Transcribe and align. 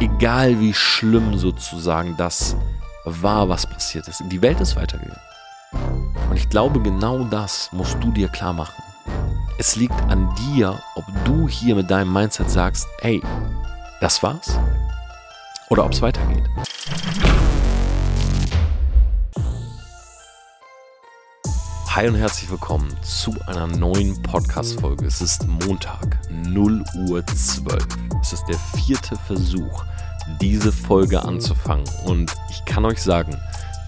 egal 0.00 0.58
wie 0.60 0.74
schlimm 0.74 1.36
sozusagen 1.36 2.16
das 2.16 2.56
war, 3.04 3.48
was 3.48 3.66
passiert 3.66 4.08
ist, 4.08 4.22
die 4.26 4.42
Welt 4.42 4.60
ist 4.60 4.76
weitergegangen. 4.76 5.20
Und 6.28 6.36
ich 6.36 6.48
glaube, 6.48 6.80
genau 6.80 7.24
das 7.24 7.70
musst 7.72 7.96
du 8.02 8.10
dir 8.10 8.28
klar 8.28 8.52
machen. 8.52 8.82
Es 9.58 9.76
liegt 9.76 10.00
an 10.08 10.34
dir, 10.36 10.78
ob 10.94 11.04
du 11.24 11.48
hier 11.48 11.74
mit 11.74 11.90
deinem 11.90 12.12
Mindset 12.12 12.50
sagst, 12.50 12.86
hey, 13.00 13.22
das 14.00 14.22
war's? 14.22 14.58
Oder 15.68 15.84
ob 15.84 15.92
es 15.92 16.02
weitergeht. 16.02 16.44
Hi 22.00 22.08
und 22.08 22.14
herzlich 22.14 22.50
willkommen 22.50 22.88
zu 23.02 23.36
einer 23.46 23.66
neuen 23.66 24.22
Podcast-Folge. 24.22 25.04
Es 25.04 25.20
ist 25.20 25.46
Montag, 25.46 26.18
0 26.30 26.82
Uhr 26.96 27.26
12. 27.26 27.86
Es 28.22 28.32
ist 28.32 28.42
der 28.48 28.56
vierte 28.56 29.16
Versuch, 29.26 29.84
diese 30.40 30.72
Folge 30.72 31.20
anzufangen. 31.20 31.84
Und 32.06 32.34
ich 32.48 32.64
kann 32.64 32.86
euch 32.86 33.02
sagen, 33.02 33.38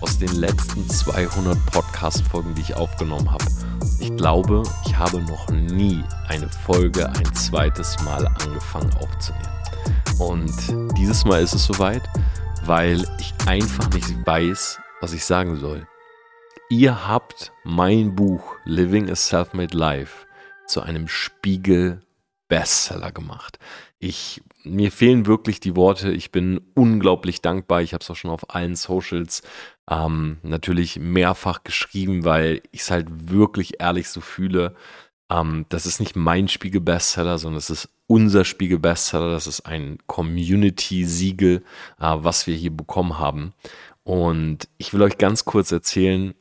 aus 0.03 0.19
den 0.19 0.29
letzten 0.29 0.87
200 0.87 1.57
Podcast-Folgen, 1.73 2.55
die 2.55 2.61
ich 2.61 2.77
aufgenommen 2.77 3.33
habe, 3.33 3.47
ich 3.99 4.15
glaube, 4.19 4.63
ich 4.85 4.95
habe 4.95 5.23
noch 5.23 5.49
nie 5.49 6.05
eine 6.29 6.51
Folge 6.51 7.09
ein 7.09 7.35
zweites 7.35 7.97
Mal 8.05 8.27
angefangen 8.27 8.93
aufzunehmen. 8.97 9.49
Und 10.19 10.99
dieses 10.99 11.25
Mal 11.25 11.41
ist 11.43 11.55
es 11.55 11.65
soweit, 11.65 12.03
weil 12.67 13.07
ich 13.19 13.33
einfach 13.47 13.89
nicht 13.89 14.27
weiß, 14.27 14.81
was 15.01 15.15
ich 15.15 15.25
sagen 15.25 15.57
soll. 15.57 15.87
Ihr 16.73 17.07
habt 17.07 17.53
mein 17.65 18.15
Buch 18.15 18.55
Living 18.65 19.11
a 19.11 19.15
Self-Made 19.15 19.77
Life 19.77 20.25
zu 20.67 20.81
einem 20.81 21.07
Spiegel 21.07 22.01
Bestseller 22.49 23.13
gemacht. 23.13 23.59
Ich, 23.99 24.41
mir 24.65 24.91
fehlen 24.91 25.27
wirklich 25.27 25.61
die 25.61 25.77
Worte. 25.77 26.13
Ich 26.13 26.33
bin 26.33 26.63
unglaublich 26.75 27.43
dankbar. 27.43 27.83
Ich 27.83 27.93
habe 27.93 28.01
es 28.01 28.09
auch 28.09 28.17
schon 28.17 28.31
auf 28.31 28.55
allen 28.55 28.75
Socials 28.75 29.43
ähm, 29.91 30.39
natürlich 30.43 30.99
mehrfach 30.99 31.63
geschrieben, 31.63 32.25
weil 32.25 32.63
ich 32.71 32.81
es 32.81 32.91
halt 32.91 33.31
wirklich 33.31 33.83
ehrlich 33.83 34.09
so 34.09 34.23
fühle. 34.23 34.75
Ähm, 35.31 35.67
das 35.69 35.85
ist 35.85 36.01
nicht 36.01 36.17
mein 36.17 36.49
Spiegel-Bestseller, 36.49 37.37
sondern 37.37 37.59
es 37.59 37.69
ist 37.69 37.91
unser 38.07 38.47
Spiegel-Bestseller. 38.47 39.31
Das 39.31 39.47
ist 39.47 39.67
ein 39.67 39.99
Community-Siegel, 40.07 41.65
äh, 42.01 42.17
was 42.17 42.47
wir 42.47 42.55
hier 42.55 42.75
bekommen 42.75 43.19
haben. 43.19 43.53
Und 44.05 44.71
ich 44.79 44.95
will 44.95 45.03
euch 45.03 45.19
ganz 45.19 45.45
kurz 45.45 45.71
erzählen, 45.71 46.33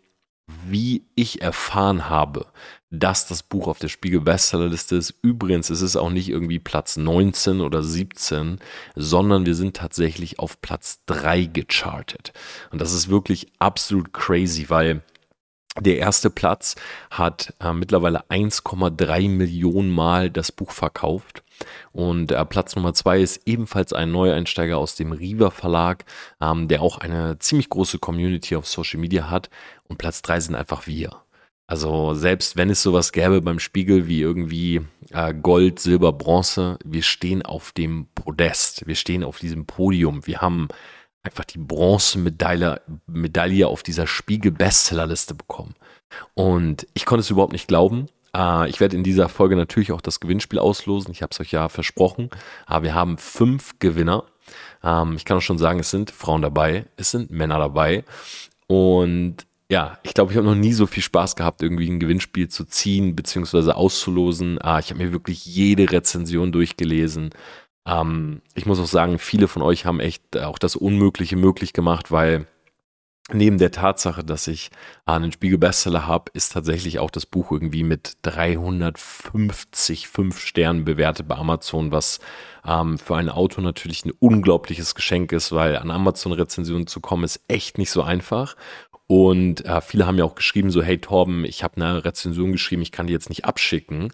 wie 0.67 1.05
ich 1.15 1.41
erfahren 1.41 2.09
habe, 2.09 2.45
dass 2.89 3.25
das 3.25 3.41
Buch 3.41 3.67
auf 3.67 3.79
der 3.79 3.87
Spiegel 3.87 4.19
Bestsellerliste 4.19 4.97
ist. 4.97 5.13
Übrigens 5.21 5.69
ist 5.69 5.81
es 5.81 5.95
auch 5.95 6.09
nicht 6.09 6.29
irgendwie 6.29 6.59
Platz 6.59 6.97
19 6.97 7.61
oder 7.61 7.81
17, 7.83 8.59
sondern 8.95 9.45
wir 9.45 9.55
sind 9.55 9.77
tatsächlich 9.77 10.39
auf 10.39 10.61
Platz 10.61 10.99
3 11.05 11.45
gechartet. 11.45 12.33
Und 12.69 12.81
das 12.81 12.93
ist 12.93 13.09
wirklich 13.09 13.47
absolut 13.59 14.11
crazy, 14.13 14.69
weil 14.69 15.03
der 15.79 15.97
erste 15.97 16.29
Platz 16.29 16.75
hat 17.09 17.53
äh, 17.61 17.71
mittlerweile 17.71 18.23
1,3 18.29 19.29
Millionen 19.29 19.89
Mal 19.89 20.29
das 20.29 20.51
Buch 20.51 20.71
verkauft. 20.71 21.43
Und 21.93 22.31
äh, 22.31 22.45
Platz 22.45 22.75
Nummer 22.75 22.93
zwei 22.93 23.21
ist 23.21 23.41
ebenfalls 23.45 23.93
ein 23.93 24.11
Neueinsteiger 24.11 24.77
aus 24.77 24.95
dem 24.95 25.11
Riva 25.11 25.49
Verlag, 25.49 26.05
ähm, 26.41 26.67
der 26.67 26.81
auch 26.81 26.97
eine 26.97 27.39
ziemlich 27.39 27.69
große 27.69 27.99
Community 27.99 28.55
auf 28.55 28.67
Social 28.67 28.99
Media 28.99 29.29
hat. 29.29 29.49
Und 29.87 29.97
Platz 29.97 30.21
drei 30.21 30.39
sind 30.39 30.55
einfach 30.55 30.87
wir. 30.87 31.21
Also 31.67 32.15
selbst 32.15 32.57
wenn 32.57 32.69
es 32.69 32.83
sowas 32.83 33.13
gäbe 33.13 33.41
beim 33.41 33.59
Spiegel 33.59 34.07
wie 34.07 34.19
irgendwie 34.19 34.81
äh, 35.11 35.33
Gold, 35.33 35.79
Silber, 35.79 36.11
Bronze, 36.11 36.77
wir 36.83 37.01
stehen 37.01 37.43
auf 37.43 37.71
dem 37.71 38.07
Podest, 38.13 38.87
wir 38.87 38.95
stehen 38.95 39.23
auf 39.23 39.39
diesem 39.39 39.65
Podium, 39.65 40.27
wir 40.27 40.41
haben 40.41 40.67
einfach 41.23 41.45
die 41.45 41.59
Bronzemedaille 41.59 42.81
Medaille 43.07 43.67
auf 43.67 43.83
dieser 43.83 44.07
Spiegel-Bestsellerliste 44.07 45.35
bekommen. 45.35 45.75
Und 46.33 46.87
ich 46.93 47.05
konnte 47.05 47.21
es 47.21 47.29
überhaupt 47.29 47.53
nicht 47.53 47.67
glauben. 47.67 48.07
Äh, 48.35 48.69
ich 48.69 48.79
werde 48.79 48.97
in 48.97 49.03
dieser 49.03 49.29
Folge 49.29 49.55
natürlich 49.55 49.91
auch 49.91 50.01
das 50.01 50.19
Gewinnspiel 50.19 50.59
auslosen. 50.59 51.11
Ich 51.11 51.21
habe 51.21 51.31
es 51.31 51.39
euch 51.39 51.51
ja 51.51 51.69
versprochen. 51.69 52.29
Aber 52.65 52.83
wir 52.83 52.95
haben 52.95 53.17
fünf 53.17 53.79
Gewinner. 53.79 54.25
Ähm, 54.83 55.13
ich 55.15 55.25
kann 55.25 55.37
auch 55.37 55.41
schon 55.41 55.57
sagen, 55.57 55.79
es 55.79 55.91
sind 55.91 56.11
Frauen 56.11 56.41
dabei, 56.41 56.85
es 56.97 57.11
sind 57.11 57.31
Männer 57.31 57.59
dabei. 57.59 58.03
Und 58.67 59.45
ja, 59.69 59.99
ich 60.03 60.13
glaube, 60.13 60.31
ich 60.31 60.37
habe 60.37 60.47
noch 60.47 60.55
nie 60.55 60.73
so 60.73 60.85
viel 60.85 61.01
Spaß 61.01 61.37
gehabt, 61.37 61.63
irgendwie 61.63 61.89
ein 61.89 62.01
Gewinnspiel 62.01 62.49
zu 62.49 62.65
ziehen 62.65 63.15
bzw. 63.15 63.71
auszulosen. 63.71 64.59
Ah, 64.61 64.79
ich 64.79 64.89
habe 64.89 65.01
mir 65.01 65.13
wirklich 65.13 65.45
jede 65.45 65.89
Rezension 65.89 66.51
durchgelesen. 66.51 67.29
Ähm, 67.85 68.41
ich 68.53 68.65
muss 68.65 68.79
auch 68.79 68.85
sagen, 68.85 69.19
viele 69.19 69.47
von 69.47 69.61
euch 69.61 69.85
haben 69.85 69.99
echt 69.99 70.37
auch 70.37 70.59
das 70.59 70.75
Unmögliche 70.75 71.35
möglich 71.35 71.73
gemacht, 71.73 72.11
weil 72.11 72.47
neben 73.33 73.57
der 73.57 73.71
Tatsache, 73.71 74.23
dass 74.23 74.47
ich 74.47 74.71
einen 75.05 75.31
Spiegel-Bestseller 75.31 76.07
habe, 76.07 76.31
ist 76.33 76.53
tatsächlich 76.53 76.99
auch 76.99 77.11
das 77.11 77.25
Buch 77.25 77.51
irgendwie 77.51 77.83
mit 77.83 78.17
350 78.23 80.07
5 80.07 80.39
Sternen 80.39 80.85
bewertet 80.85 81.27
bei 81.27 81.35
Amazon, 81.35 81.91
was 81.91 82.19
ähm, 82.65 82.97
für 82.97 83.15
ein 83.15 83.29
Auto 83.29 83.61
natürlich 83.61 84.05
ein 84.05 84.11
unglaubliches 84.11 84.95
Geschenk 84.95 85.31
ist, 85.31 85.51
weil 85.51 85.77
an 85.77 85.91
Amazon-Rezensionen 85.91 86.87
zu 86.87 86.99
kommen 86.99 87.23
ist 87.23 87.41
echt 87.47 87.77
nicht 87.77 87.91
so 87.91 88.03
einfach. 88.03 88.55
Und 89.11 89.65
äh, 89.65 89.81
viele 89.81 90.07
haben 90.07 90.17
ja 90.17 90.23
auch 90.23 90.35
geschrieben, 90.35 90.71
so, 90.71 90.81
hey 90.81 90.97
Torben, 90.97 91.43
ich 91.43 91.65
habe 91.65 91.75
eine 91.75 92.05
Rezension 92.05 92.53
geschrieben, 92.53 92.81
ich 92.81 92.93
kann 92.93 93.07
die 93.07 93.13
jetzt 93.13 93.27
nicht 93.27 93.43
abschicken, 93.43 94.13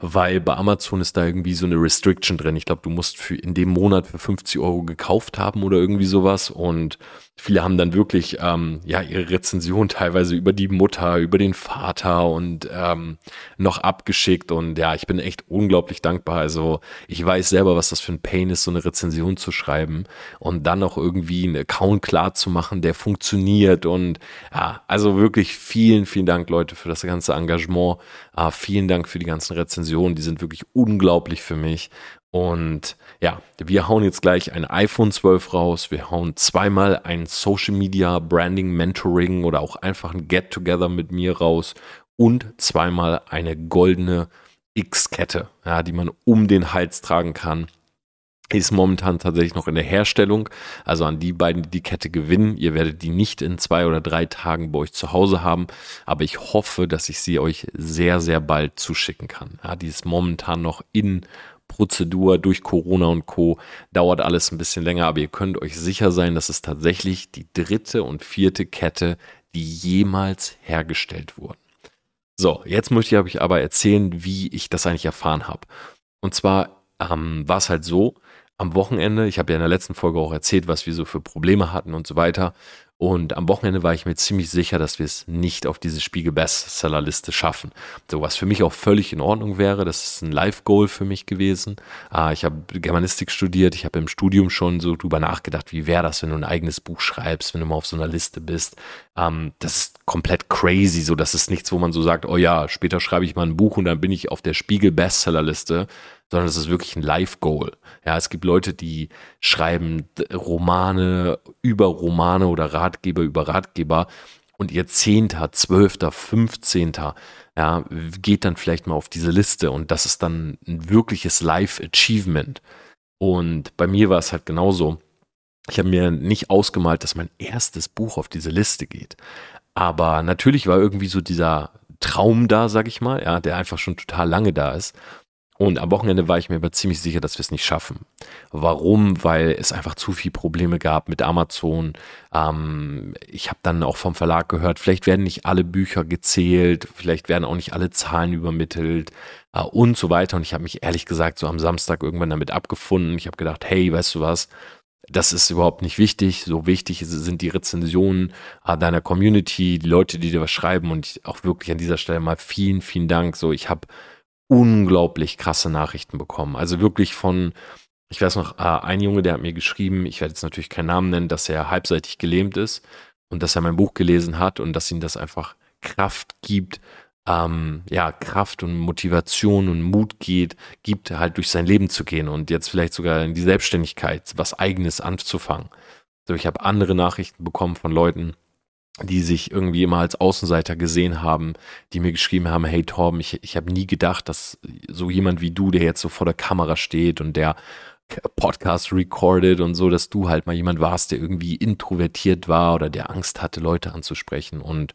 weil 0.00 0.38
bei 0.38 0.54
Amazon 0.54 1.00
ist 1.00 1.16
da 1.16 1.24
irgendwie 1.24 1.54
so 1.54 1.64
eine 1.64 1.76
Restriction 1.76 2.36
drin. 2.36 2.54
Ich 2.54 2.66
glaube, 2.66 2.82
du 2.82 2.90
musst 2.90 3.16
für 3.16 3.36
in 3.36 3.54
dem 3.54 3.70
Monat 3.70 4.06
für 4.06 4.18
50 4.18 4.60
Euro 4.60 4.82
gekauft 4.82 5.38
haben 5.38 5.62
oder 5.62 5.78
irgendwie 5.78 6.04
sowas. 6.04 6.50
Und 6.50 6.98
viele 7.36 7.62
haben 7.64 7.76
dann 7.76 7.92
wirklich 7.92 8.38
ähm, 8.40 8.80
ja 8.84 9.02
ihre 9.02 9.28
Rezension 9.28 9.88
teilweise 9.88 10.34
über 10.36 10.52
die 10.52 10.68
Mutter, 10.68 11.18
über 11.18 11.36
den 11.36 11.52
Vater 11.52 12.28
und 12.28 12.68
ähm, 12.72 13.18
noch 13.58 13.78
abgeschickt. 13.78 14.52
Und 14.52 14.78
ja, 14.78 14.94
ich 14.94 15.06
bin 15.06 15.18
echt 15.18 15.44
unglaublich 15.48 16.00
dankbar. 16.00 16.38
Also 16.38 16.80
ich 17.08 17.24
weiß 17.24 17.48
selber, 17.48 17.76
was 17.76 17.90
das 17.90 18.00
für 18.00 18.12
ein 18.12 18.22
Pain 18.22 18.50
ist, 18.50 18.62
so 18.62 18.70
eine 18.70 18.84
Rezension 18.84 19.36
zu 19.36 19.50
schreiben 19.50 20.04
und 20.38 20.64
dann 20.64 20.78
noch 20.78 20.96
irgendwie 20.96 21.44
einen 21.44 21.56
Account 21.56 22.02
klar 22.02 22.34
zu 22.34 22.50
machen, 22.50 22.82
der 22.82 22.94
funktioniert. 22.94 23.84
Und 23.84 24.20
ja, 24.52 24.82
also 24.86 25.16
wirklich 25.16 25.56
vielen, 25.56 26.06
vielen 26.06 26.26
Dank, 26.26 26.48
Leute, 26.50 26.76
für 26.76 26.88
das 26.88 27.02
ganze 27.02 27.34
Engagement. 27.34 27.98
Äh, 28.36 28.50
vielen 28.52 28.88
Dank 28.88 29.08
für 29.08 29.18
die 29.18 29.26
ganzen 29.26 29.54
Rezensionen. 29.54 30.14
Die 30.14 30.22
sind 30.22 30.40
wirklich 30.40 30.62
unglaublich 30.72 31.42
für 31.42 31.56
mich. 31.56 31.90
Und 32.34 32.96
ja, 33.20 33.40
wir 33.58 33.86
hauen 33.86 34.02
jetzt 34.02 34.20
gleich 34.20 34.52
ein 34.52 34.64
iPhone 34.64 35.12
12 35.12 35.54
raus. 35.54 35.92
Wir 35.92 36.10
hauen 36.10 36.34
zweimal 36.34 37.00
ein 37.04 37.26
Social 37.26 37.76
Media 37.76 38.18
Branding 38.18 38.72
Mentoring 38.72 39.44
oder 39.44 39.60
auch 39.60 39.76
einfach 39.76 40.12
ein 40.12 40.26
Get 40.26 40.50
Together 40.50 40.88
mit 40.88 41.12
mir 41.12 41.38
raus 41.38 41.74
und 42.16 42.52
zweimal 42.56 43.22
eine 43.28 43.56
goldene 43.56 44.26
X-Kette, 44.74 45.48
ja, 45.64 45.84
die 45.84 45.92
man 45.92 46.10
um 46.24 46.48
den 46.48 46.72
Hals 46.72 47.02
tragen 47.02 47.34
kann. 47.34 47.68
Ist 48.52 48.72
momentan 48.72 49.20
tatsächlich 49.20 49.54
noch 49.54 49.68
in 49.68 49.76
der 49.76 49.84
Herstellung. 49.84 50.48
Also 50.84 51.04
an 51.04 51.20
die 51.20 51.32
beiden, 51.32 51.62
die 51.62 51.70
die 51.70 51.82
Kette 51.82 52.10
gewinnen. 52.10 52.56
Ihr 52.56 52.74
werdet 52.74 53.02
die 53.02 53.10
nicht 53.10 53.42
in 53.42 53.58
zwei 53.58 53.86
oder 53.86 54.00
drei 54.00 54.26
Tagen 54.26 54.72
bei 54.72 54.80
euch 54.80 54.92
zu 54.92 55.12
Hause 55.12 55.44
haben. 55.44 55.68
Aber 56.04 56.24
ich 56.24 56.38
hoffe, 56.38 56.88
dass 56.88 57.08
ich 57.08 57.20
sie 57.20 57.38
euch 57.38 57.68
sehr, 57.74 58.20
sehr 58.20 58.40
bald 58.40 58.78
zuschicken 58.78 59.28
kann. 59.28 59.60
Ja, 59.62 59.76
die 59.76 59.86
ist 59.86 60.04
momentan 60.04 60.62
noch 60.62 60.82
in 60.92 61.24
Prozedur 61.68 62.38
durch 62.38 62.62
Corona 62.62 63.06
und 63.06 63.26
Co. 63.26 63.58
dauert 63.92 64.20
alles 64.20 64.52
ein 64.52 64.58
bisschen 64.58 64.84
länger, 64.84 65.06
aber 65.06 65.20
ihr 65.20 65.28
könnt 65.28 65.60
euch 65.60 65.76
sicher 65.78 66.12
sein, 66.12 66.34
dass 66.34 66.48
es 66.48 66.62
tatsächlich 66.62 67.30
die 67.32 67.46
dritte 67.52 68.02
und 68.02 68.22
vierte 68.22 68.66
Kette, 68.66 69.16
die 69.54 69.64
jemals 69.64 70.56
hergestellt 70.60 71.38
wurden. 71.38 71.58
So, 72.36 72.62
jetzt 72.64 72.90
möchte 72.90 73.14
ich 73.16 73.22
euch 73.22 73.42
aber 73.42 73.60
erzählen, 73.60 74.24
wie 74.24 74.48
ich 74.48 74.68
das 74.68 74.86
eigentlich 74.86 75.06
erfahren 75.06 75.46
habe. 75.46 75.62
Und 76.20 76.34
zwar 76.34 76.82
ähm, 77.00 77.48
war 77.48 77.58
es 77.58 77.70
halt 77.70 77.84
so, 77.84 78.14
am 78.56 78.74
Wochenende, 78.74 79.26
ich 79.26 79.38
habe 79.38 79.52
ja 79.52 79.56
in 79.56 79.62
der 79.62 79.68
letzten 79.68 79.94
Folge 79.94 80.18
auch 80.20 80.32
erzählt, 80.32 80.68
was 80.68 80.86
wir 80.86 80.94
so 80.94 81.04
für 81.04 81.20
Probleme 81.20 81.72
hatten 81.72 81.94
und 81.94 82.06
so 82.06 82.14
weiter. 82.16 82.54
Und 83.04 83.36
am 83.36 83.50
Wochenende 83.50 83.82
war 83.82 83.92
ich 83.92 84.06
mir 84.06 84.14
ziemlich 84.14 84.48
sicher, 84.48 84.78
dass 84.78 84.98
wir 84.98 85.04
es 85.04 85.28
nicht 85.28 85.66
auf 85.66 85.78
diese 85.78 86.00
Spiegel-Bestseller-Liste 86.00 87.32
schaffen. 87.32 87.70
So 88.10 88.22
was 88.22 88.34
für 88.34 88.46
mich 88.46 88.62
auch 88.62 88.72
völlig 88.72 89.12
in 89.12 89.20
Ordnung 89.20 89.58
wäre. 89.58 89.84
Das 89.84 90.04
ist 90.04 90.22
ein 90.22 90.32
Live-Goal 90.32 90.88
für 90.88 91.04
mich 91.04 91.26
gewesen. 91.26 91.76
Ah, 92.08 92.32
ich 92.32 92.46
habe 92.46 92.62
Germanistik 92.72 93.30
studiert. 93.30 93.74
Ich 93.74 93.84
habe 93.84 93.98
im 93.98 94.08
Studium 94.08 94.48
schon 94.48 94.80
so 94.80 94.96
drüber 94.96 95.20
nachgedacht, 95.20 95.70
wie 95.70 95.86
wäre 95.86 96.02
das, 96.02 96.22
wenn 96.22 96.30
du 96.30 96.36
ein 96.36 96.44
eigenes 96.44 96.80
Buch 96.80 97.02
schreibst, 97.02 97.52
wenn 97.52 97.60
du 97.60 97.66
mal 97.66 97.74
auf 97.74 97.84
so 97.84 97.94
einer 97.94 98.08
Liste 98.08 98.40
bist. 98.40 98.76
Ähm, 99.18 99.52
das 99.58 99.76
ist 99.76 100.06
komplett 100.06 100.48
crazy. 100.48 101.02
So, 101.02 101.14
das 101.14 101.34
ist 101.34 101.50
nichts, 101.50 101.72
wo 101.72 101.78
man 101.78 101.92
so 101.92 102.00
sagt, 102.00 102.24
oh 102.24 102.38
ja, 102.38 102.70
später 102.70 103.00
schreibe 103.00 103.26
ich 103.26 103.36
mal 103.36 103.42
ein 103.42 103.58
Buch 103.58 103.76
und 103.76 103.84
dann 103.84 104.00
bin 104.00 104.12
ich 104.12 104.30
auf 104.30 104.40
der 104.40 104.54
Spiegel-Bestseller-Liste 104.54 105.88
sondern 106.30 106.48
es 106.48 106.56
ist 106.56 106.68
wirklich 106.68 106.96
ein 106.96 107.02
Life-Goal. 107.02 107.72
Ja, 108.04 108.16
es 108.16 108.28
gibt 108.28 108.44
Leute, 108.44 108.74
die 108.74 109.08
schreiben 109.40 110.08
Romane 110.32 111.38
über 111.62 111.86
Romane 111.86 112.46
oder 112.48 112.72
Ratgeber 112.72 113.22
über 113.22 113.48
Ratgeber 113.48 114.06
und 114.56 114.72
ihr 114.72 114.86
Zehnter, 114.86 115.52
Zwölfter, 115.52 116.12
Fünfzehnter, 116.12 117.14
ja, 117.56 117.84
geht 118.20 118.44
dann 118.44 118.56
vielleicht 118.56 118.86
mal 118.86 118.94
auf 118.94 119.08
diese 119.08 119.30
Liste 119.30 119.70
und 119.70 119.90
das 119.90 120.06
ist 120.06 120.22
dann 120.22 120.58
ein 120.66 120.88
wirkliches 120.88 121.40
Life-Achievement. 121.40 122.62
Und 123.18 123.76
bei 123.76 123.86
mir 123.86 124.10
war 124.10 124.18
es 124.18 124.32
halt 124.32 124.46
genauso. 124.46 124.98
Ich 125.70 125.78
habe 125.78 125.88
mir 125.88 126.10
nicht 126.10 126.50
ausgemalt, 126.50 127.04
dass 127.04 127.14
mein 127.14 127.30
erstes 127.38 127.88
Buch 127.88 128.18
auf 128.18 128.28
diese 128.28 128.50
Liste 128.50 128.86
geht. 128.86 129.16
Aber 129.74 130.22
natürlich 130.22 130.66
war 130.66 130.78
irgendwie 130.78 131.06
so 131.06 131.20
dieser 131.20 131.70
Traum 132.00 132.48
da, 132.48 132.68
sag 132.68 132.86
ich 132.86 133.00
mal, 133.00 133.22
ja, 133.22 133.40
der 133.40 133.56
einfach 133.56 133.78
schon 133.78 133.96
total 133.96 134.28
lange 134.28 134.52
da 134.52 134.72
ist. 134.72 134.94
Und 135.56 135.78
am 135.78 135.92
Wochenende 135.92 136.26
war 136.26 136.36
ich 136.36 136.48
mir 136.48 136.56
aber 136.56 136.72
ziemlich 136.72 137.00
sicher, 137.00 137.20
dass 137.20 137.38
wir 137.38 137.40
es 137.40 137.52
nicht 137.52 137.64
schaffen. 137.64 138.00
Warum? 138.50 139.22
Weil 139.22 139.52
es 139.52 139.70
einfach 139.70 139.94
zu 139.94 140.12
viele 140.12 140.32
Probleme 140.32 140.80
gab 140.80 141.08
mit 141.08 141.22
Amazon. 141.22 141.92
Ähm, 142.32 143.14
ich 143.28 143.50
habe 143.50 143.60
dann 143.62 143.84
auch 143.84 143.96
vom 143.96 144.16
Verlag 144.16 144.48
gehört, 144.48 144.80
vielleicht 144.80 145.06
werden 145.06 145.22
nicht 145.22 145.46
alle 145.46 145.62
Bücher 145.62 146.04
gezählt, 146.04 146.88
vielleicht 146.92 147.28
werden 147.28 147.44
auch 147.44 147.54
nicht 147.54 147.72
alle 147.72 147.90
Zahlen 147.90 148.32
übermittelt 148.32 149.12
äh, 149.52 149.62
und 149.62 149.96
so 149.96 150.10
weiter. 150.10 150.36
Und 150.36 150.42
ich 150.42 150.54
habe 150.54 150.64
mich 150.64 150.82
ehrlich 150.82 151.06
gesagt 151.06 151.38
so 151.38 151.46
am 151.46 151.60
Samstag 151.60 152.02
irgendwann 152.02 152.30
damit 152.30 152.50
abgefunden. 152.50 153.16
Ich 153.16 153.28
habe 153.28 153.36
gedacht, 153.36 153.64
hey, 153.64 153.92
weißt 153.92 154.16
du 154.16 154.20
was? 154.20 154.48
Das 155.08 155.32
ist 155.32 155.50
überhaupt 155.50 155.82
nicht 155.82 155.98
wichtig. 155.98 156.44
So 156.44 156.66
wichtig 156.66 157.04
sind 157.06 157.42
die 157.42 157.48
Rezensionen 157.50 158.32
äh, 158.66 158.76
deiner 158.76 159.00
Community, 159.00 159.78
die 159.78 159.88
Leute, 159.88 160.18
die 160.18 160.32
dir 160.32 160.40
was 160.40 160.50
schreiben. 160.50 160.90
Und 160.90 161.06
ich, 161.06 161.26
auch 161.26 161.44
wirklich 161.44 161.70
an 161.70 161.78
dieser 161.78 161.96
Stelle 161.96 162.18
mal 162.18 162.36
vielen, 162.36 162.80
vielen 162.80 163.06
Dank. 163.06 163.36
So, 163.36 163.52
ich 163.52 163.68
habe 163.68 163.86
unglaublich 164.54 165.38
krasse 165.38 165.70
Nachrichten 165.70 166.18
bekommen. 166.18 166.56
Also 166.56 166.80
wirklich 166.80 167.14
von, 167.14 167.52
ich 168.08 168.20
weiß 168.20 168.36
noch, 168.36 168.58
äh, 168.58 168.62
ein 168.62 169.00
Junge, 169.00 169.22
der 169.22 169.34
hat 169.34 169.42
mir 169.42 169.52
geschrieben, 169.52 170.06
ich 170.06 170.20
werde 170.20 170.32
jetzt 170.32 170.42
natürlich 170.42 170.68
keinen 170.68 170.86
Namen 170.86 171.10
nennen, 171.10 171.28
dass 171.28 171.48
er 171.48 171.70
halbseitig 171.70 172.18
gelähmt 172.18 172.56
ist 172.56 172.86
und 173.28 173.42
dass 173.42 173.56
er 173.56 173.62
mein 173.62 173.76
Buch 173.76 173.94
gelesen 173.94 174.38
hat 174.38 174.60
und 174.60 174.72
dass 174.72 174.90
ihm 174.90 175.00
das 175.00 175.16
einfach 175.16 175.56
Kraft 175.80 176.36
gibt, 176.42 176.80
ähm, 177.26 177.82
ja, 177.90 178.12
Kraft 178.12 178.62
und 178.62 178.76
Motivation 178.76 179.68
und 179.68 179.82
Mut 179.82 180.20
geht, 180.20 180.56
gibt 180.82 181.10
halt 181.10 181.36
durch 181.36 181.48
sein 181.48 181.66
Leben 181.66 181.88
zu 181.88 182.04
gehen 182.04 182.28
und 182.28 182.50
jetzt 182.50 182.68
vielleicht 182.68 182.94
sogar 182.94 183.24
in 183.24 183.34
die 183.34 183.40
Selbstständigkeit 183.42 184.32
was 184.36 184.58
eigenes 184.58 185.00
anzufangen. 185.00 185.68
So, 186.28 186.34
ich 186.34 186.46
habe 186.46 186.60
andere 186.60 186.94
Nachrichten 186.94 187.44
bekommen 187.44 187.76
von 187.76 187.92
Leuten, 187.92 188.34
die 189.02 189.22
sich 189.22 189.50
irgendwie 189.50 189.82
immer 189.82 189.98
als 189.98 190.14
Außenseiter 190.14 190.76
gesehen 190.76 191.22
haben, 191.22 191.54
die 191.92 192.00
mir 192.00 192.12
geschrieben 192.12 192.48
haben, 192.48 192.64
hey 192.64 192.84
Torben, 192.84 193.18
ich, 193.20 193.42
ich 193.42 193.56
habe 193.56 193.72
nie 193.72 193.86
gedacht, 193.86 194.28
dass 194.28 194.58
so 194.88 195.10
jemand 195.10 195.40
wie 195.40 195.50
du, 195.50 195.70
der 195.72 195.82
jetzt 195.82 196.00
so 196.00 196.08
vor 196.08 196.26
der 196.26 196.34
Kamera 196.34 196.76
steht 196.76 197.20
und 197.20 197.36
der 197.36 197.56
Podcast 198.36 198.92
recordet 198.92 199.60
und 199.60 199.74
so, 199.74 199.90
dass 199.90 200.10
du 200.10 200.28
halt 200.28 200.46
mal 200.46 200.54
jemand 200.54 200.78
warst, 200.78 201.10
der 201.10 201.18
irgendwie 201.18 201.56
introvertiert 201.56 202.48
war 202.48 202.74
oder 202.74 202.90
der 202.90 203.10
Angst 203.10 203.42
hatte, 203.42 203.60
Leute 203.60 203.94
anzusprechen 203.94 204.60
und 204.60 204.94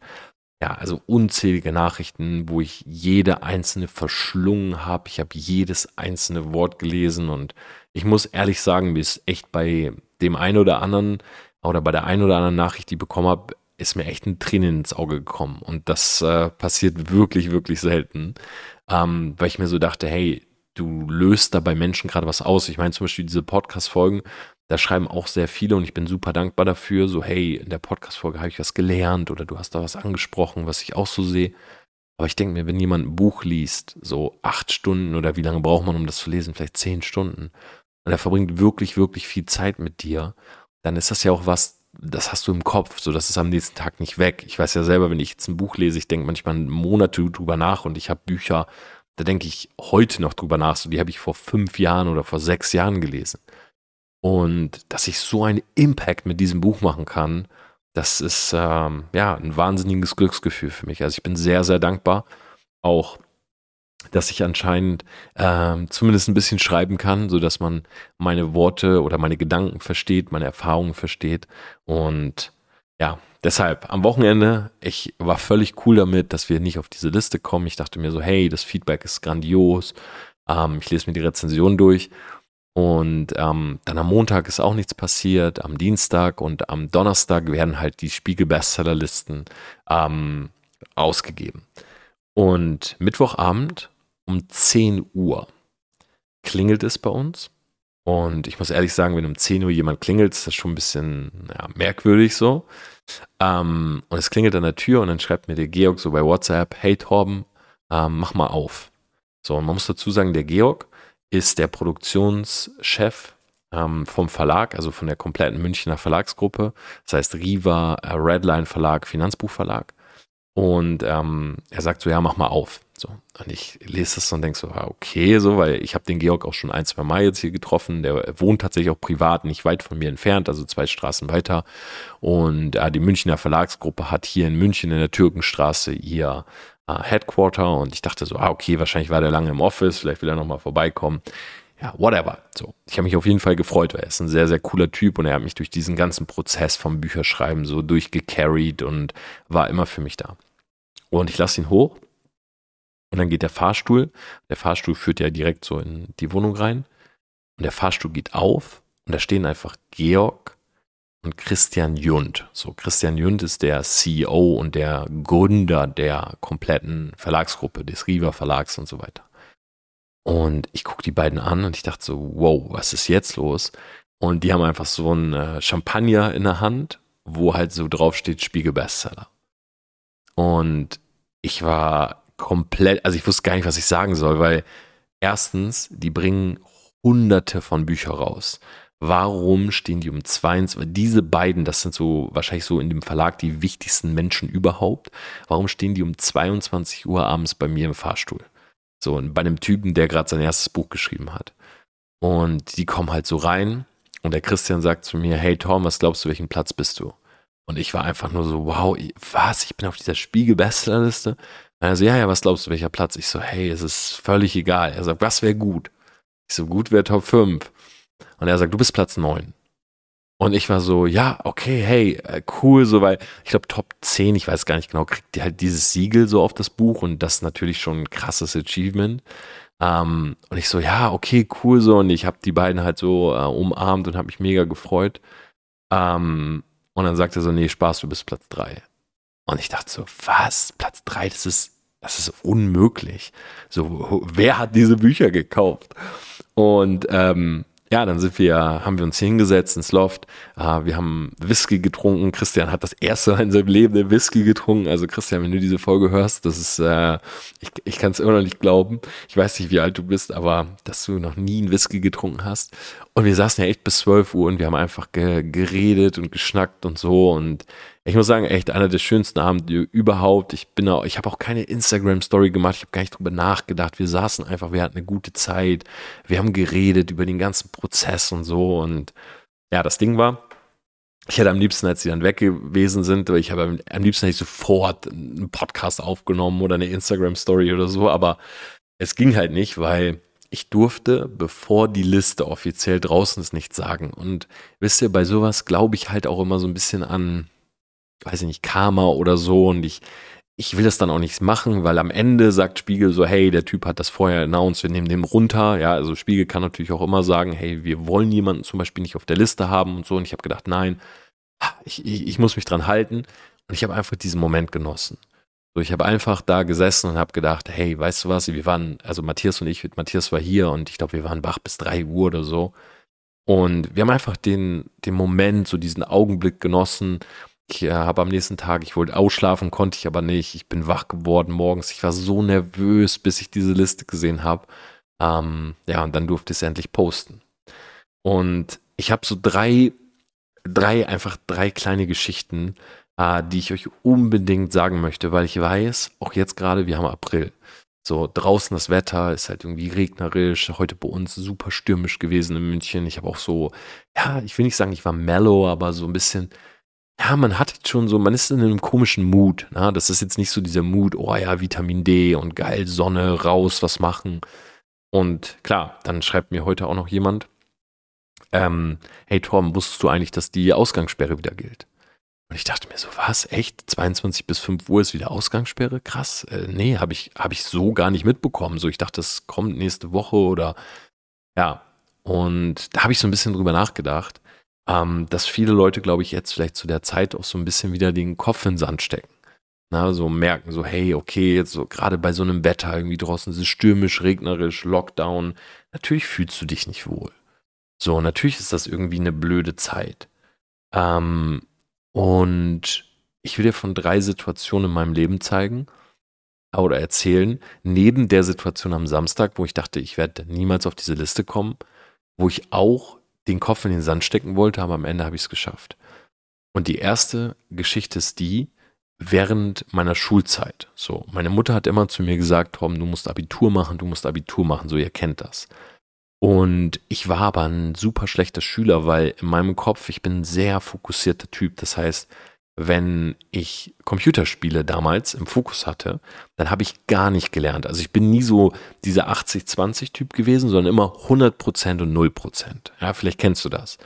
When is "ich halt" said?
295.94-296.26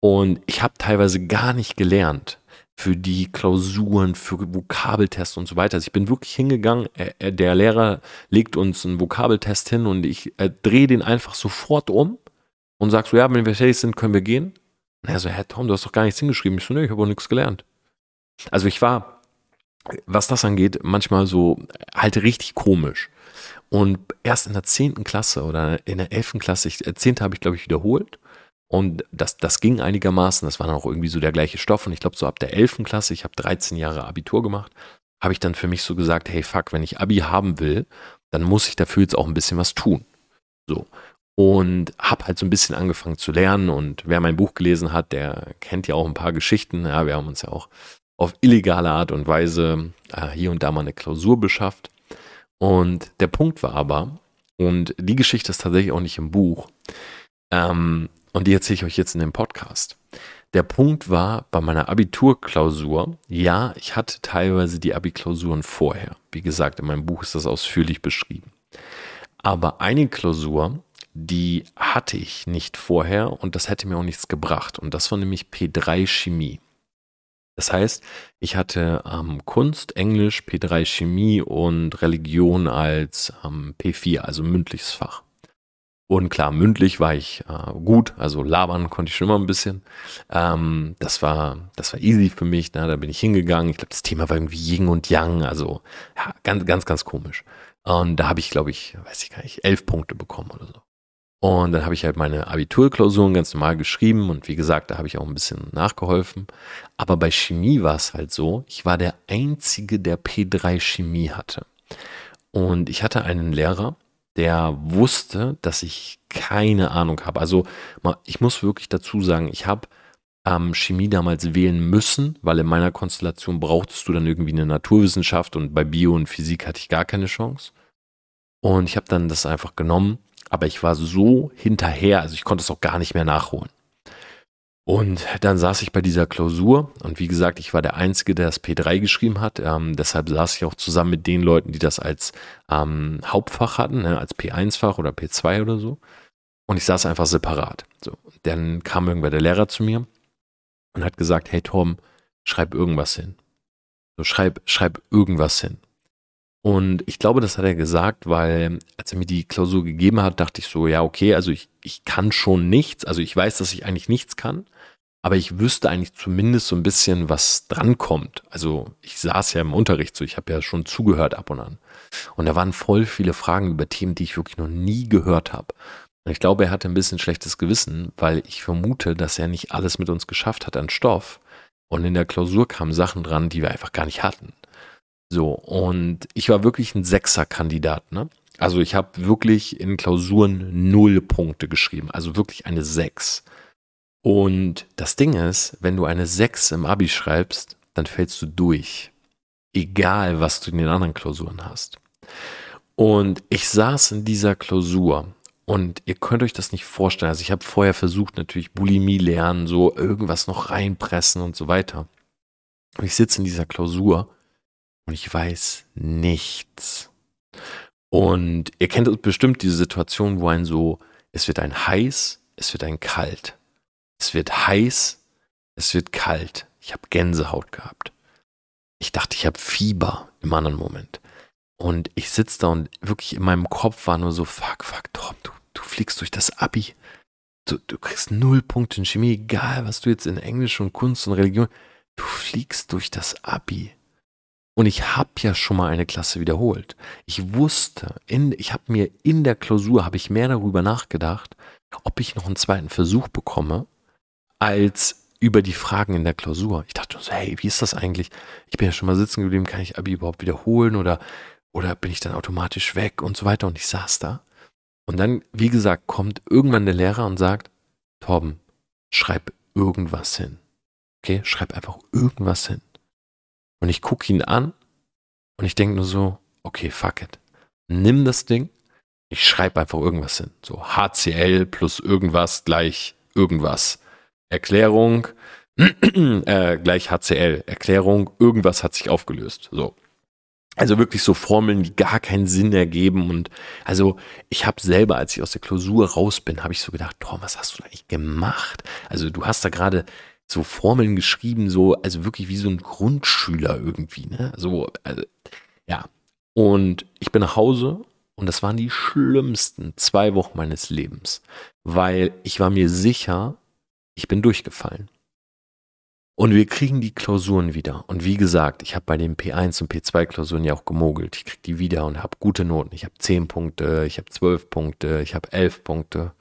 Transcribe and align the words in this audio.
Und 0.00 0.40
ich 0.46 0.62
habe 0.62 0.74
teilweise 0.76 1.24
gar 1.26 1.52
nicht 1.52 1.76
gelernt 1.76 2.38
für 2.76 2.96
die 2.96 3.30
Klausuren, 3.30 4.14
für 4.14 4.54
Vokabeltests 4.54 5.36
und 5.36 5.46
so 5.46 5.54
weiter. 5.54 5.76
Also 5.76 5.86
ich 5.86 5.92
bin 5.92 6.08
wirklich 6.08 6.34
hingegangen, 6.34 6.88
der 7.22 7.54
Lehrer 7.54 8.00
legt 8.30 8.56
uns 8.56 8.84
einen 8.84 8.98
Vokabeltest 8.98 9.68
hin 9.68 9.86
und 9.86 10.04
ich 10.04 10.32
äh, 10.38 10.50
drehe 10.62 10.86
den 10.86 11.02
einfach 11.02 11.34
sofort 11.34 11.90
um 11.90 12.18
und 12.78 12.90
sag 12.90 13.06
so, 13.06 13.18
ja, 13.18 13.32
wenn 13.32 13.44
wir 13.44 13.54
fertig 13.54 13.78
sind, 13.78 13.96
können 13.96 14.14
wir 14.14 14.22
gehen. 14.22 14.54
Und 15.02 15.10
er 15.10 15.20
so, 15.20 15.28
Herr 15.28 15.46
Tom, 15.46 15.68
du 15.68 15.74
hast 15.74 15.84
doch 15.84 15.92
gar 15.92 16.04
nichts 16.04 16.18
hingeschrieben. 16.18 16.58
Ich 16.58 16.64
so, 16.64 16.74
nee, 16.74 16.84
ich 16.84 16.90
habe 16.90 17.02
auch 17.02 17.06
nichts 17.06 17.28
gelernt. 17.28 17.64
Also 18.50 18.66
ich 18.66 18.80
war, 18.82 19.20
was 20.06 20.26
das 20.26 20.44
angeht, 20.44 20.80
manchmal 20.82 21.26
so 21.26 21.58
halt 21.94 22.18
richtig 22.18 22.54
komisch. 22.54 23.10
Und 23.68 24.00
erst 24.24 24.46
in 24.46 24.52
der 24.52 24.64
zehnten 24.64 25.04
Klasse 25.04 25.44
oder 25.44 25.86
in 25.86 25.98
der 25.98 26.12
elften 26.12 26.40
Klasse, 26.40 26.68
ich, 26.68 26.86
äh, 26.86 26.94
zehnte 26.94 27.22
habe 27.22 27.34
ich, 27.34 27.40
glaube 27.40 27.56
ich, 27.56 27.64
wiederholt. 27.64 28.18
Und 28.68 29.04
das, 29.12 29.36
das 29.36 29.60
ging 29.60 29.80
einigermaßen, 29.80 30.46
das 30.46 30.60
war 30.60 30.66
dann 30.66 30.76
auch 30.76 30.86
irgendwie 30.86 31.08
so 31.08 31.20
der 31.20 31.32
gleiche 31.32 31.58
Stoff. 31.58 31.86
Und 31.86 31.92
ich 31.92 32.00
glaube, 32.00 32.16
so 32.16 32.26
ab 32.26 32.38
der 32.38 32.54
elften 32.54 32.84
Klasse, 32.84 33.14
ich 33.14 33.24
habe 33.24 33.34
13 33.36 33.76
Jahre 33.76 34.04
Abitur 34.04 34.42
gemacht, 34.42 34.72
habe 35.22 35.32
ich 35.32 35.40
dann 35.40 35.54
für 35.54 35.68
mich 35.68 35.82
so 35.82 35.94
gesagt, 35.94 36.28
hey 36.28 36.42
fuck, 36.42 36.72
wenn 36.72 36.82
ich 36.82 37.00
Abi 37.00 37.16
haben 37.18 37.60
will, 37.60 37.86
dann 38.30 38.42
muss 38.42 38.68
ich 38.68 38.76
dafür 38.76 39.02
jetzt 39.02 39.16
auch 39.16 39.26
ein 39.26 39.34
bisschen 39.34 39.58
was 39.58 39.74
tun. 39.74 40.04
So. 40.68 40.86
Und 41.36 41.92
habe 41.98 42.26
halt 42.26 42.38
so 42.38 42.46
ein 42.46 42.50
bisschen 42.50 42.74
angefangen 42.74 43.18
zu 43.18 43.32
lernen. 43.32 43.70
Und 43.70 44.02
wer 44.06 44.20
mein 44.20 44.36
Buch 44.36 44.54
gelesen 44.54 44.92
hat, 44.92 45.12
der 45.12 45.54
kennt 45.60 45.86
ja 45.88 45.94
auch 45.94 46.06
ein 46.06 46.14
paar 46.14 46.32
Geschichten. 46.32 46.86
Ja, 46.86 47.06
wir 47.06 47.16
haben 47.16 47.28
uns 47.28 47.42
ja 47.42 47.50
auch 47.50 47.68
auf 48.20 48.34
illegale 48.40 48.90
Art 48.90 49.12
und 49.12 49.26
Weise 49.26 49.92
äh, 50.12 50.28
hier 50.28 50.50
und 50.50 50.62
da 50.62 50.70
mal 50.70 50.82
eine 50.82 50.92
Klausur 50.92 51.40
beschafft. 51.40 51.90
Und 52.58 53.12
der 53.20 53.28
Punkt 53.28 53.62
war 53.62 53.74
aber, 53.74 54.18
und 54.58 54.94
die 54.98 55.16
Geschichte 55.16 55.50
ist 55.50 55.62
tatsächlich 55.62 55.92
auch 55.92 56.00
nicht 56.00 56.18
im 56.18 56.30
Buch, 56.30 56.68
ähm, 57.50 58.08
und 58.32 58.46
die 58.46 58.52
erzähle 58.52 58.74
ich 58.74 58.84
euch 58.84 58.96
jetzt 58.96 59.14
in 59.14 59.20
dem 59.20 59.32
Podcast. 59.32 59.96
Der 60.52 60.62
Punkt 60.62 61.08
war 61.08 61.46
bei 61.50 61.60
meiner 61.60 61.88
Abiturklausur, 61.88 63.16
ja, 63.28 63.72
ich 63.76 63.96
hatte 63.96 64.18
teilweise 64.20 64.78
die 64.78 64.94
Abi-Klausuren 64.94 65.62
vorher. 65.62 66.16
Wie 66.30 66.42
gesagt, 66.42 66.80
in 66.80 66.86
meinem 66.86 67.06
Buch 67.06 67.22
ist 67.22 67.34
das 67.34 67.46
ausführlich 67.46 68.02
beschrieben. 68.02 68.52
Aber 69.42 69.80
eine 69.80 70.08
Klausur 70.08 70.80
die 71.14 71.64
hatte 71.76 72.16
ich 72.16 72.46
nicht 72.46 72.76
vorher 72.76 73.42
und 73.42 73.56
das 73.56 73.68
hätte 73.68 73.88
mir 73.88 73.96
auch 73.96 74.04
nichts 74.04 74.28
gebracht. 74.28 74.78
Und 74.78 74.94
das 74.94 75.10
war 75.10 75.18
nämlich 75.18 75.46
P3 75.52 76.06
Chemie. 76.06 76.60
Das 77.56 77.72
heißt, 77.72 78.02
ich 78.38 78.56
hatte 78.56 79.02
ähm, 79.04 79.44
Kunst, 79.44 79.96
Englisch, 79.96 80.42
P3 80.46 80.86
Chemie 80.86 81.42
und 81.42 82.00
Religion 82.00 82.68
als 82.68 83.32
ähm, 83.44 83.74
P4, 83.78 84.18
also 84.20 84.42
mündliches 84.42 84.92
Fach. 84.92 85.22
Und 86.10 86.28
klar, 86.28 86.50
mündlich 86.50 86.98
war 86.98 87.14
ich 87.14 87.44
äh, 87.48 87.72
gut, 87.72 88.14
also 88.16 88.42
labern 88.42 88.90
konnte 88.90 89.10
ich 89.10 89.16
schon 89.16 89.28
immer 89.28 89.38
ein 89.38 89.46
bisschen. 89.46 89.82
Ähm, 90.28 90.96
das 90.98 91.22
war, 91.22 91.70
das 91.76 91.92
war 91.92 92.00
easy 92.00 92.30
für 92.30 92.44
mich. 92.44 92.72
Ne? 92.72 92.88
Da 92.88 92.96
bin 92.96 93.10
ich 93.10 93.20
hingegangen. 93.20 93.70
Ich 93.70 93.76
glaube, 93.76 93.90
das 93.90 94.02
Thema 94.02 94.28
war 94.28 94.36
irgendwie 94.36 94.56
Yin 94.56 94.88
und 94.88 95.08
Yang, 95.08 95.44
also 95.44 95.82
ja, 96.16 96.34
ganz, 96.42 96.66
ganz, 96.66 96.84
ganz 96.84 97.04
komisch. 97.04 97.44
Und 97.84 98.16
da 98.16 98.28
habe 98.28 98.40
ich, 98.40 98.50
glaube 98.50 98.70
ich, 98.70 98.96
weiß 99.04 99.22
ich 99.22 99.30
gar 99.30 99.42
nicht, 99.42 99.64
elf 99.64 99.86
Punkte 99.86 100.16
bekommen 100.16 100.50
oder 100.50 100.66
so. 100.66 100.82
Und 101.42 101.72
dann 101.72 101.84
habe 101.84 101.94
ich 101.94 102.04
halt 102.04 102.18
meine 102.18 102.48
Abiturklausuren 102.48 103.32
ganz 103.32 103.54
normal 103.54 103.78
geschrieben 103.78 104.28
und 104.28 104.46
wie 104.46 104.56
gesagt, 104.56 104.90
da 104.90 104.98
habe 104.98 105.08
ich 105.08 105.16
auch 105.16 105.26
ein 105.26 105.32
bisschen 105.32 105.68
nachgeholfen. 105.72 106.46
Aber 106.98 107.16
bei 107.16 107.30
Chemie 107.30 107.80
war 107.80 107.96
es 107.96 108.12
halt 108.12 108.30
so, 108.30 108.64
ich 108.68 108.84
war 108.84 108.98
der 108.98 109.14
Einzige, 109.26 109.98
der 109.98 110.22
P3 110.22 110.78
Chemie 110.80 111.30
hatte. 111.30 111.64
Und 112.50 112.90
ich 112.90 113.02
hatte 113.02 113.24
einen 113.24 113.52
Lehrer, 113.54 113.96
der 114.36 114.76
wusste, 114.82 115.56
dass 115.62 115.82
ich 115.82 116.18
keine 116.28 116.90
Ahnung 116.90 117.22
habe. 117.24 117.40
Also 117.40 117.64
ich 118.26 118.42
muss 118.42 118.62
wirklich 118.62 118.90
dazu 118.90 119.22
sagen, 119.22 119.48
ich 119.50 119.66
habe 119.66 119.88
ähm, 120.46 120.74
Chemie 120.74 121.08
damals 121.08 121.54
wählen 121.54 121.80
müssen, 121.88 122.38
weil 122.42 122.58
in 122.58 122.66
meiner 122.66 122.92
Konstellation 122.92 123.60
brauchtest 123.60 124.06
du 124.08 124.12
dann 124.12 124.26
irgendwie 124.26 124.52
eine 124.52 124.66
Naturwissenschaft 124.66 125.56
und 125.56 125.74
bei 125.74 125.84
Bio 125.84 126.14
und 126.14 126.28
Physik 126.28 126.66
hatte 126.66 126.80
ich 126.80 126.88
gar 126.88 127.04
keine 127.06 127.26
Chance. 127.26 127.72
Und 128.62 128.84
ich 128.84 128.96
habe 128.96 129.06
dann 129.08 129.28
das 129.28 129.46
einfach 129.46 129.74
genommen, 129.74 130.18
aber 130.50 130.66
ich 130.66 130.82
war 130.82 130.94
so 130.94 131.50
hinterher, 131.54 132.20
also 132.20 132.34
ich 132.34 132.44
konnte 132.44 132.62
es 132.62 132.70
auch 132.70 132.80
gar 132.80 132.98
nicht 132.98 133.14
mehr 133.14 133.24
nachholen. 133.24 133.70
Und 134.84 135.24
dann 135.42 135.56
saß 135.56 135.82
ich 135.82 135.92
bei 135.92 136.02
dieser 136.02 136.26
Klausur 136.26 136.90
und 137.04 137.20
wie 137.20 137.28
gesagt, 137.28 137.60
ich 137.60 137.72
war 137.72 137.80
der 137.80 137.94
Einzige, 137.94 138.34
der 138.34 138.46
das 138.46 138.62
P3 138.62 138.98
geschrieben 138.98 139.40
hat. 139.40 139.60
Ähm, 139.60 139.94
deshalb 139.94 140.28
saß 140.28 140.56
ich 140.56 140.64
auch 140.64 140.74
zusammen 140.74 141.10
mit 141.10 141.28
den 141.28 141.42
Leuten, 141.42 141.70
die 141.70 141.78
das 141.78 142.00
als 142.00 142.32
ähm, 142.68 143.20
Hauptfach 143.24 143.78
hatten, 143.78 144.02
ne, 144.02 144.18
als 144.18 144.34
P1-Fach 144.36 144.98
oder 144.98 145.10
P2 145.10 145.62
oder 145.62 145.78
so. 145.78 145.98
Und 146.66 146.76
ich 146.76 146.84
saß 146.84 147.06
einfach 147.06 147.26
separat. 147.26 147.84
So. 148.04 148.16
Dann 148.42 148.82
kam 148.82 149.06
irgendwann 149.06 149.30
der 149.30 149.40
Lehrer 149.40 149.68
zu 149.68 149.84
mir 149.84 150.06
und 150.94 151.04
hat 151.04 151.16
gesagt, 151.16 151.52
hey 151.52 151.62
Tom, 151.62 151.98
schreib 152.42 152.74
irgendwas 152.74 153.14
hin. 153.14 153.36
So, 154.16 154.24
schreib, 154.24 154.60
schreib 154.64 155.00
irgendwas 155.10 155.60
hin. 155.60 155.78
Und 156.62 157.02
ich 157.06 157.18
glaube, 157.18 157.40
das 157.40 157.56
hat 157.56 157.64
er 157.64 157.74
gesagt, 157.74 158.28
weil 158.28 158.78
als 158.98 159.12
er 159.12 159.18
mir 159.18 159.26
die 159.26 159.44
Klausur 159.44 159.82
gegeben 159.82 160.20
hat, 160.20 160.40
dachte 160.40 160.60
ich 160.60 160.66
so, 160.66 160.86
ja, 160.86 161.02
okay, 161.02 161.34
also 161.34 161.50
ich, 161.50 161.68
ich 161.82 162.04
kann 162.04 162.32
schon 162.32 162.68
nichts. 162.68 163.04
Also 163.04 163.22
ich 163.22 163.34
weiß, 163.34 163.58
dass 163.58 163.72
ich 163.72 163.86
eigentlich 163.86 164.10
nichts 164.10 164.36
kann. 164.36 164.66
Aber 165.22 165.36
ich 165.36 165.58
wüsste 165.58 165.90
eigentlich 165.90 166.14
zumindest 166.14 166.66
so 166.66 166.76
ein 166.76 166.82
bisschen, 166.82 167.28
was 167.28 167.68
drankommt. 167.68 168.42
Also 168.50 168.86
ich 169.02 169.18
saß 169.18 169.52
ja 169.52 169.60
im 169.60 169.74
Unterricht 169.74 170.16
so, 170.16 170.24
ich 170.24 170.36
habe 170.36 170.52
ja 170.52 170.62
schon 170.62 170.86
zugehört 170.86 171.34
ab 171.34 171.50
und 171.50 171.60
an. 171.60 171.78
Und 172.36 172.46
da 172.46 172.54
waren 172.54 172.72
voll 172.72 173.04
viele 173.06 173.34
Fragen 173.34 173.70
über 173.70 173.88
Themen, 173.88 174.14
die 174.14 174.24
ich 174.24 174.36
wirklich 174.36 174.56
noch 174.56 174.68
nie 174.68 175.08
gehört 175.08 175.52
habe. 175.52 175.74
Und 176.24 176.32
ich 176.32 176.40
glaube, 176.40 176.64
er 176.64 176.70
hatte 176.70 176.88
ein 176.88 176.94
bisschen 176.94 177.18
schlechtes 177.18 177.58
Gewissen, 177.58 178.12
weil 178.16 178.42
ich 178.46 178.62
vermute, 178.62 179.14
dass 179.14 179.38
er 179.38 179.48
nicht 179.48 179.72
alles 179.72 179.98
mit 179.98 180.08
uns 180.08 180.26
geschafft 180.26 180.66
hat 180.66 180.76
an 180.76 180.90
Stoff. 180.90 181.40
Und 181.88 182.04
in 182.04 182.14
der 182.14 182.24
Klausur 182.24 182.68
kamen 182.68 182.92
Sachen 182.92 183.22
dran, 183.22 183.48
die 183.48 183.62
wir 183.62 183.70
einfach 183.70 183.92
gar 183.92 184.06
nicht 184.06 184.22
hatten. 184.22 184.52
So, 185.32 185.52
und 185.52 186.28
ich 186.34 186.48
war 186.48 186.64
wirklich 186.64 186.94
ein 186.94 187.04
Sechser-Kandidat, 187.04 188.10
ne? 188.12 188.28
Also 188.58 188.80
ich 188.80 188.94
habe 188.94 189.26
wirklich 189.26 189.80
in 189.80 189.96
Klausuren 189.96 190.90
null 190.90 191.22
Punkte 191.22 191.66
geschrieben, 191.66 192.10
also 192.10 192.36
wirklich 192.36 192.66
eine 192.66 192.84
Sechs. 192.84 193.44
Und 194.22 194.86
das 194.96 195.16
Ding 195.16 195.32
ist, 195.32 195.78
wenn 195.80 195.96
du 195.96 196.04
eine 196.04 196.26
6 196.26 196.72
im 196.72 196.84
Abi 196.84 197.08
schreibst, 197.08 197.78
dann 197.94 198.04
fällst 198.04 198.42
du 198.42 198.46
durch. 198.46 199.12
Egal, 199.72 200.40
was 200.40 200.60
du 200.60 200.72
in 200.72 200.78
den 200.78 200.88
anderen 200.88 201.14
Klausuren 201.14 201.64
hast. 201.64 201.96
Und 202.96 203.42
ich 203.48 203.68
saß 203.68 204.12
in 204.12 204.24
dieser 204.26 204.56
Klausur 204.56 205.28
und 205.64 206.02
ihr 206.04 206.16
könnt 206.16 206.42
euch 206.42 206.52
das 206.52 206.72
nicht 206.72 206.84
vorstellen. 206.84 207.30
Also 207.30 207.40
ich 207.40 207.50
habe 207.50 207.64
vorher 207.64 207.94
versucht, 207.94 208.36
natürlich 208.36 208.72
Bulimie 208.72 209.16
lernen, 209.16 209.66
so 209.66 209.96
irgendwas 209.96 210.48
noch 210.48 210.68
reinpressen 210.68 211.40
und 211.40 211.56
so 211.56 211.66
weiter. 211.66 212.08
Und 212.98 213.04
ich 213.04 213.14
sitze 213.14 213.38
in 213.38 213.44
dieser 213.44 213.64
Klausur 213.64 214.28
und 215.06 215.14
ich 215.14 215.32
weiß 215.32 215.86
nichts. 215.94 217.10
Und 218.10 218.72
ihr 218.78 218.88
kennt 218.88 219.22
bestimmt 219.22 219.62
diese 219.62 219.76
Situation, 219.76 220.40
wo 220.40 220.48
ein 220.48 220.64
so, 220.64 220.98
es 221.32 221.48
wird 221.48 221.58
ein 221.60 221.86
heiß, 221.86 222.40
es 222.56 222.72
wird 222.72 222.84
ein 222.84 223.00
kalt. 223.00 223.56
Es 224.18 224.34
wird 224.34 224.66
heiß, 224.66 225.24
es 225.76 225.94
wird 225.94 226.12
kalt. 226.12 226.66
Ich 226.80 226.92
habe 226.92 227.02
Gänsehaut 227.08 227.72
gehabt. 227.72 228.12
Ich 228.98 229.12
dachte, 229.12 229.36
ich 229.36 229.46
habe 229.46 229.58
Fieber 229.58 230.28
im 230.42 230.52
anderen 230.52 230.76
Moment. 230.76 231.20
Und 231.76 232.10
ich 232.14 232.30
sitze 232.30 232.58
da 232.58 232.66
und 232.68 232.90
wirklich 233.00 233.34
in 233.34 233.42
meinem 233.42 233.68
Kopf 233.70 234.06
war 234.06 234.18
nur 234.18 234.32
so, 234.32 234.44
fuck, 234.44 234.84
fuck, 234.84 235.04
Tom, 235.14 235.34
du, 235.42 235.50
du 235.72 235.82
fliegst 235.82 236.20
durch 236.20 236.30
das 236.30 236.58
Abi. 236.58 236.94
Du, 237.64 237.78
du 237.86 237.96
kriegst 237.96 238.30
null 238.30 238.60
Punkte 238.60 238.98
in 238.98 239.06
Chemie, 239.06 239.32
egal 239.32 239.86
was 239.86 240.00
du 240.02 240.10
jetzt 240.10 240.26
in 240.26 240.36
Englisch 240.36 240.80
und 240.80 240.92
Kunst 240.92 241.26
und 241.26 241.34
Religion, 241.34 241.68
du 242.16 242.24
fliegst 242.24 242.92
durch 242.92 243.10
das 243.10 243.42
Abi. 243.44 243.94
Und 244.74 244.86
ich 244.86 245.16
habe 245.16 245.30
ja 245.40 245.54
schon 245.54 245.76
mal 245.76 245.90
eine 245.90 246.06
Klasse 246.06 246.40
wiederholt. 246.40 246.96
Ich 247.26 247.54
wusste, 247.54 248.16
in, 248.26 248.52
ich 248.52 248.72
habe 248.72 248.84
mir 248.86 249.10
in 249.22 249.44
der 249.44 249.54
Klausur, 249.54 250.04
habe 250.04 250.16
ich 250.16 250.30
mehr 250.30 250.48
darüber 250.48 250.82
nachgedacht, 250.82 251.56
ob 252.04 252.20
ich 252.20 252.34
noch 252.34 252.46
einen 252.46 252.56
zweiten 252.56 252.88
Versuch 252.88 253.28
bekomme 253.28 253.86
als 254.58 255.26
über 255.40 255.62
die 255.62 255.72
Fragen 255.72 256.14
in 256.14 256.24
der 256.24 256.34
Klausur. 256.34 256.84
Ich 256.86 256.94
dachte 256.94 257.18
so, 257.20 257.32
hey, 257.32 257.56
wie 257.58 257.66
ist 257.66 257.82
das 257.82 257.94
eigentlich? 257.94 258.30
Ich 258.68 258.76
bin 258.76 258.86
ja 258.86 258.92
schon 258.92 259.06
mal 259.06 259.16
sitzen 259.16 259.42
geblieben, 259.42 259.64
kann 259.64 259.80
ich 259.80 259.98
Abi 259.98 260.12
überhaupt 260.12 260.42
wiederholen 260.42 260.96
oder, 260.96 261.18
oder 261.72 261.94
bin 261.94 262.12
ich 262.12 262.20
dann 262.20 262.34
automatisch 262.34 262.94
weg 262.94 263.22
und 263.22 263.36
so 263.36 263.46
weiter? 263.46 263.66
Und 263.66 263.78
ich 263.78 263.86
saß 263.86 264.18
da. 264.18 264.42
Und 265.06 265.18
dann, 265.18 265.42
wie 265.52 265.70
gesagt, 265.70 266.06
kommt 266.06 266.42
irgendwann 266.48 266.84
der 266.84 266.94
Lehrer 266.94 267.26
und 267.26 267.38
sagt, 267.38 267.70
Torben, 268.20 268.60
schreib 269.10 269.52
irgendwas 269.74 270.36
hin. 270.36 270.58
Okay, 271.22 271.40
schreib 271.42 271.74
einfach 271.74 271.98
irgendwas 272.12 272.68
hin. 272.68 272.82
Und 273.80 273.88
ich 273.88 274.02
gucke 274.02 274.32
ihn 274.32 274.42
an 274.42 274.72
und 275.58 275.66
ich 275.66 275.74
denke 275.74 275.96
nur 275.96 276.04
so, 276.04 276.38
okay, 276.62 276.90
fuck 276.90 277.22
it. 277.22 277.38
Nimm 277.88 278.24
das 278.24 278.44
Ding, 278.44 278.68
ich 279.30 279.46
schreibe 279.46 279.80
einfach 279.80 279.98
irgendwas 279.98 280.36
hin. 280.36 280.50
So 280.62 280.84
HCl 280.84 281.66
plus 281.66 281.98
irgendwas 281.98 282.64
gleich 282.64 283.14
irgendwas. 283.34 284.00
Erklärung, 284.48 285.28
äh, 285.76 286.78
gleich 286.78 287.10
HCL, 287.10 287.64
Erklärung, 287.66 288.30
irgendwas 288.38 288.84
hat 288.84 288.94
sich 288.94 289.08
aufgelöst. 289.08 289.68
So. 289.72 289.94
Also 290.76 290.98
wirklich 290.98 291.22
so 291.22 291.34
Formeln, 291.34 291.82
die 291.82 291.94
gar 291.94 292.20
keinen 292.20 292.46
Sinn 292.46 292.72
ergeben. 292.72 293.30
Und 293.30 293.50
also 293.84 294.16
ich 294.48 294.66
habe 294.66 294.80
selber, 294.80 295.16
als 295.16 295.36
ich 295.36 295.42
aus 295.42 295.52
der 295.52 295.60
Klausur 295.60 296.08
raus 296.10 296.40
bin, 296.40 296.62
habe 296.62 296.72
ich 296.72 296.80
so 296.80 296.92
gedacht, 296.92 297.16
Tom, 297.20 297.38
was 297.42 297.58
hast 297.58 297.78
du 297.78 297.84
eigentlich 297.84 298.08
gemacht? 298.08 298.82
Also 299.08 299.30
du 299.30 299.44
hast 299.44 299.64
da 299.64 299.68
gerade 299.68 300.04
so 300.50 300.62
Formeln 300.62 301.16
geschrieben, 301.16 301.70
so, 301.70 301.94
also 301.94 302.24
wirklich 302.24 302.48
wie 302.48 302.56
so 302.56 302.68
ein 302.68 302.78
Grundschüler 302.78 303.78
irgendwie, 303.78 304.26
ne? 304.26 304.52
So, 304.56 304.88
also, 305.02 305.22
ja. 305.88 306.06
Und 306.54 307.06
ich 307.20 307.30
bin 307.30 307.40
nach 307.40 307.56
Hause 307.56 308.04
und 308.34 308.46
das 308.46 308.62
waren 308.62 308.76
die 308.76 308.90
schlimmsten 308.90 309.92
zwei 309.96 310.34
Wochen 310.34 310.56
meines 310.56 310.90
Lebens, 310.90 311.42
weil 311.84 312.32
ich 312.42 312.58
war 312.58 312.70
mir 312.70 312.88
sicher, 312.88 313.56
ich 314.14 314.28
bin 314.28 314.42
durchgefallen. 314.42 315.08
Und 316.40 316.54
wir 316.54 316.64
kriegen 316.64 317.02
die 317.02 317.14
Klausuren 317.14 317.74
wieder. 317.74 318.04
Und 318.06 318.24
wie 318.24 318.38
gesagt, 318.38 318.82
ich 318.82 318.94
habe 318.94 319.04
bei 319.04 319.18
den 319.18 319.36
P1 319.36 319.82
und 319.82 319.92
P2 319.92 320.24
Klausuren 320.24 320.64
ja 320.64 320.72
auch 320.72 320.86
gemogelt. 320.86 321.36
Ich 321.36 321.44
kriege 321.44 321.60
die 321.62 321.78
wieder 321.78 322.06
und 322.06 322.22
habe 322.22 322.38
gute 322.40 322.64
Noten. 322.64 322.94
Ich 322.94 323.04
habe 323.04 323.12
10 323.18 323.46
Punkte, 323.46 324.04
ich 324.06 324.16
habe 324.16 324.30
12 324.30 324.70
Punkte, 324.70 325.20
ich 325.22 325.34
habe 325.34 325.52
11 325.52 325.84
Punkte. 325.84 326.32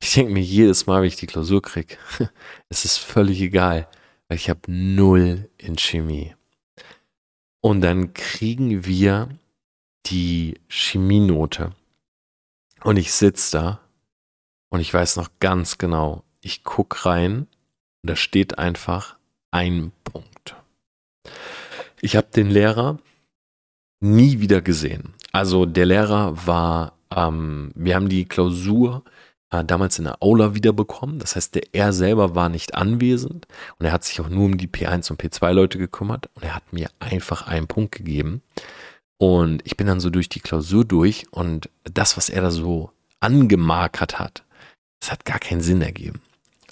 Ich 0.00 0.14
denke 0.14 0.32
mir 0.32 0.42
jedes 0.42 0.86
Mal, 0.86 1.00
wenn 1.00 1.08
ich 1.08 1.16
die 1.16 1.26
Klausur 1.26 1.62
kriege, 1.62 1.96
es 2.68 2.84
ist 2.84 2.98
völlig 2.98 3.40
egal, 3.40 3.88
weil 4.28 4.36
ich 4.36 4.50
habe 4.50 4.60
null 4.66 5.48
in 5.58 5.76
Chemie. 5.76 6.34
Und 7.60 7.80
dann 7.80 8.14
kriegen 8.14 8.84
wir 8.84 9.28
die 10.06 10.60
Chemienote. 10.68 11.72
Und 12.82 12.96
ich 12.96 13.12
sitze 13.12 13.56
da 13.56 13.80
und 14.68 14.80
ich 14.80 14.92
weiß 14.92 15.16
noch 15.16 15.30
ganz 15.40 15.78
genau, 15.78 16.22
ich 16.40 16.62
gucke 16.62 17.06
rein 17.06 17.48
und 18.02 18.10
da 18.10 18.16
steht 18.16 18.58
einfach 18.58 19.16
ein 19.50 19.90
Punkt. 20.04 20.54
Ich 22.00 22.14
habe 22.14 22.28
den 22.28 22.50
Lehrer 22.50 22.98
nie 24.00 24.40
wieder 24.40 24.60
gesehen. 24.60 25.14
Also 25.32 25.66
der 25.66 25.86
Lehrer 25.86 26.46
war, 26.46 26.92
ähm, 27.10 27.72
wir 27.74 27.94
haben 27.94 28.08
die 28.08 28.26
Klausur 28.26 29.02
äh, 29.50 29.64
damals 29.64 29.98
in 29.98 30.04
der 30.04 30.22
Aula 30.22 30.54
wiederbekommen. 30.54 31.18
Das 31.18 31.36
heißt, 31.36 31.54
der, 31.54 31.62
er 31.72 31.92
selber 31.92 32.34
war 32.34 32.48
nicht 32.48 32.74
anwesend 32.74 33.46
und 33.78 33.86
er 33.86 33.92
hat 33.92 34.04
sich 34.04 34.20
auch 34.20 34.28
nur 34.28 34.46
um 34.46 34.58
die 34.58 34.68
P1 34.68 35.10
und 35.10 35.22
P2 35.22 35.52
Leute 35.52 35.78
gekümmert 35.78 36.28
und 36.34 36.42
er 36.44 36.54
hat 36.54 36.72
mir 36.72 36.88
einfach 36.98 37.46
einen 37.46 37.66
Punkt 37.66 37.92
gegeben. 37.92 38.42
Und 39.18 39.62
ich 39.64 39.76
bin 39.76 39.86
dann 39.86 40.00
so 40.00 40.10
durch 40.10 40.28
die 40.28 40.40
Klausur 40.40 40.84
durch 40.84 41.26
und 41.30 41.70
das, 41.84 42.16
was 42.16 42.28
er 42.28 42.42
da 42.42 42.50
so 42.50 42.90
angemarkert 43.20 44.18
hat, 44.18 44.44
das 45.00 45.10
hat 45.10 45.24
gar 45.24 45.38
keinen 45.38 45.62
Sinn 45.62 45.80
ergeben. 45.80 46.20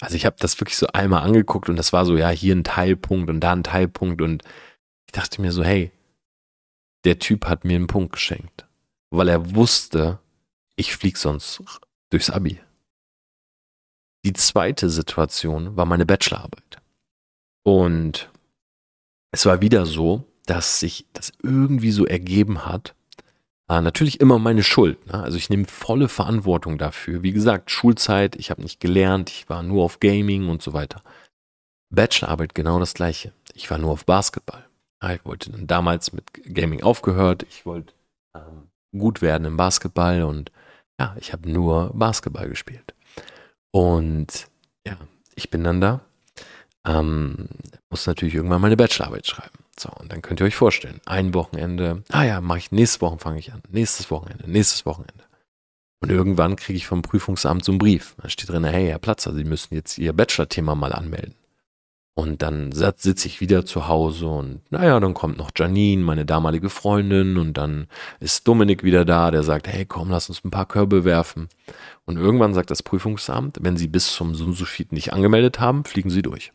Also 0.01 0.15
ich 0.15 0.25
habe 0.25 0.35
das 0.39 0.59
wirklich 0.59 0.77
so 0.77 0.87
einmal 0.87 1.23
angeguckt 1.23 1.69
und 1.69 1.77
das 1.77 1.93
war 1.93 2.05
so, 2.05 2.17
ja, 2.17 2.29
hier 2.29 2.55
ein 2.55 2.63
Teilpunkt 2.63 3.29
und 3.29 3.39
da 3.39 3.53
ein 3.53 3.63
Teilpunkt 3.63 4.21
und 4.21 4.43
ich 5.07 5.13
dachte 5.13 5.41
mir 5.41 5.51
so, 5.51 5.63
hey, 5.63 5.91
der 7.05 7.19
Typ 7.19 7.45
hat 7.45 7.63
mir 7.63 7.75
einen 7.75 7.87
Punkt 7.87 8.13
geschenkt, 8.13 8.65
weil 9.09 9.29
er 9.29 9.55
wusste, 9.55 10.19
ich 10.75 10.95
flieg 10.95 11.17
sonst 11.17 11.63
durchs 12.09 12.29
Abi. 12.29 12.59
Die 14.25 14.33
zweite 14.33 14.89
Situation 14.89 15.77
war 15.77 15.85
meine 15.85 16.07
Bachelorarbeit. 16.07 16.81
Und 17.63 18.27
es 19.31 19.45
war 19.45 19.61
wieder 19.61 19.85
so, 19.85 20.23
dass 20.47 20.79
sich 20.79 21.05
das 21.13 21.31
irgendwie 21.43 21.91
so 21.91 22.07
ergeben 22.07 22.65
hat. 22.65 22.95
Äh, 23.69 23.81
natürlich 23.81 24.19
immer 24.19 24.39
meine 24.39 24.63
Schuld. 24.63 25.05
Ne? 25.05 25.13
Also 25.13 25.37
ich 25.37 25.51
nehme 25.51 25.65
volle 25.65 26.09
Verantwortung 26.09 26.79
dafür. 26.79 27.21
Wie 27.21 27.33
gesagt, 27.33 27.69
Schulzeit, 27.69 28.35
ich 28.35 28.49
habe 28.49 28.63
nicht 28.63 28.79
gelernt, 28.79 29.29
ich 29.29 29.47
war 29.47 29.61
nur 29.61 29.83
auf 29.83 29.99
Gaming 29.99 30.49
und 30.49 30.63
so 30.63 30.73
weiter. 30.73 31.03
Bachelorarbeit 31.93 32.55
genau 32.55 32.79
das 32.79 32.95
gleiche. 32.95 33.31
Ich 33.53 33.69
war 33.69 33.77
nur 33.77 33.91
auf 33.91 34.05
Basketball. 34.05 34.65
Ich 35.13 35.23
wollte 35.23 35.51
dann 35.51 35.67
damals 35.67 36.13
mit 36.13 36.33
Gaming 36.51 36.81
aufgehört. 36.81 37.45
Ich 37.47 37.67
wollte 37.67 37.93
ähm, 38.35 38.69
gut 38.97 39.21
werden 39.21 39.45
im 39.45 39.55
Basketball 39.55 40.23
und 40.23 40.51
ja, 40.99 41.15
ich 41.19 41.31
habe 41.31 41.47
nur 41.47 41.91
Basketball 41.93 42.49
gespielt. 42.49 42.94
Und 43.75 44.47
ja, 44.87 44.95
ich 45.35 45.49
bin 45.49 45.65
dann 45.65 45.81
da, 45.81 45.99
ähm, 46.87 47.49
muss 47.89 48.07
natürlich 48.07 48.33
irgendwann 48.33 48.61
meine 48.61 48.77
Bachelorarbeit 48.77 49.27
schreiben. 49.27 49.65
So, 49.77 49.89
und 49.99 50.09
dann 50.13 50.21
könnt 50.21 50.39
ihr 50.39 50.45
euch 50.45 50.55
vorstellen, 50.55 51.01
ein 51.03 51.33
Wochenende, 51.33 52.01
ah 52.09 52.23
ja, 52.23 52.39
mache 52.39 52.59
ich, 52.59 52.71
nächste 52.71 53.01
Woche 53.01 53.19
fange 53.19 53.39
ich 53.39 53.51
an, 53.51 53.61
nächstes 53.67 54.09
Wochenende, 54.09 54.49
nächstes 54.49 54.85
Wochenende. 54.85 55.25
Und 55.99 56.09
irgendwann 56.09 56.55
kriege 56.55 56.77
ich 56.77 56.87
vom 56.87 57.01
Prüfungsamt 57.01 57.65
so 57.65 57.73
einen 57.73 57.79
Brief. 57.79 58.15
Da 58.21 58.29
steht 58.29 58.47
drin, 58.47 58.63
hey, 58.63 58.87
Herr 58.87 58.99
Platzer, 58.99 59.33
Sie 59.33 59.43
müssen 59.43 59.73
jetzt 59.73 59.97
Ihr 59.97 60.13
Bachelor-Thema 60.13 60.73
mal 60.75 60.93
anmelden. 60.93 61.35
Und 62.17 62.41
dann 62.41 62.71
sitze 62.71 63.27
ich 63.27 63.41
wieder 63.41 63.65
zu 63.65 63.89
Hause 63.89 64.27
und 64.27 64.61
naja, 64.71 64.97
dann 65.01 65.13
kommt 65.13 65.37
noch 65.37 65.51
Janine, 65.53 66.01
meine 66.01 66.25
damalige 66.25 66.69
Freundin, 66.69 67.37
und 67.37 67.55
dann 67.55 67.87
ist 68.21 68.47
Dominik 68.47 68.85
wieder 68.85 69.03
da, 69.03 69.31
der 69.31 69.43
sagt, 69.43 69.67
hey 69.67 69.85
komm, 69.85 70.11
lass 70.11 70.29
uns 70.29 70.43
ein 70.45 70.49
paar 70.49 70.65
Körbe 70.65 71.03
werfen. 71.03 71.49
Und 72.05 72.15
irgendwann 72.15 72.53
sagt 72.53 72.71
das 72.71 72.83
Prüfungsamt, 72.83 73.57
wenn 73.59 73.75
Sie 73.75 73.89
bis 73.89 74.13
zum 74.13 74.33
Sunsufit 74.33 74.93
nicht 74.93 75.11
angemeldet 75.11 75.59
haben, 75.59 75.83
fliegen 75.83 76.09
Sie 76.09 76.21
durch. 76.21 76.53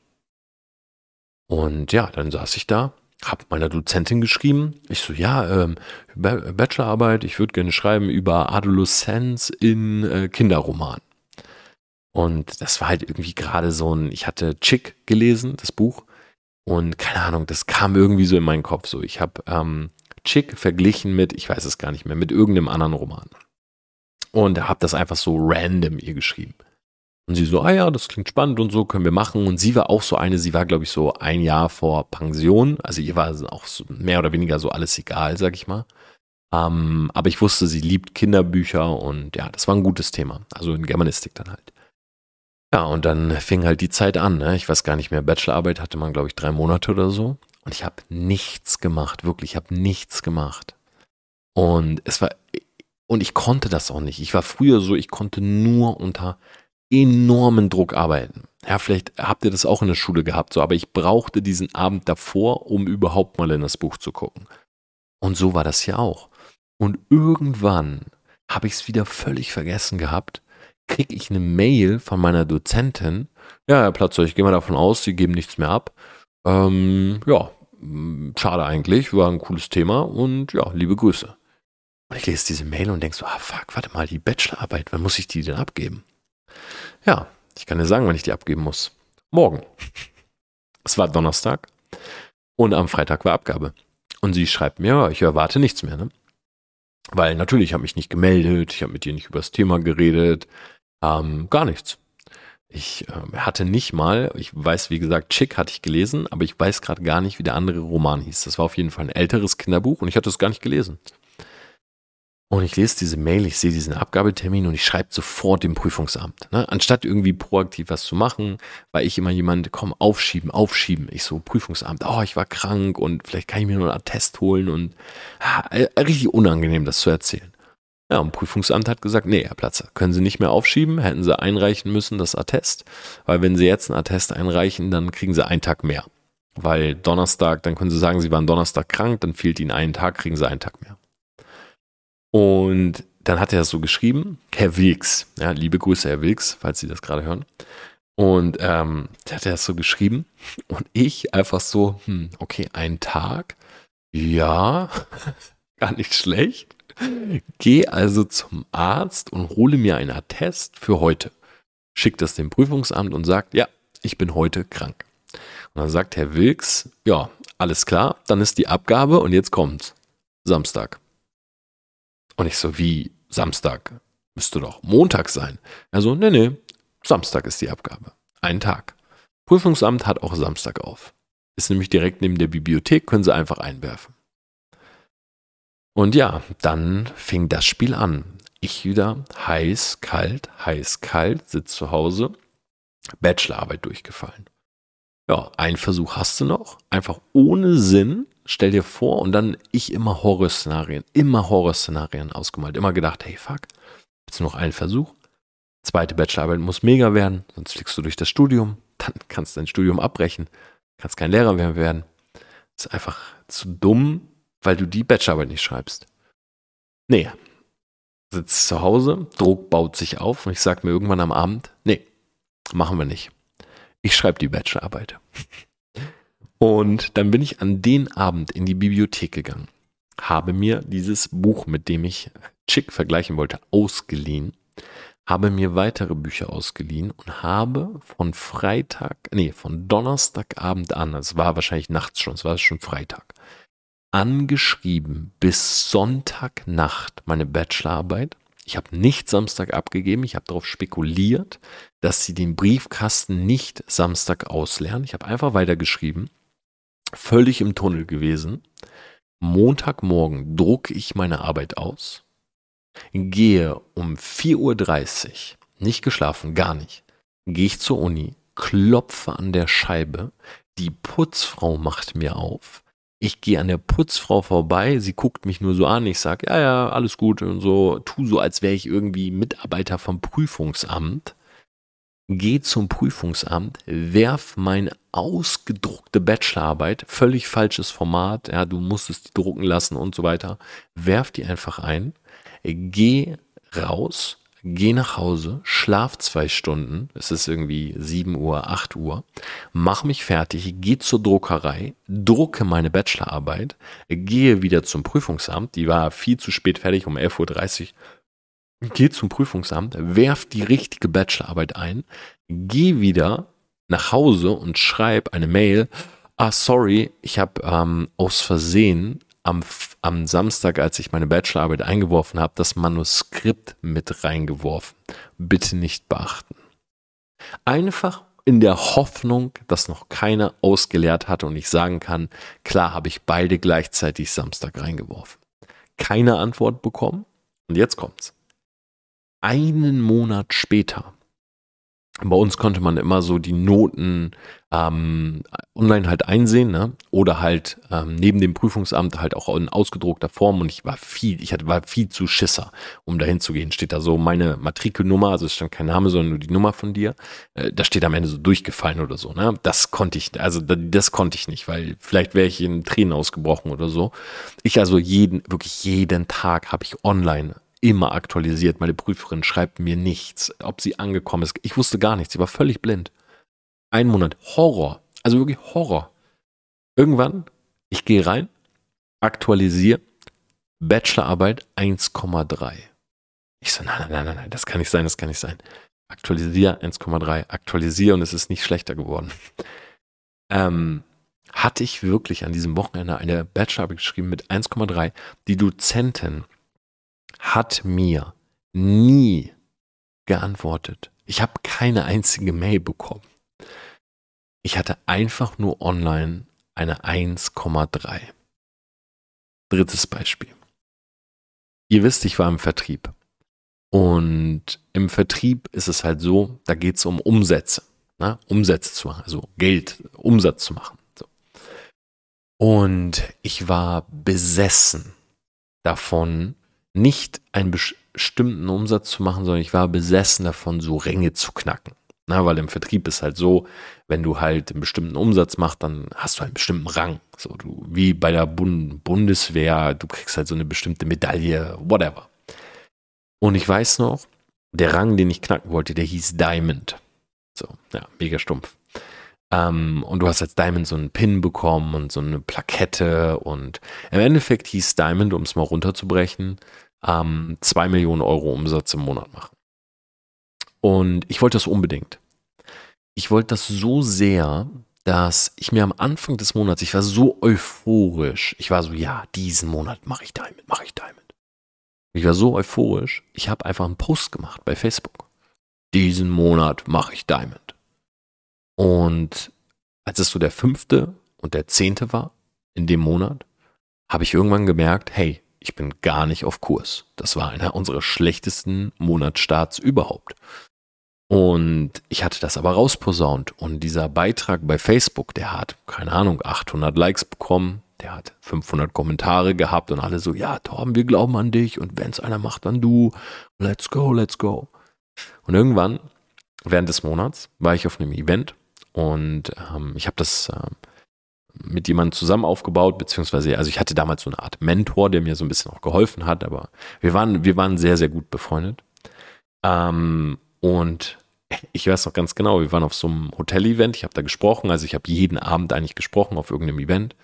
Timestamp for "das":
12.61-12.81, 15.57-15.73, 17.47-17.67, 24.81-24.95, 27.91-28.09, 39.49-39.69, 53.69-53.91, 59.51-59.67, 63.63-63.77, 65.65-65.87, 99.39-99.51, 108.45-108.59, 126.85-126.99, 132.19-132.35, 143.61-143.71, 146.89-147.03, 149.47-149.65, 162.23-162.35, 187.51-187.67, 208.17-208.31, 322.57-322.77, 359.63-359.91, 360.61-360.79, 360.81-361.11, 384.51-384.65, 385.05-385.17, 461.57-461.67, 463.49-463.67, 487.17-487.37, 492.41-492.57, 510.17-510.49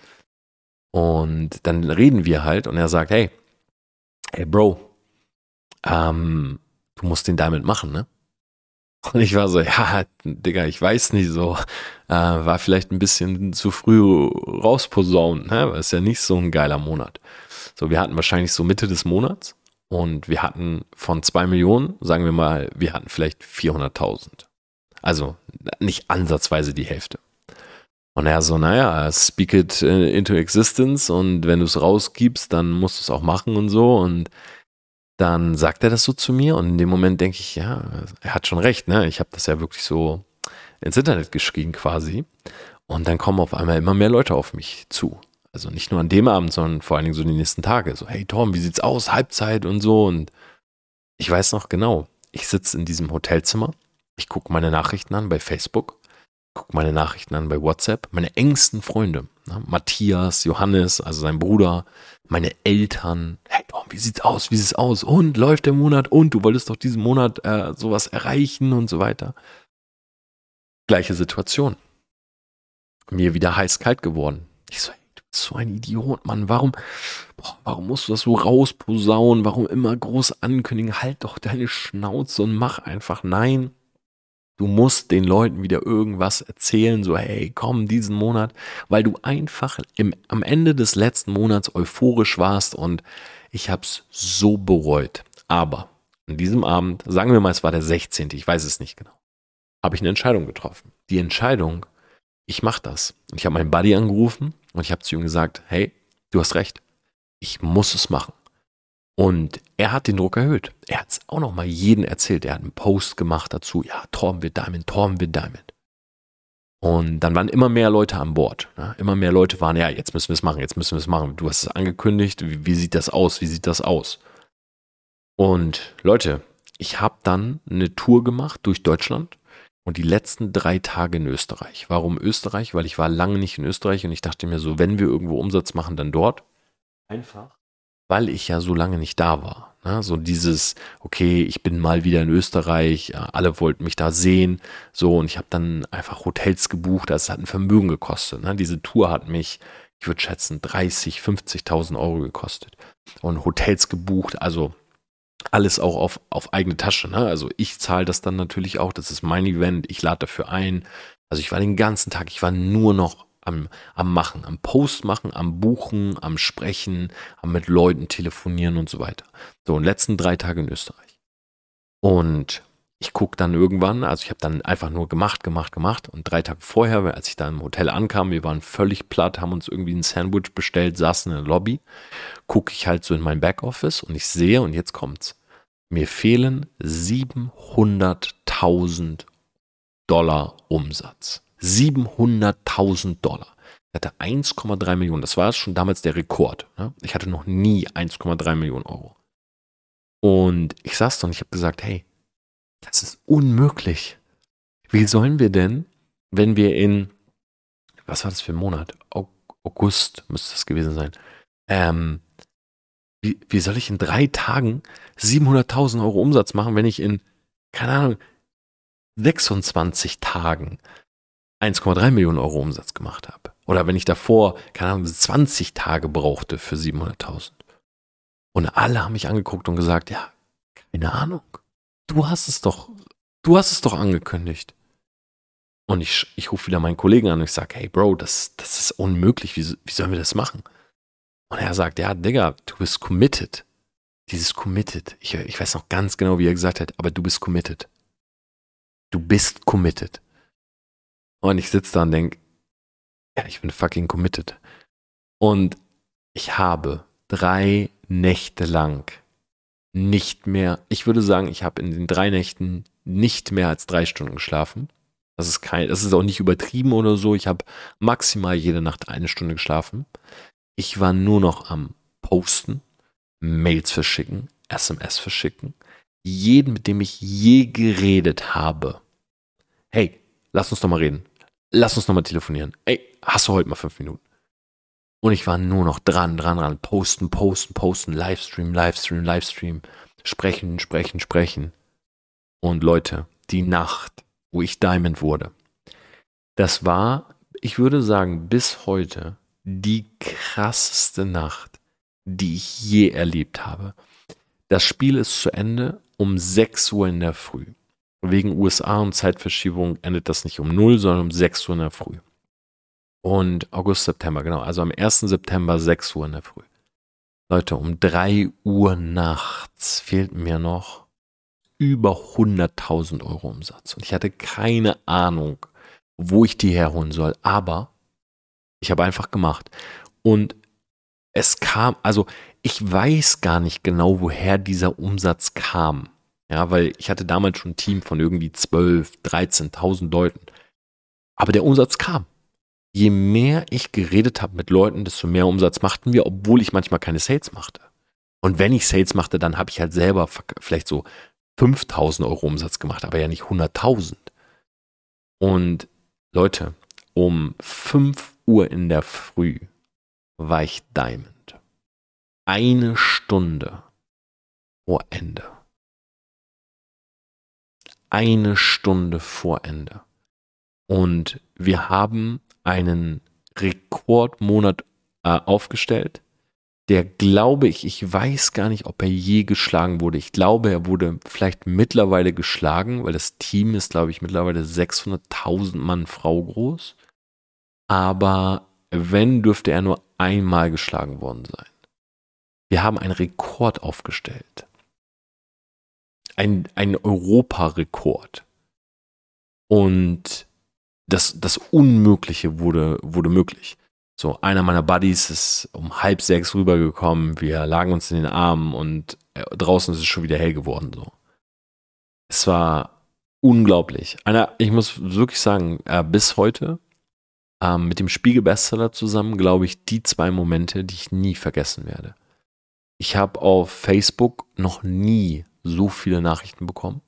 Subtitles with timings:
[0.91, 3.29] Und dann reden wir halt und er sagt, hey,
[4.33, 4.79] hey Bro,
[5.85, 6.59] ähm,
[6.95, 8.07] du musst den Diamond machen, ne?
[9.13, 11.57] Und ich war so, ja, Digga, ich weiß nicht so.
[12.07, 15.75] Äh, war vielleicht ein bisschen zu früh rausposaunt, ne?
[15.77, 17.19] Ist ja nicht so ein geiler Monat.
[17.75, 19.55] So, wir hatten wahrscheinlich so Mitte des Monats
[19.89, 24.45] und wir hatten von zwei Millionen, sagen wir mal, wir hatten vielleicht 400.000.
[25.01, 25.35] Also
[25.79, 27.19] nicht ansatzweise die Hälfte.
[28.13, 32.71] Und er so, naja, speak it äh, into existence und wenn du es rausgibst, dann
[32.71, 33.97] musst du es auch machen und so.
[33.97, 34.31] Und
[35.17, 37.83] dann sagt er das so zu mir und in dem Moment denke ich, ja,
[38.21, 39.07] er hat schon recht, ne?
[39.07, 40.23] Ich habe das ja wirklich so
[40.79, 42.23] ins Internet geschrieben quasi.
[42.85, 45.19] Und dann kommen auf einmal immer mehr Leute auf mich zu.
[45.51, 47.95] Also nicht nur an dem Abend, sondern vor allen Dingen so die nächsten Tage.
[47.95, 49.11] So, hey Tom, wie sieht's aus?
[49.11, 50.05] Halbzeit und so.
[50.05, 50.31] Und
[51.17, 53.71] ich weiß noch genau, ich sitze in diesem Hotelzimmer,
[54.17, 55.99] ich gucke meine Nachrichten an bei Facebook,
[56.53, 59.63] gucke meine Nachrichten an bei WhatsApp, meine engsten Freunde, ne?
[59.65, 61.85] Matthias, Johannes, also sein Bruder,
[62.31, 65.03] meine Eltern, hey Tom, wie sieht's aus, wie sieht's aus?
[65.03, 66.07] Und läuft der Monat?
[66.09, 69.33] Und du wolltest doch diesen Monat äh, sowas erreichen und so weiter.
[70.87, 71.75] Gleiche Situation.
[73.09, 74.47] Mir wieder heiß-kalt geworden.
[74.69, 76.73] Ich so, hey, du bist so ein Idiot, Mann, warum,
[77.37, 82.43] boah, warum musst du das so rausposaunen, warum immer groß ankündigen, halt doch deine Schnauze
[82.43, 83.71] und mach einfach, nein,
[84.57, 88.53] Du musst den Leuten wieder irgendwas erzählen, so hey, komm diesen Monat,
[88.89, 93.03] weil du einfach im, am Ende des letzten Monats euphorisch warst und
[93.51, 95.23] ich hab's so bereut.
[95.47, 95.89] Aber
[96.27, 99.13] an diesem Abend, sagen wir mal, es war der 16., ich weiß es nicht genau,
[99.83, 100.91] habe ich eine Entscheidung getroffen.
[101.11, 101.85] Die Entscheidung,
[102.47, 103.13] ich mach das.
[103.31, 105.91] Und ich habe meinen Buddy angerufen und ich habe zu ihm gesagt, hey,
[106.31, 106.81] du hast recht,
[107.39, 108.33] ich muss es machen.
[109.19, 110.71] Und er hat den Druck erhöht.
[110.87, 112.45] Er hat es auch noch mal jedem erzählt.
[112.45, 113.81] Er hat einen Post gemacht dazu.
[113.83, 115.73] Ja, Torben wird Diamond, Torben wird Diamond.
[116.79, 118.69] Und dann waren immer mehr Leute an Bord.
[118.77, 118.95] Ne?
[118.99, 121.35] Immer mehr Leute waren, ja, jetzt müssen wir es machen, jetzt müssen wir es machen.
[121.35, 122.47] Du hast es angekündigt.
[122.47, 123.41] Wie, wie sieht das aus?
[123.41, 124.19] Wie sieht das aus?
[125.35, 126.41] Und Leute,
[126.77, 129.39] ich habe dann eine Tour gemacht durch Deutschland
[129.83, 131.89] und die letzten drei Tage in Österreich.
[131.89, 132.75] Warum Österreich?
[132.75, 135.39] Weil ich war lange nicht in Österreich und ich dachte mir so, wenn wir irgendwo
[135.39, 136.43] Umsatz machen, dann dort.
[137.07, 137.56] Einfach
[138.07, 139.75] weil ich ja so lange nicht da war.
[139.83, 140.03] Ne?
[140.03, 145.17] So dieses, okay, ich bin mal wieder in Österreich, alle wollten mich da sehen, so
[145.17, 148.43] und ich habe dann einfach Hotels gebucht, das hat ein Vermögen gekostet.
[148.43, 148.55] Ne?
[148.55, 149.59] Diese Tour hat mich,
[149.99, 152.75] ich würde schätzen, 30, 50.000 Euro gekostet
[153.21, 154.73] und Hotels gebucht, also
[155.51, 157.07] alles auch auf, auf eigene Tasche.
[157.07, 157.17] Ne?
[157.17, 160.85] Also ich zahle das dann natürlich auch, das ist mein Event, ich lade dafür ein.
[161.29, 165.05] Also ich war den ganzen Tag, ich war nur noch am, am Machen, am Post
[165.05, 169.25] machen, am Buchen, am Sprechen, am mit Leuten telefonieren und so weiter.
[169.65, 171.19] So, und letzten drei Tage in Österreich.
[172.01, 172.61] Und
[172.99, 176.09] ich gucke dann irgendwann, also ich habe dann einfach nur gemacht, gemacht, gemacht.
[176.09, 179.53] Und drei Tage vorher, als ich da im Hotel ankam, wir waren völlig platt, haben
[179.53, 181.79] uns irgendwie ein Sandwich bestellt, saßen in der Lobby,
[182.47, 185.39] gucke ich halt so in mein Backoffice und ich sehe, und jetzt kommt's,
[185.89, 189.25] mir fehlen 700.000
[190.07, 191.43] Dollar Umsatz.
[191.61, 193.55] 700.000 Dollar.
[193.91, 195.21] Ich hatte 1,3 Millionen.
[195.21, 196.67] Das war schon damals der Rekord.
[196.77, 196.93] Ne?
[197.01, 199.15] Ich hatte noch nie 1,3 Millionen Euro.
[200.21, 202.05] Und ich saß da und ich habe gesagt, hey,
[202.81, 204.17] das ist unmöglich.
[204.89, 205.85] Wie sollen wir denn,
[206.31, 207.09] wenn wir in,
[208.05, 208.97] was war das für ein Monat?
[209.63, 211.11] August müsste das gewesen sein.
[211.69, 212.21] Ähm,
[213.21, 214.83] wie, wie soll ich in drei Tagen
[215.17, 217.21] 700.000 Euro Umsatz machen, wenn ich in,
[217.73, 218.17] keine Ahnung,
[219.17, 220.79] 26 Tagen
[221.61, 223.51] 1,3 Millionen Euro Umsatz gemacht habe.
[223.65, 227.51] Oder wenn ich davor, keine Ahnung, 20 Tage brauchte für 700.000.
[228.53, 230.31] Und alle haben mich angeguckt und gesagt, ja,
[230.91, 231.41] keine Ahnung.
[232.07, 232.89] Du hast es doch,
[233.43, 234.73] du hast es doch angekündigt.
[235.89, 238.79] Und ich, ich rufe wieder meinen Kollegen an und ich sage, hey Bro, das, das
[238.79, 240.63] ist unmöglich, wie, wie sollen wir das machen?
[241.49, 243.65] Und er sagt, ja, Digga, du bist committed.
[244.29, 245.15] Dieses committed.
[245.21, 247.87] Ich, ich weiß noch ganz genau, wie er gesagt hat, aber du bist committed.
[249.11, 250.21] Du bist committed.
[251.39, 252.37] Und ich sitze da und denke,
[253.37, 254.59] ja, ich bin fucking committed.
[255.39, 255.77] Und
[256.33, 259.11] ich habe drei Nächte lang
[259.93, 264.05] nicht mehr, ich würde sagen, ich habe in den drei Nächten nicht mehr als drei
[264.05, 264.89] Stunden geschlafen.
[265.35, 267.35] Das ist kein, das ist auch nicht übertrieben oder so.
[267.35, 267.63] Ich habe
[267.99, 270.05] maximal jede Nacht eine Stunde geschlafen.
[270.75, 272.81] Ich war nur noch am Posten,
[273.39, 275.73] Mails verschicken, SMS verschicken.
[276.23, 279.01] Jeden, mit dem ich je geredet habe.
[279.91, 280.19] Hey,
[280.57, 281.23] lass uns doch mal reden.
[281.69, 282.75] lass uns nochmal telefonieren.
[282.85, 284.25] Ey, hast du heute mal fünf Minuten?
[285.21, 286.79] Und ich war nur noch dran, dran, dran.
[286.79, 289.81] Posten, posten, posten, Livestream, Livestream, Livestream.
[290.23, 291.73] Sprechen, sprechen, sprechen.
[292.59, 295.51] Und Leute, die Nacht, wo ich Diamond wurde,
[296.55, 301.79] das war, ich würde sagen, bis heute die krasseste Nacht,
[302.25, 303.93] die ich je erlebt habe.
[304.69, 307.75] Das Spiel ist zu Ende um 6 Uhr in der Früh.
[308.31, 311.91] Wegen USA und Zeitverschiebung endet das nicht um 0, sondern um 6 Uhr in der
[311.91, 312.17] Früh.
[313.21, 314.59] Und August, September, genau.
[314.61, 315.21] Also am 1.
[315.21, 316.63] September 6 Uhr in der Früh.
[317.49, 321.07] Leute, um 3 Uhr nachts fehlten mir noch
[321.77, 323.93] über 100.000 Euro Umsatz.
[323.93, 325.65] Und ich hatte keine Ahnung,
[326.17, 327.35] wo ich die herholen soll.
[327.41, 327.91] Aber
[328.79, 329.69] ich habe einfach gemacht.
[330.23, 330.55] Und
[331.33, 332.25] es kam, also
[332.61, 336.09] ich weiß gar nicht genau, woher dieser Umsatz kam.
[336.49, 340.39] Ja, weil ich hatte damals schon ein Team von irgendwie 12, 13.000 Leuten.
[341.35, 342.25] Aber der Umsatz kam.
[342.93, 346.99] Je mehr ich geredet habe mit Leuten, desto mehr Umsatz machten wir, obwohl ich manchmal
[346.99, 347.81] keine Sales machte.
[348.41, 350.27] Und wenn ich Sales machte, dann habe ich halt selber
[350.59, 351.03] vielleicht so
[351.59, 354.15] 5000 Euro Umsatz gemacht, aber ja nicht 100.000.
[355.39, 355.87] Und
[356.33, 356.73] Leute,
[357.13, 359.59] um 5 Uhr in der Früh
[360.37, 361.59] war ich Diamond.
[362.45, 363.83] Eine Stunde
[364.87, 365.56] vor Ende.
[368.09, 370.01] Eine Stunde vor Ende.
[370.87, 373.21] Und wir haben einen
[373.57, 374.83] Rekordmonat
[375.23, 376.21] äh, aufgestellt
[376.89, 380.17] der glaube ich, ich weiß gar nicht, ob er je geschlagen wurde.
[380.17, 385.77] Ich glaube, er wurde vielleicht mittlerweile geschlagen, weil das Team ist, glaube ich, mittlerweile 600.000
[385.77, 386.95] Mann Frau groß.
[387.89, 391.67] Aber wenn, dürfte er nur einmal geschlagen worden sein.
[392.69, 394.65] Wir haben einen Rekord aufgestellt.
[396.37, 398.45] Ein, ein Europarekord.
[399.69, 400.47] Und
[401.07, 403.77] das, das Unmögliche wurde, wurde möglich.
[404.19, 407.39] So, einer meiner Buddies ist um halb sechs rübergekommen.
[407.39, 410.91] Wir lagen uns in den Armen und äh, draußen ist es schon wieder hell geworden.
[410.93, 411.11] So.
[412.29, 413.03] Es war
[413.41, 414.17] unglaublich.
[414.25, 416.79] Einer, ich muss wirklich sagen, äh, bis heute
[417.61, 422.15] ähm, mit dem Spiegel-Bestseller zusammen, glaube ich, die zwei Momente, die ich nie vergessen werde.
[422.99, 427.01] Ich habe auf Facebook noch nie so viele Nachrichten bekommen.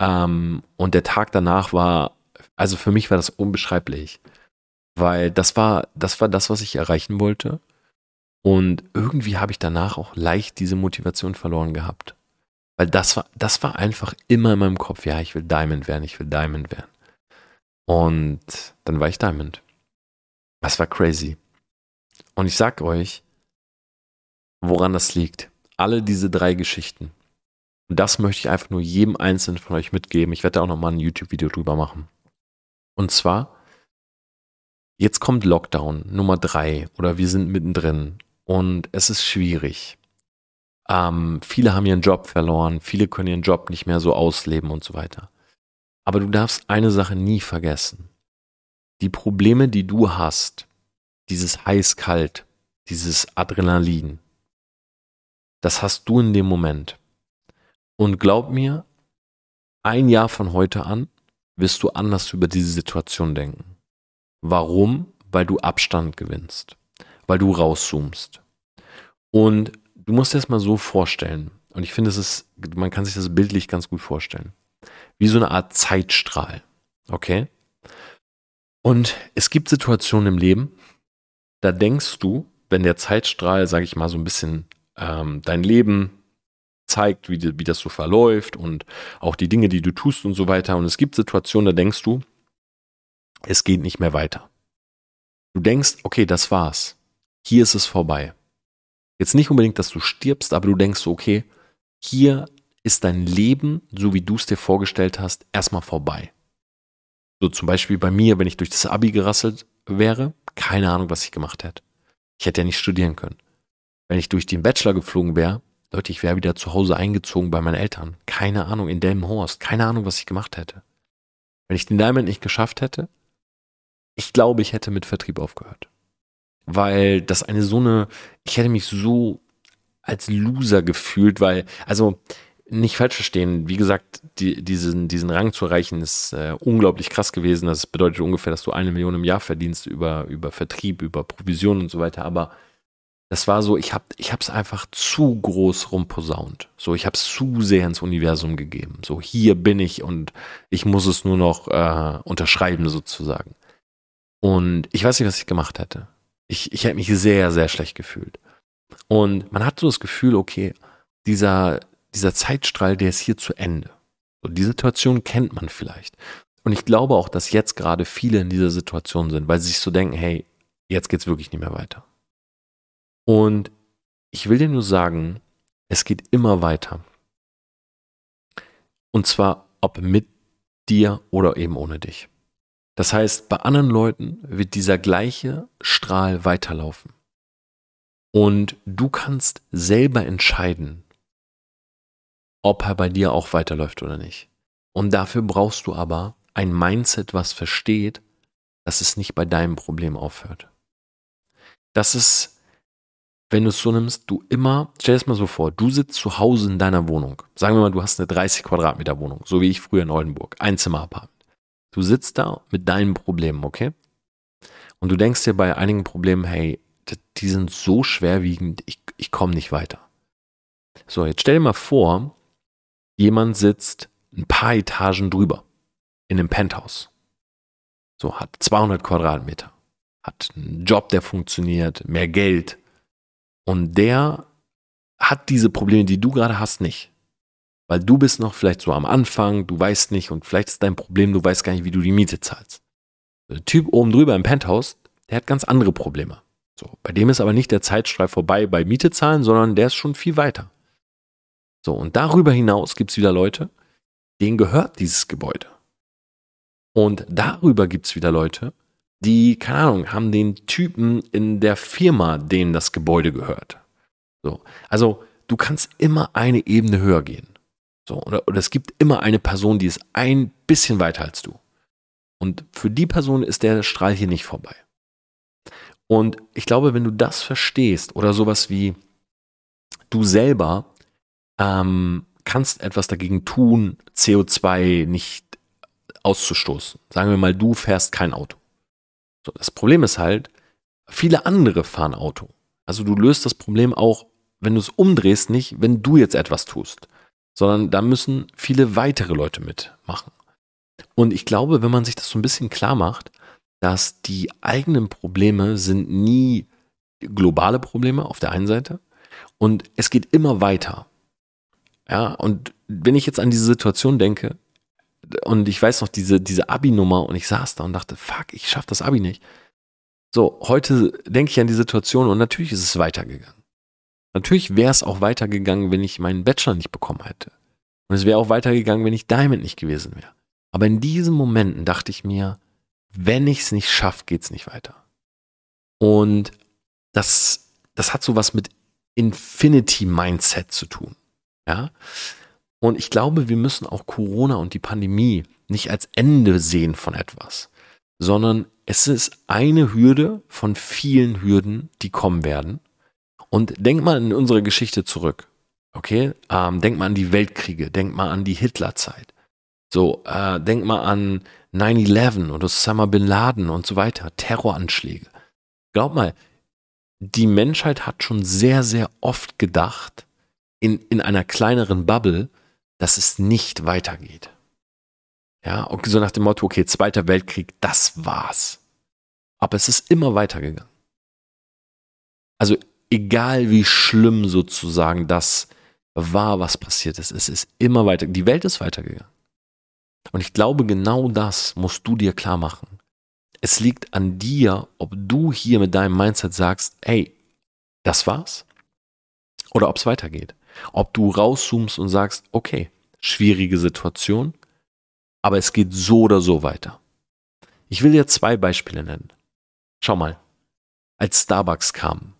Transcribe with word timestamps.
Ähm, 0.00 0.62
und 0.76 0.94
der 0.94 1.02
Tag 1.02 1.32
danach 1.32 1.72
war, 1.72 2.16
also 2.56 2.76
für 2.76 2.92
mich 2.92 3.10
war 3.10 3.16
das 3.16 3.30
unbeschreiblich 3.30 4.20
weil 5.00 5.30
das 5.30 5.56
war, 5.56 5.88
das 5.94 6.20
war 6.20 6.28
das, 6.28 6.50
was 6.50 6.60
ich 6.60 6.76
erreichen 6.76 7.18
wollte. 7.18 7.60
Und 8.42 8.84
irgendwie 8.94 9.38
habe 9.38 9.52
ich 9.52 9.58
danach 9.58 9.98
auch 9.98 10.14
leicht 10.16 10.60
diese 10.60 10.76
Motivation 10.76 11.34
verloren 11.34 11.74
gehabt. 11.74 12.14
Weil 12.76 12.86
das 12.86 13.16
war, 13.16 13.26
das 13.34 13.62
war 13.62 13.76
einfach 13.76 14.14
immer 14.28 14.54
in 14.54 14.58
meinem 14.58 14.78
Kopf, 14.78 15.04
ja, 15.04 15.20
ich 15.20 15.34
will 15.34 15.42
Diamond 15.42 15.88
werden, 15.88 16.04
ich 16.04 16.18
will 16.18 16.26
Diamond 16.26 16.70
werden. 16.70 16.90
Und 17.86 18.74
dann 18.84 19.00
war 19.00 19.08
ich 19.08 19.18
Diamond. 19.18 19.62
Das 20.62 20.78
war 20.78 20.86
crazy. 20.86 21.36
Und 22.34 22.46
ich 22.46 22.56
sag 22.56 22.80
euch, 22.80 23.22
woran 24.60 24.92
das 24.92 25.14
liegt. 25.14 25.50
Alle 25.76 26.02
diese 26.02 26.30
drei 26.30 26.54
Geschichten. 26.54 27.10
Und 27.90 28.00
das 28.00 28.18
möchte 28.18 28.40
ich 28.40 28.48
einfach 28.48 28.70
nur 28.70 28.80
jedem 28.80 29.16
Einzelnen 29.16 29.58
von 29.58 29.76
euch 29.76 29.92
mitgeben. 29.92 30.32
Ich 30.32 30.42
werde 30.42 30.54
da 30.54 30.62
auch 30.62 30.66
nochmal 30.66 30.92
ein 30.92 31.00
YouTube-Video 31.00 31.50
drüber 31.50 31.76
machen. 31.76 32.08
Und 32.94 33.10
zwar, 33.10 33.60
Jetzt 35.00 35.20
kommt 35.20 35.46
Lockdown 35.46 36.04
Nummer 36.10 36.36
drei 36.36 36.86
oder 36.98 37.16
wir 37.16 37.26
sind 37.26 37.48
mittendrin 37.48 38.18
und 38.44 38.90
es 38.92 39.08
ist 39.08 39.24
schwierig. 39.24 39.96
Ähm, 40.90 41.40
viele 41.42 41.72
haben 41.72 41.86
ihren 41.86 42.02
Job 42.02 42.26
verloren, 42.26 42.82
viele 42.82 43.08
können 43.08 43.28
ihren 43.28 43.40
Job 43.40 43.70
nicht 43.70 43.86
mehr 43.86 43.98
so 43.98 44.12
ausleben 44.12 44.70
und 44.70 44.84
so 44.84 44.92
weiter. 44.92 45.30
Aber 46.04 46.20
du 46.20 46.28
darfst 46.28 46.68
eine 46.68 46.90
Sache 46.90 47.16
nie 47.16 47.40
vergessen. 47.40 48.10
Die 49.00 49.08
Probleme, 49.08 49.70
die 49.70 49.86
du 49.86 50.10
hast, 50.10 50.66
dieses 51.30 51.64
heiß-kalt, 51.64 52.44
dieses 52.90 53.26
Adrenalin, 53.38 54.18
das 55.62 55.80
hast 55.80 56.10
du 56.10 56.20
in 56.20 56.34
dem 56.34 56.44
Moment. 56.44 56.98
Und 58.00 58.18
glaub 58.18 58.48
mir, 58.50 58.86
ein 59.82 60.08
Jahr 60.08 60.30
von 60.30 60.54
heute 60.54 60.86
an 60.86 61.08
wirst 61.56 61.82
du 61.82 61.90
anders 61.90 62.32
über 62.32 62.48
diese 62.48 62.72
Situation 62.72 63.34
denken. 63.34 63.76
Warum? 64.40 65.12
Weil 65.30 65.44
du 65.44 65.58
Abstand 65.58 66.16
gewinnst, 66.16 66.78
weil 67.26 67.36
du 67.36 67.52
rauszoomst. 67.52 68.40
Und 69.30 69.72
du 69.96 70.14
musst 70.14 70.32
dir 70.32 70.38
das 70.38 70.48
mal 70.48 70.60
so 70.60 70.78
vorstellen. 70.78 71.50
Und 71.74 71.82
ich 71.82 71.92
finde, 71.92 72.08
es 72.08 72.16
ist, 72.16 72.48
man 72.74 72.88
kann 72.88 73.04
sich 73.04 73.12
das 73.12 73.34
bildlich 73.34 73.68
ganz 73.68 73.90
gut 73.90 74.00
vorstellen. 74.00 74.54
Wie 75.18 75.28
so 75.28 75.36
eine 75.36 75.50
Art 75.50 75.74
Zeitstrahl. 75.74 76.62
Okay? 77.10 77.48
Und 78.80 79.14
es 79.34 79.50
gibt 79.50 79.68
Situationen 79.68 80.26
im 80.26 80.38
Leben, 80.38 80.72
da 81.60 81.70
denkst 81.70 82.18
du, 82.18 82.46
wenn 82.70 82.82
der 82.82 82.96
Zeitstrahl, 82.96 83.66
sage 83.66 83.84
ich 83.84 83.94
mal, 83.94 84.08
so 84.08 84.16
ein 84.16 84.24
bisschen 84.24 84.64
ähm, 84.96 85.42
dein 85.42 85.62
Leben 85.62 86.19
zeigt, 86.90 87.30
wie, 87.30 87.58
wie 87.58 87.64
das 87.64 87.78
so 87.78 87.88
verläuft 87.88 88.56
und 88.56 88.84
auch 89.20 89.36
die 89.36 89.48
Dinge, 89.48 89.68
die 89.68 89.82
du 89.82 89.92
tust 89.92 90.24
und 90.24 90.34
so 90.34 90.48
weiter. 90.48 90.76
Und 90.76 90.84
es 90.84 90.98
gibt 90.98 91.14
Situationen, 91.14 91.66
da 91.66 91.72
denkst 91.72 92.02
du, 92.02 92.20
es 93.42 93.64
geht 93.64 93.80
nicht 93.80 94.00
mehr 94.00 94.12
weiter. 94.12 94.50
Du 95.54 95.60
denkst, 95.60 95.98
okay, 96.02 96.26
das 96.26 96.50
war's. 96.50 96.96
Hier 97.46 97.62
ist 97.62 97.74
es 97.74 97.86
vorbei. 97.86 98.34
Jetzt 99.18 99.34
nicht 99.34 99.50
unbedingt, 99.50 99.78
dass 99.78 99.90
du 99.90 100.00
stirbst, 100.00 100.52
aber 100.52 100.68
du 100.68 100.74
denkst, 100.74 101.06
okay, 101.06 101.44
hier 102.02 102.46
ist 102.82 103.04
dein 103.04 103.26
Leben, 103.26 103.82
so 103.90 104.14
wie 104.14 104.22
du 104.22 104.36
es 104.36 104.46
dir 104.46 104.56
vorgestellt 104.56 105.18
hast, 105.18 105.46
erstmal 105.52 105.82
vorbei. 105.82 106.32
So 107.40 107.48
zum 107.48 107.66
Beispiel 107.66 107.98
bei 107.98 108.10
mir, 108.10 108.38
wenn 108.38 108.46
ich 108.46 108.56
durch 108.56 108.70
das 108.70 108.86
Abi 108.86 109.12
gerasselt 109.12 109.66
wäre, 109.86 110.34
keine 110.54 110.90
Ahnung, 110.90 111.10
was 111.10 111.24
ich 111.24 111.32
gemacht 111.32 111.64
hätte. 111.64 111.82
Ich 112.38 112.46
hätte 112.46 112.60
ja 112.62 112.64
nicht 112.64 112.78
studieren 112.78 113.16
können. 113.16 113.36
Wenn 114.08 114.18
ich 114.18 114.28
durch 114.28 114.46
den 114.46 114.62
Bachelor 114.62 114.94
geflogen 114.94 115.36
wäre, 115.36 115.62
Leute, 115.92 116.12
ich 116.12 116.22
wäre 116.22 116.36
wieder 116.36 116.54
zu 116.54 116.72
Hause 116.72 116.96
eingezogen 116.96 117.50
bei 117.50 117.60
meinen 117.60 117.74
Eltern. 117.74 118.16
Keine 118.26 118.66
Ahnung, 118.66 118.88
in 118.88 119.00
Delmenhorst. 119.00 119.58
Keine 119.58 119.86
Ahnung, 119.86 120.04
was 120.04 120.18
ich 120.18 120.26
gemacht 120.26 120.56
hätte. 120.56 120.82
Wenn 121.66 121.76
ich 121.76 121.86
den 121.86 121.98
Diamond 121.98 122.28
nicht 122.28 122.40
geschafft 122.40 122.80
hätte, 122.80 123.08
ich 124.14 124.32
glaube, 124.32 124.62
ich 124.62 124.72
hätte 124.72 124.90
mit 124.90 125.06
Vertrieb 125.06 125.38
aufgehört. 125.38 125.88
Weil 126.66 127.20
das 127.20 127.42
eine 127.42 127.62
so 127.62 127.78
eine, 127.78 128.06
ich 128.44 128.56
hätte 128.56 128.68
mich 128.68 128.84
so 128.84 129.40
als 130.02 130.28
Loser 130.28 130.82
gefühlt, 130.82 131.40
weil, 131.40 131.64
also 131.86 132.20
nicht 132.68 132.96
falsch 132.96 133.16
verstehen, 133.16 133.68
wie 133.68 133.76
gesagt, 133.76 134.22
die, 134.38 134.62
diesen, 134.62 135.08
diesen 135.08 135.30
Rang 135.30 135.52
zu 135.52 135.66
erreichen 135.66 136.00
ist 136.00 136.32
äh, 136.32 136.54
unglaublich 136.60 137.10
krass 137.10 137.32
gewesen. 137.32 137.66
Das 137.66 137.86
bedeutet 137.86 138.20
ungefähr, 138.20 138.52
dass 138.52 138.62
du 138.62 138.70
eine 138.70 138.92
Million 138.92 139.16
im 139.16 139.24
Jahr 139.24 139.40
verdienst 139.40 139.86
über, 139.86 140.26
über 140.28 140.52
Vertrieb, 140.52 141.02
über 141.02 141.24
Provision 141.24 141.80
und 141.80 141.90
so 141.90 141.98
weiter. 141.98 142.24
Aber 142.24 142.52
das 143.30 143.46
war 143.46 143.62
so, 143.62 143.76
ich 143.76 143.94
habe 143.94 144.04
ich 144.16 144.32
es 144.32 144.50
einfach 144.50 144.86
zu 144.90 145.40
groß 145.40 145.92
rumposaunt. 145.92 146.68
So, 146.76 146.96
ich 146.96 147.06
habe 147.06 147.14
es 147.14 147.24
zu 147.24 147.62
sehr 147.62 147.86
ins 147.86 148.02
Universum 148.02 148.56
gegeben. 148.56 148.98
So, 149.06 149.20
hier 149.20 149.54
bin 149.54 149.78
ich 149.78 150.02
und 150.02 150.32
ich 150.68 150.84
muss 150.84 151.06
es 151.06 151.24
nur 151.24 151.36
noch 151.36 151.68
äh, 151.68 152.18
unterschreiben 152.24 152.88
sozusagen. 152.88 153.54
Und 154.40 154.88
ich 154.90 155.04
weiß 155.04 155.20
nicht, 155.20 155.28
was 155.28 155.38
ich 155.38 155.46
gemacht 155.46 155.78
hätte. 155.78 156.08
Ich, 156.48 156.72
ich 156.72 156.82
hätte 156.82 156.96
mich 156.96 157.06
sehr, 157.06 157.52
sehr 157.52 157.68
schlecht 157.68 157.94
gefühlt. 157.94 158.40
Und 159.06 159.52
man 159.52 159.64
hat 159.64 159.78
so 159.78 159.86
das 159.86 160.00
Gefühl, 160.00 160.34
okay, 160.34 160.74
dieser, 161.24 161.78
dieser 162.12 162.34
Zeitstrahl, 162.34 162.96
der 162.96 163.10
ist 163.10 163.20
hier 163.20 163.36
zu 163.36 163.54
Ende. 163.54 163.90
So, 164.42 164.50
die 164.50 164.64
Situation 164.64 165.22
kennt 165.22 165.54
man 165.54 165.68
vielleicht. 165.68 166.16
Und 166.64 166.72
ich 166.72 166.84
glaube 166.84 167.14
auch, 167.14 167.28
dass 167.28 167.52
jetzt 167.52 167.76
gerade 167.76 168.04
viele 168.04 168.40
in 168.40 168.50
dieser 168.50 168.70
Situation 168.70 169.30
sind, 169.30 169.46
weil 169.46 169.60
sie 169.60 169.68
sich 169.68 169.78
so 169.78 169.92
denken, 169.92 170.16
hey, 170.16 170.46
jetzt 170.88 171.08
geht's 171.08 171.28
wirklich 171.28 171.52
nicht 171.52 171.60
mehr 171.60 171.72
weiter. 171.74 172.04
Und 173.30 173.70
ich 174.32 174.48
will 174.48 174.58
dir 174.58 174.68
nur 174.68 174.82
sagen, 174.82 175.40
es 175.88 176.04
geht 176.04 176.24
immer 176.32 176.62
weiter. 176.62 176.98
Und 179.12 179.28
zwar 179.28 179.68
ob 179.80 179.98
mit 179.98 180.26
dir 180.88 181.20
oder 181.30 181.56
eben 181.56 181.76
ohne 181.76 182.00
dich. 182.00 182.28
Das 182.96 183.12
heißt, 183.12 183.48
bei 183.48 183.58
anderen 183.58 183.88
Leuten 183.88 184.40
wird 184.42 184.74
dieser 184.74 184.98
gleiche 184.98 185.68
Strahl 185.80 186.44
weiterlaufen. 186.44 187.12
Und 188.32 188.74
du 188.84 189.08
kannst 189.08 189.62
selber 189.70 190.26
entscheiden, 190.26 191.04
ob 192.62 192.84
er 192.84 192.96
bei 192.96 193.08
dir 193.08 193.32
auch 193.32 193.52
weiterläuft 193.52 194.02
oder 194.02 194.18
nicht. 194.18 194.50
Und 194.92 195.14
dafür 195.14 195.42
brauchst 195.42 195.86
du 195.86 195.94
aber 195.94 196.34
ein 196.52 196.76
Mindset, 196.76 197.32
was 197.32 197.52
versteht, 197.52 198.22
dass 198.84 199.00
es 199.00 199.16
nicht 199.16 199.36
bei 199.36 199.44
deinem 199.44 199.76
Problem 199.76 200.16
aufhört. 200.16 200.68
Das 201.92 202.16
ist 202.16 202.56
wenn 203.50 203.64
du 203.64 203.70
es 203.70 203.78
so 203.78 203.90
nimmst, 203.90 204.24
du 204.30 204.44
immer, 204.48 204.92
stell 205.00 205.16
das 205.16 205.26
mal 205.26 205.34
so 205.34 205.46
vor, 205.46 205.72
du 205.72 205.90
sitzt 205.90 206.14
zu 206.14 206.38
Hause 206.38 206.70
in 206.70 206.78
deiner 206.78 207.08
Wohnung. 207.08 207.42
Sagen 207.56 207.76
wir 207.76 207.80
mal, 207.80 207.90
du 207.90 208.00
hast 208.00 208.20
eine 208.20 208.28
30 208.28 208.62
Quadratmeter 208.62 209.18
Wohnung, 209.18 209.42
so 209.44 209.60
wie 209.60 209.68
ich 209.68 209.80
früher 209.80 210.02
in 210.02 210.10
Oldenburg, 210.10 210.54
ein 210.60 210.78
Zimmer-Apartment. 210.78 211.44
Du 211.90 212.02
sitzt 212.02 212.38
da 212.38 212.60
mit 212.70 212.88
deinen 212.88 213.14
Problemen, 213.14 213.64
okay? 213.64 213.92
Und 215.00 215.10
du 215.10 215.16
denkst 215.16 215.42
dir 215.44 215.54
bei 215.54 215.76
einigen 215.76 216.04
Problemen, 216.04 216.44
hey, 216.44 216.80
die 217.38 217.48
sind 217.48 217.70
so 217.70 218.04
schwerwiegend, 218.04 218.82
ich, 218.86 219.00
ich 219.16 219.32
komme 219.32 219.54
nicht 219.54 219.72
weiter. 219.72 219.98
So, 221.08 221.26
jetzt 221.26 221.40
stell 221.40 221.54
dir 221.54 221.60
mal 221.60 221.72
vor, 221.72 222.36
jemand 223.16 223.56
sitzt 223.56 224.08
ein 224.36 224.46
paar 224.46 224.74
Etagen 224.74 225.30
drüber 225.30 225.64
in 226.28 226.38
einem 226.38 226.48
Penthouse. 226.48 227.10
So, 228.20 228.38
hat 228.38 228.54
200 228.60 229.02
Quadratmeter, 229.02 229.72
hat 230.22 230.50
einen 230.54 230.84
Job, 230.84 231.08
der 231.08 231.22
funktioniert, 231.22 232.06
mehr 232.06 232.28
Geld, 232.28 232.78
und 233.70 233.96
der 233.96 234.46
hat 235.16 235.48
diese 235.48 235.70
Probleme, 235.70 236.04
die 236.04 236.20
du 236.20 236.32
gerade 236.32 236.58
hast, 236.58 236.80
nicht. 236.80 237.12
Weil 237.86 238.00
du 238.00 238.18
bist 238.18 238.40
noch 238.40 238.52
vielleicht 238.52 238.80
so 238.80 238.92
am 238.92 239.06
Anfang, 239.06 239.68
du 239.68 239.78
weißt 239.78 240.10
nicht 240.10 240.32
und 240.32 240.44
vielleicht 240.44 240.70
ist 240.70 240.82
dein 240.82 240.96
Problem, 240.96 241.32
du 241.32 241.44
weißt 241.44 241.62
gar 241.62 241.72
nicht, 241.72 241.84
wie 241.84 241.92
du 241.92 242.00
die 242.00 242.10
Miete 242.10 242.40
zahlst. 242.40 242.82
Der 243.48 243.64
Typ 243.64 243.86
oben 243.92 244.10
drüber 244.10 244.34
im 244.34 244.42
Penthouse, 244.42 244.96
der 245.28 245.36
hat 245.36 245.46
ganz 245.46 245.62
andere 245.62 245.92
Probleme. 245.92 246.42
So, 246.80 246.98
bei 247.04 247.12
dem 247.12 247.28
ist 247.28 247.40
aber 247.40 247.52
nicht 247.52 247.70
der 247.70 247.80
Zeitstreif 247.80 248.32
vorbei 248.32 248.66
bei 248.66 248.84
Miete 248.84 249.10
zahlen, 249.10 249.44
sondern 249.44 249.76
der 249.76 249.86
ist 249.86 249.94
schon 249.94 250.16
viel 250.16 250.36
weiter. 250.36 250.68
So, 251.86 251.94
und 251.94 252.16
darüber 252.16 252.50
hinaus 252.50 252.96
gibt 252.96 253.12
es 253.12 253.18
wieder 253.18 253.32
Leute, 253.32 253.70
denen 254.40 254.58
gehört 254.58 254.98
dieses 254.98 255.28
Gebäude. 255.28 255.68
Und 256.92 257.24
darüber 257.28 257.86
gibt 257.86 258.06
es 258.06 258.16
wieder 258.16 258.32
Leute, 258.32 258.72
die, 259.20 259.58
keine 259.58 259.78
Ahnung, 259.78 260.12
haben 260.12 260.32
den 260.32 260.54
Typen 260.66 261.20
in 261.32 261.60
der 261.60 261.76
Firma, 261.76 262.38
denen 262.38 262.72
das 262.72 262.92
Gebäude 262.92 263.32
gehört. 263.32 263.78
So. 264.42 264.60
Also, 264.88 265.22
du 265.46 265.56
kannst 265.56 265.90
immer 265.98 266.30
eine 266.34 266.66
Ebene 266.66 267.00
höher 267.00 267.22
gehen. 267.22 267.48
So, 268.08 268.22
oder, 268.22 268.48
oder 268.48 268.58
es 268.58 268.70
gibt 268.70 268.94
immer 268.98 269.22
eine 269.22 269.38
Person, 269.38 269.78
die 269.78 269.86
ist 269.86 270.00
ein 270.12 270.50
bisschen 270.66 270.98
weiter 271.00 271.22
als 271.24 271.42
du. 271.42 271.58
Und 272.38 272.64
für 272.72 272.90
die 272.90 273.06
Person 273.06 273.42
ist 273.42 273.62
der 273.62 273.82
Strahl 273.82 274.14
hier 274.14 274.26
nicht 274.26 274.44
vorbei. 274.44 274.74
Und 276.06 276.38
ich 276.54 276.64
glaube, 276.64 276.94
wenn 276.94 277.04
du 277.04 277.12
das 277.12 277.42
verstehst 277.42 278.16
oder 278.16 278.32
sowas 278.32 278.70
wie 278.70 278.94
du 280.08 280.24
selber 280.24 280.86
ähm, 281.60 282.26
kannst 282.44 282.80
etwas 282.80 283.06
dagegen 283.06 283.44
tun, 283.44 283.98
CO2 284.16 285.06
nicht 285.06 285.44
auszustoßen. 286.22 287.00
Sagen 287.10 287.30
wir 287.30 287.36
mal, 287.36 287.54
du 287.54 287.74
fährst 287.74 288.10
kein 288.10 288.32
Auto. 288.32 288.56
So, 289.44 289.52
das 289.54 289.70
Problem 289.70 290.02
ist 290.02 290.18
halt, 290.18 290.50
viele 291.08 291.46
andere 291.46 291.84
fahren 291.84 292.14
Auto. 292.14 292.48
Also 292.86 293.04
du 293.04 293.14
löst 293.14 293.46
das 293.46 293.54
Problem 293.54 293.94
auch, 293.94 294.26
wenn 294.60 294.74
du 294.74 294.80
es 294.80 294.88
umdrehst, 294.88 295.50
nicht, 295.50 295.80
wenn 295.80 296.02
du 296.02 296.16
jetzt 296.16 296.34
etwas 296.34 296.64
tust, 296.64 297.08
sondern 297.56 297.90
da 297.90 298.02
müssen 298.02 298.46
viele 298.54 298.96
weitere 298.96 299.32
Leute 299.32 299.60
mitmachen. 299.60 300.32
Und 301.14 301.32
ich 301.32 301.44
glaube, 301.44 301.82
wenn 301.82 301.90
man 301.90 302.04
sich 302.04 302.14
das 302.14 302.28
so 302.28 302.38
ein 302.38 302.42
bisschen 302.42 302.68
klar 302.68 302.94
macht, 302.94 303.30
dass 303.80 304.20
die 304.20 304.50
eigenen 304.60 305.08
Probleme 305.08 305.78
sind 305.78 306.10
nie 306.10 306.66
globale 307.20 307.78
Probleme 307.78 308.24
auf 308.24 308.40
der 308.40 308.52
einen 308.52 308.66
Seite 308.66 309.00
und 309.58 309.84
es 309.96 310.10
geht 310.10 310.32
immer 310.32 310.60
weiter. 310.60 311.06
Ja, 312.08 312.34
und 312.34 312.74
wenn 312.88 313.14
ich 313.14 313.26
jetzt 313.26 313.40
an 313.40 313.50
diese 313.50 313.64
Situation 313.64 314.18
denke, 314.18 314.56
und 315.44 315.68
ich 315.68 315.80
weiß 315.80 316.00
noch 316.00 316.08
diese, 316.08 316.40
diese 316.40 316.68
Abi-Nummer 316.68 317.26
und 317.26 317.36
ich 317.36 317.46
saß 317.46 317.76
da 317.76 317.84
und 317.84 317.92
dachte, 317.92 318.16
fuck, 318.16 318.52
ich 318.52 318.68
schaff 318.68 318.86
das 318.86 319.02
Abi 319.02 319.20
nicht. 319.20 319.42
So, 320.34 320.60
heute 320.62 321.12
denke 321.26 321.50
ich 321.50 321.60
an 321.60 321.66
die 321.66 321.74
Situation 321.74 322.28
und 322.28 322.38
natürlich 322.38 322.72
ist 322.72 322.84
es 322.84 322.98
weitergegangen. 322.98 323.62
Natürlich 324.32 324.76
wäre 324.76 324.90
es 324.90 325.02
auch 325.02 325.20
weitergegangen, 325.20 325.90
wenn 325.90 326.04
ich 326.04 326.18
meinen 326.18 326.44
Bachelor 326.44 326.74
nicht 326.74 326.92
bekommen 326.92 327.24
hätte. 327.24 327.50
Und 328.08 328.16
es 328.16 328.26
wäre 328.26 328.38
auch 328.38 328.48
weitergegangen, 328.48 329.04
wenn 329.04 329.12
ich 329.12 329.26
Diamond 329.26 329.62
nicht 329.62 329.76
gewesen 329.76 330.14
wäre. 330.14 330.32
Aber 330.72 330.86
in 330.86 331.00
diesen 331.00 331.34
Momenten 331.34 331.84
dachte 331.84 332.10
ich 332.10 332.22
mir, 332.22 332.58
wenn 333.12 333.46
ich 333.48 333.60
es 333.60 333.72
nicht 333.72 333.90
schaffe, 333.90 334.24
geht 334.26 334.42
es 334.42 334.50
nicht 334.50 334.68
weiter. 334.68 334.94
Und 335.98 336.52
das, 337.12 337.72
das 337.94 338.14
hat 338.14 338.22
so 338.22 338.36
was 338.36 338.54
mit 338.54 338.68
Infinity 339.16 340.06
Mindset 340.06 340.70
zu 340.70 340.86
tun. 340.86 341.16
Ja, 341.68 341.90
und 342.80 342.98
ich 342.98 343.10
glaube, 343.10 343.48
wir 343.48 343.56
müssen 343.56 343.86
auch 343.86 344.06
Corona 344.06 344.56
und 344.56 344.74
die 344.74 344.78
Pandemie 344.78 345.44
nicht 345.68 345.90
als 345.90 346.08
Ende 346.16 346.58
sehen 346.58 346.94
von 346.94 347.14
etwas, 347.14 347.70
sondern 348.18 348.66
es 348.86 349.06
ist 349.06 349.38
eine 349.46 349.94
Hürde 349.94 350.42
von 350.48 350.74
vielen 350.74 351.42
Hürden, 351.42 351.90
die 352.02 352.10
kommen 352.10 352.44
werden. 352.44 352.80
Und 353.50 353.74
denk 353.78 354.02
mal 354.02 354.16
in 354.16 354.32
unsere 354.32 354.62
Geschichte 354.62 355.04
zurück. 355.04 355.48
Okay? 355.92 356.32
Ähm, 356.48 356.80
denk 356.80 356.98
mal 356.98 357.06
an 357.06 357.14
die 357.14 357.32
Weltkriege, 357.32 357.90
denk 357.90 358.14
mal 358.14 358.30
an 358.30 358.44
die 358.44 358.54
Hitlerzeit. 358.54 359.34
So, 359.92 360.22
äh, 360.24 360.60
denk 360.60 360.84
mal 360.84 361.02
an 361.02 361.42
9-11 361.72 362.50
und 362.50 362.64
Osama 362.64 363.06
Bin 363.06 363.26
Laden 363.26 363.70
und 363.70 363.86
so 363.86 363.96
weiter, 363.96 364.34
Terroranschläge. 364.36 365.26
Glaub 365.92 366.14
mal, 366.14 366.34
die 367.20 367.46
Menschheit 367.46 368.06
hat 368.06 368.22
schon 368.22 368.44
sehr, 368.44 368.82
sehr 368.82 369.10
oft 369.20 369.58
gedacht, 369.58 370.26
in, 370.80 370.98
in 371.10 371.20
einer 371.20 371.44
kleineren 371.44 372.06
Bubble, 372.06 372.48
dass 373.00 373.16
es 373.16 373.38
nicht 373.38 373.86
weitergeht. 373.86 374.50
Ja, 375.64 375.88
so 376.04 376.20
nach 376.20 376.30
dem 376.30 376.44
Motto, 376.44 376.66
okay, 376.66 376.84
Zweiter 376.84 377.26
Weltkrieg, 377.26 377.74
das 377.80 378.24
war's. 378.24 378.78
Aber 379.58 379.76
es 379.76 379.88
ist 379.88 380.10
immer 380.10 380.34
weitergegangen. 380.34 380.90
Also 382.58 382.76
egal 383.08 383.70
wie 383.70 383.84
schlimm 383.84 384.46
sozusagen 384.48 385.26
das 385.26 385.68
war, 386.14 386.60
was 386.60 386.76
passiert 386.76 387.18
ist, 387.18 387.30
es 387.30 387.48
ist 387.48 387.68
immer 387.78 388.04
weiter, 388.04 388.26
die 388.26 388.46
Welt 388.46 388.66
ist 388.66 388.80
weitergegangen. 388.80 389.32
Und 390.32 390.42
ich 390.42 390.52
glaube, 390.52 390.84
genau 390.84 391.30
das 391.30 391.76
musst 391.76 392.06
du 392.06 392.16
dir 392.16 392.34
klar 392.34 392.58
machen. 392.58 392.98
Es 393.62 393.80
liegt 393.80 394.12
an 394.12 394.38
dir, 394.38 394.88
ob 394.98 395.14
du 395.16 395.52
hier 395.52 395.78
mit 395.78 395.94
deinem 395.94 396.16
Mindset 396.16 396.52
sagst, 396.52 396.98
hey, 397.02 397.34
das 398.02 398.26
war's, 398.26 398.66
oder 399.72 399.88
ob 399.88 399.96
es 399.96 400.04
weitergeht. 400.04 400.54
Ob 400.92 401.12
du 401.14 401.30
rauszoomst 401.30 401.98
und 401.98 402.08
sagst, 402.08 402.44
okay, 402.52 402.90
schwierige 403.20 403.78
Situation, 403.78 404.54
aber 405.42 405.58
es 405.58 405.72
geht 405.72 405.92
so 405.92 406.22
oder 406.22 406.40
so 406.40 406.62
weiter. 406.62 407.00
Ich 407.88 408.02
will 408.02 408.12
dir 408.12 408.26
zwei 408.26 408.56
Beispiele 408.56 409.02
nennen. 409.02 409.32
Schau 410.02 410.16
mal, 410.16 410.38
als 411.18 411.42
Starbucks 411.42 411.92
kam. 411.92 412.34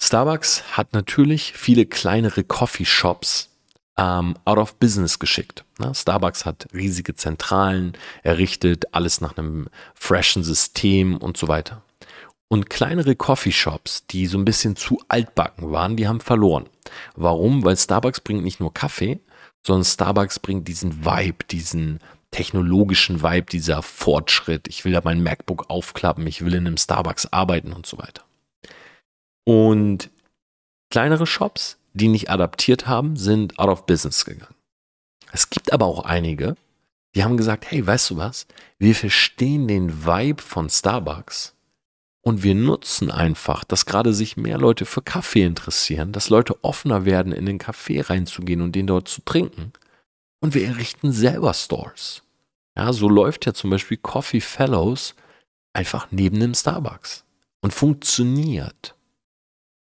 Starbucks 0.00 0.76
hat 0.76 0.92
natürlich 0.92 1.52
viele 1.52 1.86
kleinere 1.86 2.44
Coffeeshops 2.44 3.50
ähm, 3.96 4.36
out 4.44 4.58
of 4.58 4.74
business 4.76 5.18
geschickt. 5.18 5.64
Ne? 5.78 5.94
Starbucks 5.94 6.44
hat 6.44 6.68
riesige 6.72 7.14
Zentralen 7.14 7.96
errichtet, 8.22 8.86
alles 8.92 9.20
nach 9.20 9.36
einem 9.36 9.68
freshen 9.94 10.42
System 10.42 11.16
und 11.16 11.36
so 11.36 11.48
weiter. 11.48 11.82
Und 12.48 12.70
kleinere 12.70 13.16
Coffeeshops, 13.16 14.06
die 14.06 14.26
so 14.26 14.38
ein 14.38 14.44
bisschen 14.44 14.76
zu 14.76 15.00
altbacken 15.08 15.72
waren, 15.72 15.96
die 15.96 16.06
haben 16.06 16.20
verloren. 16.20 16.68
Warum? 17.16 17.64
Weil 17.64 17.76
Starbucks 17.76 18.20
bringt 18.20 18.44
nicht 18.44 18.60
nur 18.60 18.72
Kaffee, 18.72 19.20
sondern 19.66 19.84
Starbucks 19.84 20.38
bringt 20.38 20.68
diesen 20.68 21.04
Vibe, 21.04 21.44
diesen 21.50 22.00
technologischen 22.30 23.22
Vibe, 23.22 23.46
dieser 23.46 23.82
Fortschritt. 23.82 24.68
Ich 24.68 24.84
will 24.84 24.92
da 24.92 25.00
mein 25.04 25.22
MacBook 25.22 25.70
aufklappen, 25.70 26.26
ich 26.26 26.44
will 26.44 26.54
in 26.54 26.66
einem 26.66 26.76
Starbucks 26.76 27.26
arbeiten 27.26 27.72
und 27.72 27.86
so 27.86 27.98
weiter. 27.98 28.24
Und 29.44 30.10
kleinere 30.90 31.26
Shops, 31.26 31.78
die 31.92 32.08
nicht 32.08 32.30
adaptiert 32.30 32.86
haben, 32.86 33.16
sind 33.16 33.58
out 33.58 33.68
of 33.68 33.86
business 33.86 34.24
gegangen. 34.24 34.54
Es 35.32 35.50
gibt 35.50 35.72
aber 35.72 35.86
auch 35.86 36.04
einige, 36.04 36.56
die 37.14 37.22
haben 37.22 37.36
gesagt, 37.36 37.70
hey, 37.70 37.86
weißt 37.86 38.10
du 38.10 38.16
was? 38.16 38.46
Wir 38.78 38.94
verstehen 38.94 39.68
den 39.68 40.04
Vibe 40.04 40.42
von 40.42 40.68
Starbucks 40.68 41.53
und 42.24 42.42
wir 42.42 42.54
nutzen 42.54 43.10
einfach, 43.10 43.64
dass 43.64 43.84
gerade 43.84 44.14
sich 44.14 44.38
mehr 44.38 44.56
Leute 44.56 44.86
für 44.86 45.02
Kaffee 45.02 45.44
interessieren, 45.44 46.12
dass 46.12 46.30
Leute 46.30 46.64
offener 46.64 47.04
werden, 47.04 47.32
in 47.32 47.44
den 47.44 47.58
Kaffee 47.58 48.00
reinzugehen 48.00 48.62
und 48.62 48.74
den 48.74 48.86
dort 48.86 49.08
zu 49.08 49.20
trinken. 49.26 49.74
Und 50.40 50.54
wir 50.54 50.66
errichten 50.66 51.12
selber 51.12 51.52
Stores. 51.52 52.22
Ja, 52.76 52.94
so 52.94 53.10
läuft 53.10 53.44
ja 53.44 53.52
zum 53.52 53.68
Beispiel 53.68 53.98
Coffee 53.98 54.40
Fellows 54.40 55.14
einfach 55.74 56.08
neben 56.12 56.40
dem 56.40 56.54
Starbucks 56.54 57.24
und 57.60 57.74
funktioniert. 57.74 58.94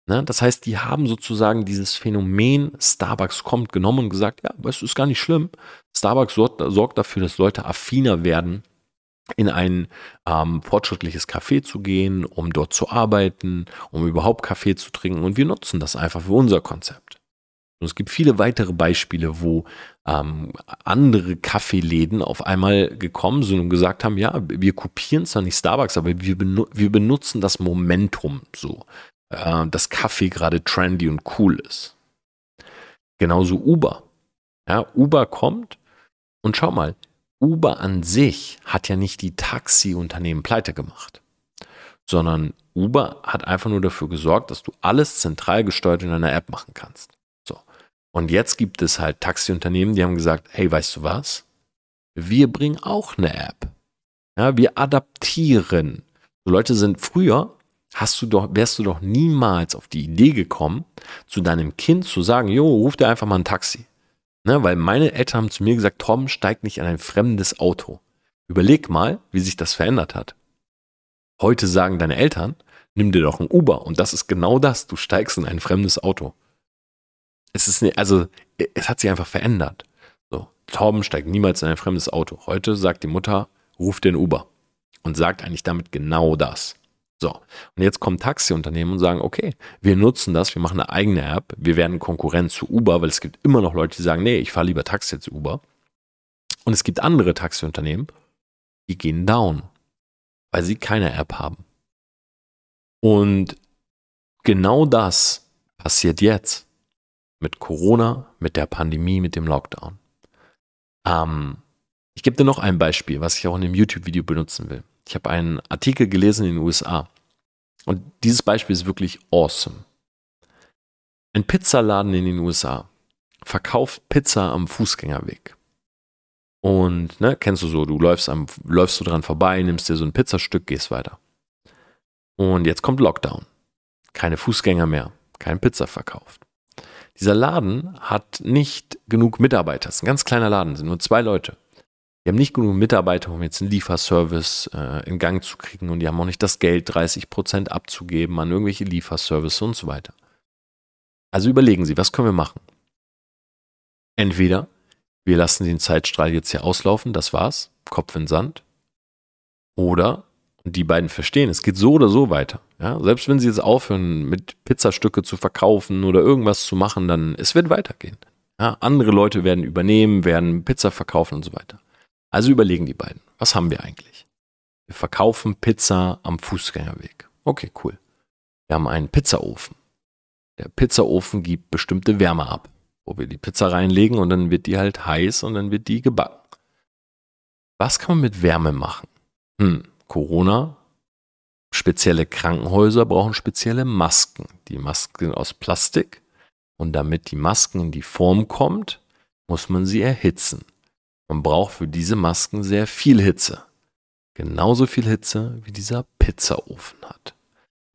Ne? 0.07 0.25
Das 0.25 0.43
heißt, 0.43 0.67
die 0.67 0.79
haben 0.79 1.07
sozusagen 1.07 1.65
dieses 1.65 1.95
Phänomen 1.95 2.73
Starbucks 2.81 3.45
kommt 3.45 3.73
genommen 3.73 4.01
und 4.01 4.11
gesagt, 4.11 4.43
ja, 4.43 4.51
es 4.69 4.83
ist 4.83 4.97
gar 4.97 5.07
nicht 5.07 5.21
schlimm. 5.21 5.49
Starbucks 5.97 6.35
sorgt, 6.35 6.61
sorgt 6.73 6.99
dafür, 6.99 7.23
dass 7.23 7.39
Leute 7.39 7.65
affiner 7.65 8.25
werden, 8.25 8.65
in 9.37 9.49
ein 9.49 9.89
ähm, 10.27 10.63
fortschrittliches 10.63 11.29
Café 11.29 11.63
zu 11.63 11.81
gehen, 11.81 12.25
um 12.25 12.53
dort 12.53 12.73
zu 12.73 12.91
arbeiten, 12.91 13.67
um 13.91 14.07
überhaupt 14.07 14.45
Kaffee 14.45 14.75
zu 14.75 14.91
trinken. 14.91 15.23
Und 15.23 15.37
wir 15.37 15.45
nutzen 15.45 15.81
das 15.81 15.97
einfach 15.97 16.23
für 16.23 16.33
unser 16.33 16.61
Konzept. 16.61 17.17
Und 17.81 17.87
es 17.87 17.95
gibt 17.97 18.11
viele 18.11 18.39
weitere 18.39 18.73
Beispiele, 18.73 19.41
wo 19.41 19.65
ähm, 20.07 20.53
andere 20.85 21.35
Kaffeeläden 21.35 22.23
auf 22.23 22.47
einmal 22.47 22.97
gekommen 22.97 23.43
sind 23.43 23.59
und 23.59 23.71
gesagt 23.71 24.05
haben, 24.05 24.19
ja, 24.19 24.41
wir 24.49 24.73
kopieren 24.73 25.27
zwar 25.27 25.43
nicht 25.43 25.57
Starbucks, 25.57 25.97
aber 25.97 26.21
wir, 26.21 26.39
benu 26.39 26.67
wir 26.73 26.93
benutzen 26.93 27.41
das 27.41 27.59
Momentum 27.59 28.43
so, 28.55 28.87
äh, 29.31 29.67
dass 29.67 29.89
Kaffee 29.89 30.29
gerade 30.29 30.63
trendy 30.63 31.09
und 31.09 31.23
cool 31.39 31.59
ist. 31.67 31.97
Genauso 33.19 33.57
Uber. 33.57 34.05
Ja, 34.69 34.87
Uber 34.95 35.27
kommt 35.27 35.77
und 36.45 36.57
schau 36.57 36.71
mal, 36.71 36.95
Uber 37.43 37.81
an 37.81 38.05
sich 38.05 38.59
hat 38.65 38.89
ja 38.89 38.95
nicht 38.95 39.21
die 39.21 39.35
Taxiunternehmen 39.35 40.45
pleite 40.45 40.73
gemacht, 40.73 41.21
sondern 42.09 42.55
Uber 42.75 43.21
hat 43.25 43.47
einfach 43.47 43.69
nur 43.69 43.81
dafür 43.81 44.09
gesorgt, 44.09 44.53
dass 44.53 44.63
du 44.63 44.73
alles 44.81 45.19
zentral 45.19 45.65
gesteuert 45.65 46.05
in 46.05 46.11
einer 46.11 46.33
App 46.33 46.51
machen 46.51 46.73
kannst. 46.73 47.19
So. 47.47 47.59
Und 48.13 48.31
jetzt 48.31 48.59
gibt 48.59 48.81
es 48.81 49.01
halt 49.01 49.21
Taxiunternehmen, 49.21 49.97
die 49.97 50.05
haben 50.05 50.15
gesagt, 50.15 50.49
hey, 50.53 50.71
weißt 50.71 50.97
du 50.97 51.03
was? 51.03 51.45
Wir 52.15 52.47
bringen 52.47 52.79
auch 52.81 53.19
eine 53.19 53.35
App. 53.35 53.69
Ja, 54.39 54.57
wir 54.57 54.79
adaptieren. 54.79 56.03
So 56.45 56.53
Leute 56.53 56.75
sind 56.77 57.01
früher, 57.01 57.57
hast 57.95 58.23
du 58.23 58.27
doch, 58.27 58.51
wärst 58.53 58.79
du 58.79 58.85
doch 58.85 59.01
niemals 59.01 59.75
auf 59.75 59.89
die 59.89 60.05
Idee 60.05 60.31
gekommen, 60.31 60.85
zu 61.27 61.41
deinem 61.41 61.77
Kind 61.77 62.05
zu 62.05 62.23
sagen, 62.23 62.49
jo, 62.49 62.67
ruf 62.67 62.97
dir 62.97 63.09
einfach 63.09 63.27
mal 63.27 63.37
ein 63.37 63.45
Taxi. 63.45 63.87
Ne, 64.45 64.63
weil 64.63 64.77
meine 64.77 65.13
Eltern 65.13 65.43
haben 65.43 65.51
zu 65.51 65.63
mir 65.63 65.75
gesagt, 65.75 66.01
Tom, 66.01 66.29
steig 66.29 66.65
nicht 66.65 66.79
in 66.79 66.85
ein 66.85 66.99
fremdes 66.99 67.61
Auto. 67.61 68.01
Überleg 68.49 68.89
mal, 68.89 69.21
wie 69.31 69.41
sich 69.41 69.57
das 69.57 69.75
verändert 69.75 70.15
hat. 70.15 70.35
Heute 71.41 71.67
sagen 71.67 71.99
deine 71.99 72.17
Eltern, 72.17 72.57
nimm 72.95 73.13
dir 73.13 73.23
doch 73.23 73.41
ein 73.41 73.49
Uber. 73.51 73.87
Und 73.87 74.01
das 74.01 74.13
ist 74.13 74.27
genau 74.27 74.59
das. 74.59 74.87
Du 74.89 74.97
steigst 74.97 75.39
in 75.39 75.47
ein 75.47 75.61
fremdes 75.61 76.03
Auto. 76.03 76.35
Es 77.53 77.69
ist, 77.69 77.85
also, 77.97 78.27
es 78.75 78.89
hat 78.89 79.01
sich 79.01 79.11
einfach 79.11 79.27
verändert. 79.27 79.85
So, 80.31 80.49
Tom 80.67 81.03
steigt 81.03 81.29
niemals 81.29 81.63
in 81.63 81.69
ein 81.69 81.77
fremdes 81.77 82.09
Auto. 82.09 82.41
Heute 82.47 82.75
sagt 82.75 83.05
die 83.05 83.09
Mutter, 83.09 83.49
ruf 83.79 84.01
dir 84.01 84.13
ein 84.13 84.17
Uber. 84.17 84.49
Und 85.05 85.17
sagt 85.17 85.45
eigentlich 85.45 85.63
damit 85.63 85.93
genau 85.93 86.37
das. 86.37 86.75
So, 87.23 87.31
und 87.77 87.85
jetzt 87.85 88.01
kommen 88.01 88.19
Taxiunternehmen 88.19 88.95
und 88.95 88.99
sagen, 88.99 89.21
okay, 89.21 89.55
wir 89.81 89.95
nutzen 89.95 90.35
das, 90.35 90.57
wir 90.57 90.61
machen 90.61 90.81
eine 90.81 90.91
eigene 90.91 91.23
App, 91.23 91.55
wir 91.57 91.77
werden 91.77 92.01
Konkurrent 92.01 92.51
zu 92.51 92.69
Uber, 92.69 93.01
weil 93.01 93.11
es 93.11 93.21
gibt 93.21 93.39
immer 93.45 93.61
noch 93.61 93.75
Leute, 93.75 93.97
die 93.97 94.03
sagen, 94.03 94.25
nee, 94.25 94.39
ich 94.39 94.51
fahre 94.51 94.67
lieber 94.67 94.83
Taxi 94.83 95.15
als 95.15 95.29
Uber. 95.29 95.61
Und 96.65 96.73
es 96.73 96.83
gibt 96.83 96.99
andere 96.99 97.33
Taxiunternehmen, 97.33 98.09
die 98.89 98.99
gehen 98.99 99.25
down, 99.25 99.63
weil 100.51 100.65
sie 100.65 100.75
keine 100.75 101.13
App 101.13 101.35
haben. 101.35 101.59
Und 102.99 103.55
genau 104.43 104.85
das 104.85 105.49
passiert 105.79 106.21
jetzt 106.23 106.67
mit 107.39 107.61
Corona, 107.61 108.27
mit 108.41 108.57
der 108.57 108.67
Pandemie, 108.67 109.21
mit 109.21 109.37
dem 109.37 109.47
Lockdown. 109.47 109.97
Ähm, 111.07 111.59
ich 112.15 112.25
gebe 112.25 112.37
dir 112.37 112.45
noch 112.45 112.59
ein 112.59 112.81
Beispiel, 112.81 113.21
was 113.21 113.39
ich 113.39 113.47
auch 113.47 113.55
in 113.55 113.63
dem 113.63 113.77
YouTube-Video 113.77 114.25
benutzen 114.25 114.71
will. 114.71 114.83
Ich 115.09 115.15
habe 115.15 115.31
einen 115.31 115.61
Artikel 115.69 116.09
gelesen 116.09 116.47
in 116.47 116.55
den 116.55 116.63
USA. 116.63 117.09
Und 117.85 118.03
dieses 118.23 118.43
Beispiel 118.43 118.75
ist 118.75 118.87
wirklich 118.87 119.19
awesome. 119.31 119.85
Ein 121.35 121.45
Pizzaladen 121.45 122.15
in 122.15 122.25
den 122.25 122.39
USA 122.39 122.89
verkauft 123.45 124.09
Pizza 124.09 124.53
am 124.53 124.69
Fußgängerweg. 124.69 125.57
Und 126.61 127.21
ne, 127.21 127.37
kennst 127.37 127.63
du 127.63 127.69
so, 127.69 127.85
du 127.85 127.99
läufst, 127.99 128.29
am, 128.29 128.47
läufst 128.65 129.01
du 129.01 129.05
dran 129.05 129.23
vorbei, 129.23 129.61
nimmst 129.63 129.89
dir 129.89 129.97
so 129.97 130.05
ein 130.05 130.13
Pizzastück, 130.13 130.67
gehst 130.67 130.91
weiter. 130.91 131.19
Und 132.37 132.67
jetzt 132.67 132.83
kommt 132.83 133.01
Lockdown. 133.01 133.47
Keine 134.13 134.37
Fußgänger 134.37 134.87
mehr, 134.87 135.13
kein 135.39 135.59
Pizza 135.59 135.87
verkauft. 135.87 136.43
Dieser 137.19 137.35
Laden 137.35 137.99
hat 138.01 138.41
nicht 138.41 138.99
genug 139.09 139.41
Mitarbeiter. 139.41 139.89
Es 139.89 139.97
ist 139.97 140.03
ein 140.03 140.07
ganz 140.07 140.25
kleiner 140.25 140.51
Laden, 140.51 140.77
sind 140.77 140.87
nur 140.87 140.99
zwei 140.99 141.21
Leute. 141.21 141.57
Die 142.25 142.31
haben 142.31 142.37
nicht 142.37 142.55
genug 142.55 142.77
Mitarbeiter, 142.77 143.33
um 143.33 143.43
jetzt 143.43 143.61
einen 143.61 143.71
Lieferservice 143.71 144.71
äh, 144.73 145.09
in 145.09 145.19
Gang 145.19 145.43
zu 145.43 145.57
kriegen 145.57 145.91
und 145.91 146.01
die 146.01 146.07
haben 146.07 146.21
auch 146.21 146.25
nicht 146.25 146.43
das 146.43 146.61
Geld, 146.61 146.95
30 146.95 147.31
Prozent 147.31 147.73
abzugeben 147.73 148.39
an 148.39 148.51
irgendwelche 148.51 148.85
Lieferservice 148.85 149.61
und 149.63 149.75
so 149.75 149.89
weiter. 149.89 150.15
Also 151.33 151.51
überlegen 151.51 151.85
Sie, 151.85 151.97
was 151.97 152.13
können 152.13 152.29
wir 152.29 152.33
machen? 152.33 152.61
Entweder 154.17 154.69
wir 155.25 155.37
lassen 155.37 155.65
den 155.65 155.79
Zeitstrahl 155.79 156.33
jetzt 156.33 156.51
hier 156.51 156.65
auslaufen, 156.65 157.13
das 157.13 157.33
war's, 157.33 157.71
Kopf 157.91 158.15
in 158.17 158.27
Sand. 158.27 158.63
Oder, 159.77 160.25
und 160.65 160.77
die 160.77 160.85
beiden 160.85 161.09
verstehen, 161.09 161.49
es 161.49 161.63
geht 161.63 161.77
so 161.77 161.93
oder 161.93 162.09
so 162.09 162.31
weiter. 162.31 162.61
Ja? 162.79 163.01
Selbst 163.03 163.29
wenn 163.29 163.39
sie 163.39 163.47
jetzt 163.49 163.63
aufhören, 163.63 164.25
mit 164.25 164.63
Pizzastücke 164.65 165.23
zu 165.23 165.37
verkaufen 165.37 166.05
oder 166.05 166.21
irgendwas 166.21 166.65
zu 166.65 166.77
machen, 166.77 167.09
dann 167.09 167.35
es 167.37 167.55
wird 167.55 167.71
weitergehen. 167.71 168.17
Ja? 168.61 168.77
Andere 168.81 169.11
Leute 169.11 169.45
werden 169.45 169.65
übernehmen, 169.65 170.25
werden 170.25 170.65
Pizza 170.65 170.91
verkaufen 170.91 171.37
und 171.37 171.45
so 171.45 171.53
weiter. 171.53 171.81
Also 172.33 172.51
überlegen 172.51 172.87
die 172.87 172.95
beiden, 172.95 173.21
was 173.39 173.55
haben 173.55 173.71
wir 173.71 173.85
eigentlich? 173.85 174.27
Wir 174.87 174.95
verkaufen 174.95 175.55
Pizza 175.55 176.19
am 176.23 176.39
Fußgängerweg. 176.39 177.29
Okay, 177.45 177.71
cool. 177.85 177.99
Wir 178.67 178.75
haben 178.75 178.89
einen 178.89 179.09
Pizzaofen. 179.09 179.77
Der 180.59 180.69
Pizzaofen 180.69 181.43
gibt 181.43 181.71
bestimmte 181.71 182.19
Wärme 182.19 182.49
ab, 182.49 182.69
wo 183.05 183.19
wir 183.19 183.27
die 183.27 183.39
Pizza 183.39 183.71
reinlegen 183.71 184.19
und 184.19 184.31
dann 184.31 184.51
wird 184.51 184.67
die 184.67 184.79
halt 184.79 185.07
heiß 185.07 185.43
und 185.43 185.55
dann 185.55 185.71
wird 185.71 185.89
die 185.89 186.03
gebacken. 186.03 186.41
Was 187.79 187.99
kann 187.99 188.17
man 188.17 188.23
mit 188.23 188.43
Wärme 188.43 188.73
machen? 188.73 189.09
Hm, 189.61 189.83
Corona. 190.09 190.77
Spezielle 191.75 192.27
Krankenhäuser 192.27 193.07
brauchen 193.07 193.35
spezielle 193.35 193.85
Masken. 193.85 194.47
Die 194.69 194.79
Masken 194.79 195.27
sind 195.27 195.35
aus 195.35 195.55
Plastik 195.55 196.23
und 196.77 196.93
damit 196.93 197.31
die 197.31 197.37
Masken 197.37 197.81
in 197.81 197.91
die 197.93 198.03
Form 198.03 198.47
kommt, 198.47 199.01
muss 199.49 199.69
man 199.69 199.87
sie 199.87 200.03
erhitzen. 200.03 200.65
Man 201.29 201.43
braucht 201.43 201.75
für 201.75 201.89
diese 201.89 202.17
Masken 202.17 202.63
sehr 202.63 202.87
viel 202.87 203.21
Hitze. 203.21 203.65
Genauso 204.35 204.87
viel 204.87 205.05
Hitze 205.05 205.61
wie 205.65 205.73
dieser 205.73 206.05
Pizzaofen 206.19 206.99
hat. 207.03 207.35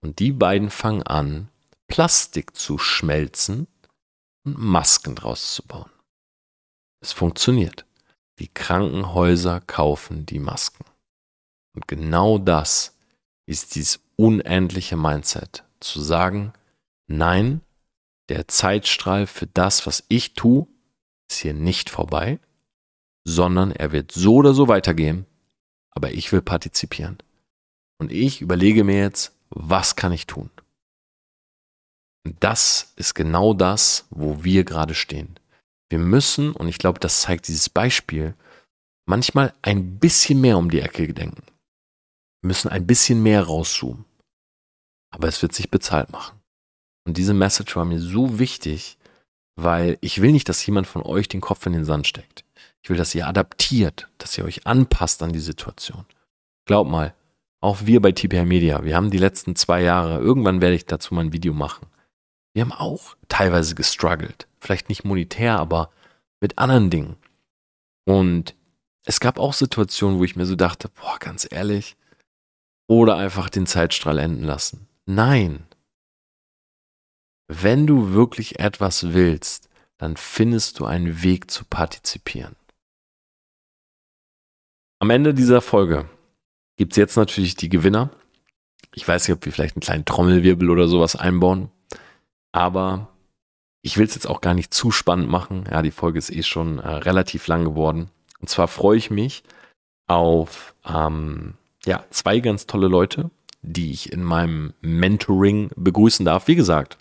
Und 0.02 0.20
die 0.20 0.32
beiden 0.32 0.70
fangen 0.70 1.04
an, 1.04 1.50
Plastik 1.88 2.56
zu 2.56 2.78
schmelzen 2.78 3.68
und 4.44 4.58
Masken 4.58 5.16
draus 5.16 5.56
zu 5.56 5.64
bauen. 5.64 5.90
Es 7.02 7.14
funktioniert. 7.14 7.86
Die 8.40 8.48
Krankenhäuser 8.48 9.62
kaufen 9.62 10.26
die 10.26 10.40
Masken. 10.40 10.86
Und 11.74 11.88
genau 11.88 12.38
das 12.38 12.98
ist 13.46 13.76
dieses 13.76 14.00
unendliche 14.16 14.98
Mindset, 14.98 15.64
zu 15.80 16.02
sagen, 16.02 16.54
nein, 17.08 17.62
der 18.30 18.48
Zeitstrahl 18.48 19.26
für 19.26 19.48
das, 19.48 19.88
was 19.88 20.04
ich 20.08 20.34
tue, 20.34 20.68
ist 21.30 21.40
hier 21.40 21.54
nicht 21.54 21.90
vorbei 21.90 22.40
sondern 23.28 23.72
er 23.72 23.92
wird 23.92 24.14
so 24.14 24.36
oder 24.36 24.54
so 24.54 24.70
weitergehen, 24.70 25.26
aber 25.92 26.12
ich 26.12 26.32
will 26.32 26.42
partizipieren. 26.42 27.18
Und 28.00 28.10
ich 28.10 28.42
überlege 28.42 28.86
mir 28.86 29.00
jetzt, 29.00 29.36
was 29.50 29.98
kann 29.98 30.14
ich 30.14 30.28
tun? 30.28 30.50
Das 32.40 32.94
ist 32.96 33.16
genau 33.16 33.54
das, 33.54 34.06
wo 34.12 34.46
wir 34.46 34.64
gerade 34.64 34.96
stehen. 34.96 35.38
Wir 35.90 36.00
müssen, 36.00 36.54
und 36.54 36.70
ich 36.70 36.78
glaube, 36.78 37.00
das 37.00 37.22
zeigt 37.22 37.50
dieses 37.50 37.70
Beispiel, 37.70 38.34
manchmal 39.06 39.54
ein 39.62 40.00
bisschen 40.00 40.40
mehr 40.40 40.58
um 40.58 40.70
die 40.70 40.82
Ecke 40.82 41.14
denken. 41.14 41.44
Wir 42.42 42.48
müssen 42.48 42.70
ein 42.70 42.88
bisschen 42.88 43.22
mehr 43.24 43.44
rauszoomen. 43.44 44.06
Aber 45.14 45.28
es 45.28 45.42
wird 45.42 45.54
sich 45.54 45.70
bezahlt 45.70 46.12
machen. 46.12 46.40
Und 47.06 47.18
diese 47.18 47.34
Message 47.34 47.76
war 47.76 47.86
mir 47.86 48.00
so 48.00 48.40
wichtig, 48.40 48.98
weil 49.58 49.98
ich 50.00 50.22
will 50.22 50.32
nicht, 50.32 50.48
dass 50.48 50.66
jemand 50.66 50.88
von 50.88 51.02
euch 51.02 51.28
den 51.28 51.42
Kopf 51.42 51.66
in 51.66 51.74
den 51.74 51.86
Sand 51.86 52.08
steckt. 52.08 52.47
Ich 52.88 52.90
will, 52.90 52.96
dass 52.96 53.14
ihr 53.16 53.28
adaptiert, 53.28 54.08
dass 54.18 54.38
ihr 54.38 54.46
euch 54.46 54.66
anpasst 54.66 55.22
an 55.22 55.34
die 55.34 55.42
Situation. 55.42 56.06
Glaub 56.64 56.88
mal, 56.88 57.14
Auch 57.60 57.80
wir 57.86 58.02
bei 58.02 58.14
TPI 58.14 58.46
Media, 58.46 58.86
wir 58.86 58.96
haben 58.96 59.12
die 59.12 59.18
letzten 59.18 59.58
zwei 59.58 59.82
Jahre, 59.82 60.20
irgendwann 60.20 60.62
werde 60.62 60.78
ich 60.78 60.86
dazu 60.86 61.14
mal 61.14 61.26
ein 61.26 61.34
Video 61.34 61.54
machen. 61.54 61.88
Wir 62.54 62.62
haben 62.62 62.72
auch 62.72 63.18
teilweise 63.28 63.76
gestruggelt. 63.76 64.48
Vielleicht 64.62 64.88
nicht 64.88 65.04
monetär, 65.04 65.60
aber 65.60 65.92
mit 66.40 66.60
anderen 66.60 66.90
Dingen. 66.90 67.18
Und 68.06 68.56
es 69.04 69.20
gab 69.20 69.38
auch 69.38 69.52
Situationen, 69.52 70.18
wo 70.18 70.24
ich 70.24 70.38
mir 70.38 70.46
so 70.46 70.56
dachte, 70.56 70.88
boah, 70.88 71.20
ganz 71.20 71.46
ehrlich, 71.52 71.98
oder 72.88 73.18
einfach 73.18 73.50
den 73.50 73.68
Zeitstrahl 73.68 74.18
enden 74.18 74.46
lassen. 74.46 74.88
Nein. 75.06 75.66
Wenn 77.50 77.86
du 77.86 78.14
wirklich 78.14 78.60
etwas 78.62 79.12
willst, 79.12 79.68
dann 79.98 80.16
findest 80.16 80.80
du 80.80 80.86
einen 80.86 81.22
Weg 81.22 81.52
zu 81.52 81.66
partizipieren. 81.66 82.56
Am 85.00 85.10
Ende 85.12 85.34
dieser 85.34 85.62
Folge 85.62 86.10
gibt 86.76 86.94
es 86.94 86.98
jetzt 86.98 87.18
natürlich 87.18 87.56
die 87.56 87.70
Gewinner. 87.70 88.10
Ich 88.96 89.08
weiß 89.08 89.28
nicht, 89.28 89.36
ob 89.36 89.46
wir 89.46 89.52
vielleicht 89.52 89.76
einen 89.76 89.82
kleinen 89.82 90.06
Trommelwirbel 90.06 90.70
oder 90.70 90.88
sowas 90.88 91.16
einbauen, 91.16 91.70
aber 92.52 93.10
ich 93.84 93.98
will 93.98 94.06
es 94.06 94.16
jetzt 94.16 94.28
auch 94.28 94.42
gar 94.42 94.56
nicht 94.56 94.74
zu 94.74 94.90
spannend 94.90 95.30
machen. 95.30 95.66
Ja, 95.70 95.84
die 95.84 95.92
Folge 95.92 96.18
ist 96.18 96.32
eh 96.32 96.42
schon 96.42 96.80
äh, 96.80 96.88
relativ 96.88 97.46
lang 97.48 97.64
geworden. 97.64 98.10
Und 98.40 98.50
zwar 98.50 98.68
freue 98.68 98.98
ich 98.98 99.12
mich 99.12 99.44
auf 100.08 100.74
ähm, 100.86 101.54
ja, 101.86 102.04
zwei 102.10 102.40
ganz 102.40 102.66
tolle 102.66 102.88
Leute, 102.88 103.30
die 103.62 103.92
ich 103.92 104.12
in 104.12 104.24
meinem 104.24 104.74
Mentoring 104.82 105.70
begrüßen 105.76 106.26
darf. 106.26 106.48
Wie 106.48 106.56
gesagt, 106.56 106.98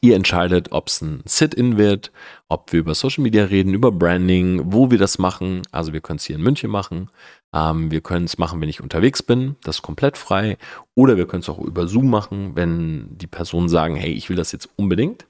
Ihr 0.00 0.16
entscheidet, 0.16 0.72
ob 0.72 0.88
es 0.88 1.00
ein 1.00 1.22
Sit-in 1.24 1.78
wird, 1.78 2.12
ob 2.48 2.72
wir 2.72 2.80
über 2.80 2.94
Social 2.94 3.22
Media 3.22 3.44
reden, 3.44 3.74
über 3.74 3.90
Branding, 3.90 4.72
wo 4.72 4.90
wir 4.90 4.98
das 4.98 5.18
machen. 5.18 5.62
Also 5.72 5.92
wir 5.92 6.00
können 6.00 6.18
es 6.18 6.24
hier 6.24 6.36
in 6.36 6.42
München 6.42 6.70
machen. 6.70 7.10
Ähm, 7.54 7.90
wir 7.90 8.00
können 8.00 8.26
es 8.26 8.38
machen, 8.38 8.60
wenn 8.60 8.68
ich 8.68 8.80
unterwegs 8.80 9.22
bin. 9.22 9.56
Das 9.62 9.76
ist 9.76 9.82
komplett 9.82 10.18
frei. 10.18 10.58
Oder 10.94 11.16
wir 11.16 11.26
können 11.26 11.42
es 11.42 11.48
auch 11.48 11.58
über 11.58 11.86
Zoom 11.86 12.10
machen, 12.10 12.56
wenn 12.56 13.16
die 13.16 13.26
Personen 13.26 13.68
sagen, 13.68 13.96
hey, 13.96 14.12
ich 14.12 14.28
will 14.28 14.36
das 14.36 14.52
jetzt 14.52 14.68
unbedingt. 14.76 15.26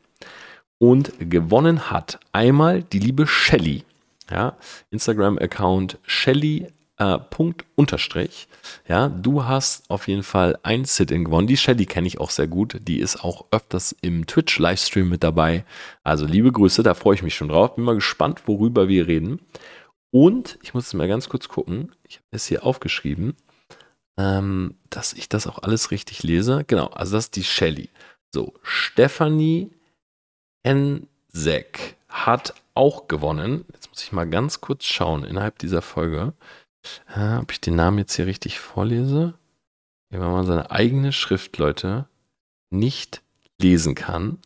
Und 0.78 1.12
gewonnen 1.18 1.90
hat 1.90 2.18
einmal 2.32 2.82
die 2.82 2.98
liebe 2.98 3.26
Shelly. 3.26 3.84
Ja, 4.30 4.56
Instagram-Account 4.90 5.98
Shelly 6.02 6.68
äh, 7.04 7.18
Punkt 7.18 7.64
unterstrich. 7.74 8.48
Ja, 8.88 9.08
du 9.08 9.44
hast 9.44 9.90
auf 9.90 10.08
jeden 10.08 10.22
Fall 10.22 10.58
ein 10.62 10.84
Sit-In 10.84 11.24
gewonnen. 11.24 11.46
Die 11.46 11.56
Shelly 11.56 11.84
kenne 11.84 12.06
ich 12.06 12.18
auch 12.18 12.30
sehr 12.30 12.46
gut. 12.46 12.78
Die 12.80 12.98
ist 12.98 13.22
auch 13.22 13.44
öfters 13.50 13.94
im 14.00 14.26
Twitch-Livestream 14.26 15.08
mit 15.08 15.22
dabei. 15.22 15.64
Also 16.02 16.24
liebe 16.24 16.50
Grüße, 16.50 16.82
da 16.82 16.94
freue 16.94 17.16
ich 17.16 17.22
mich 17.22 17.34
schon 17.34 17.48
drauf. 17.48 17.74
Bin 17.74 17.84
mal 17.84 17.94
gespannt, 17.94 18.46
worüber 18.46 18.88
wir 18.88 19.06
reden. 19.06 19.40
Und 20.10 20.58
ich 20.62 20.72
muss 20.72 20.86
jetzt 20.86 20.94
mal 20.94 21.08
ganz 21.08 21.28
kurz 21.28 21.48
gucken. 21.48 21.92
Ich 22.08 22.16
habe 22.16 22.26
es 22.30 22.46
hier 22.46 22.64
aufgeschrieben, 22.64 23.36
ähm, 24.16 24.76
dass 24.88 25.12
ich 25.12 25.28
das 25.28 25.46
auch 25.46 25.58
alles 25.58 25.90
richtig 25.90 26.22
lese. 26.22 26.64
Genau, 26.66 26.86
also 26.86 27.16
das 27.16 27.24
ist 27.26 27.36
die 27.36 27.44
Shelly. 27.44 27.90
So, 28.32 28.54
Stephanie 28.62 29.70
Hensek 30.64 31.96
hat 32.08 32.54
auch 32.74 33.08
gewonnen. 33.08 33.64
Jetzt 33.72 33.90
muss 33.90 34.02
ich 34.02 34.12
mal 34.12 34.28
ganz 34.28 34.60
kurz 34.60 34.84
schauen 34.84 35.24
innerhalb 35.24 35.58
dieser 35.58 35.82
Folge. 35.82 36.32
Äh, 37.14 37.36
ob 37.36 37.52
ich 37.52 37.60
den 37.60 37.76
Namen 37.76 37.98
jetzt 37.98 38.14
hier 38.14 38.26
richtig 38.26 38.58
vorlese? 38.58 39.34
wenn 40.20 40.30
man 40.30 40.46
seine 40.46 40.70
eigene 40.70 41.12
Schrift, 41.12 41.58
Leute, 41.58 42.06
nicht 42.70 43.22
lesen 43.60 43.94
kann, 43.94 44.38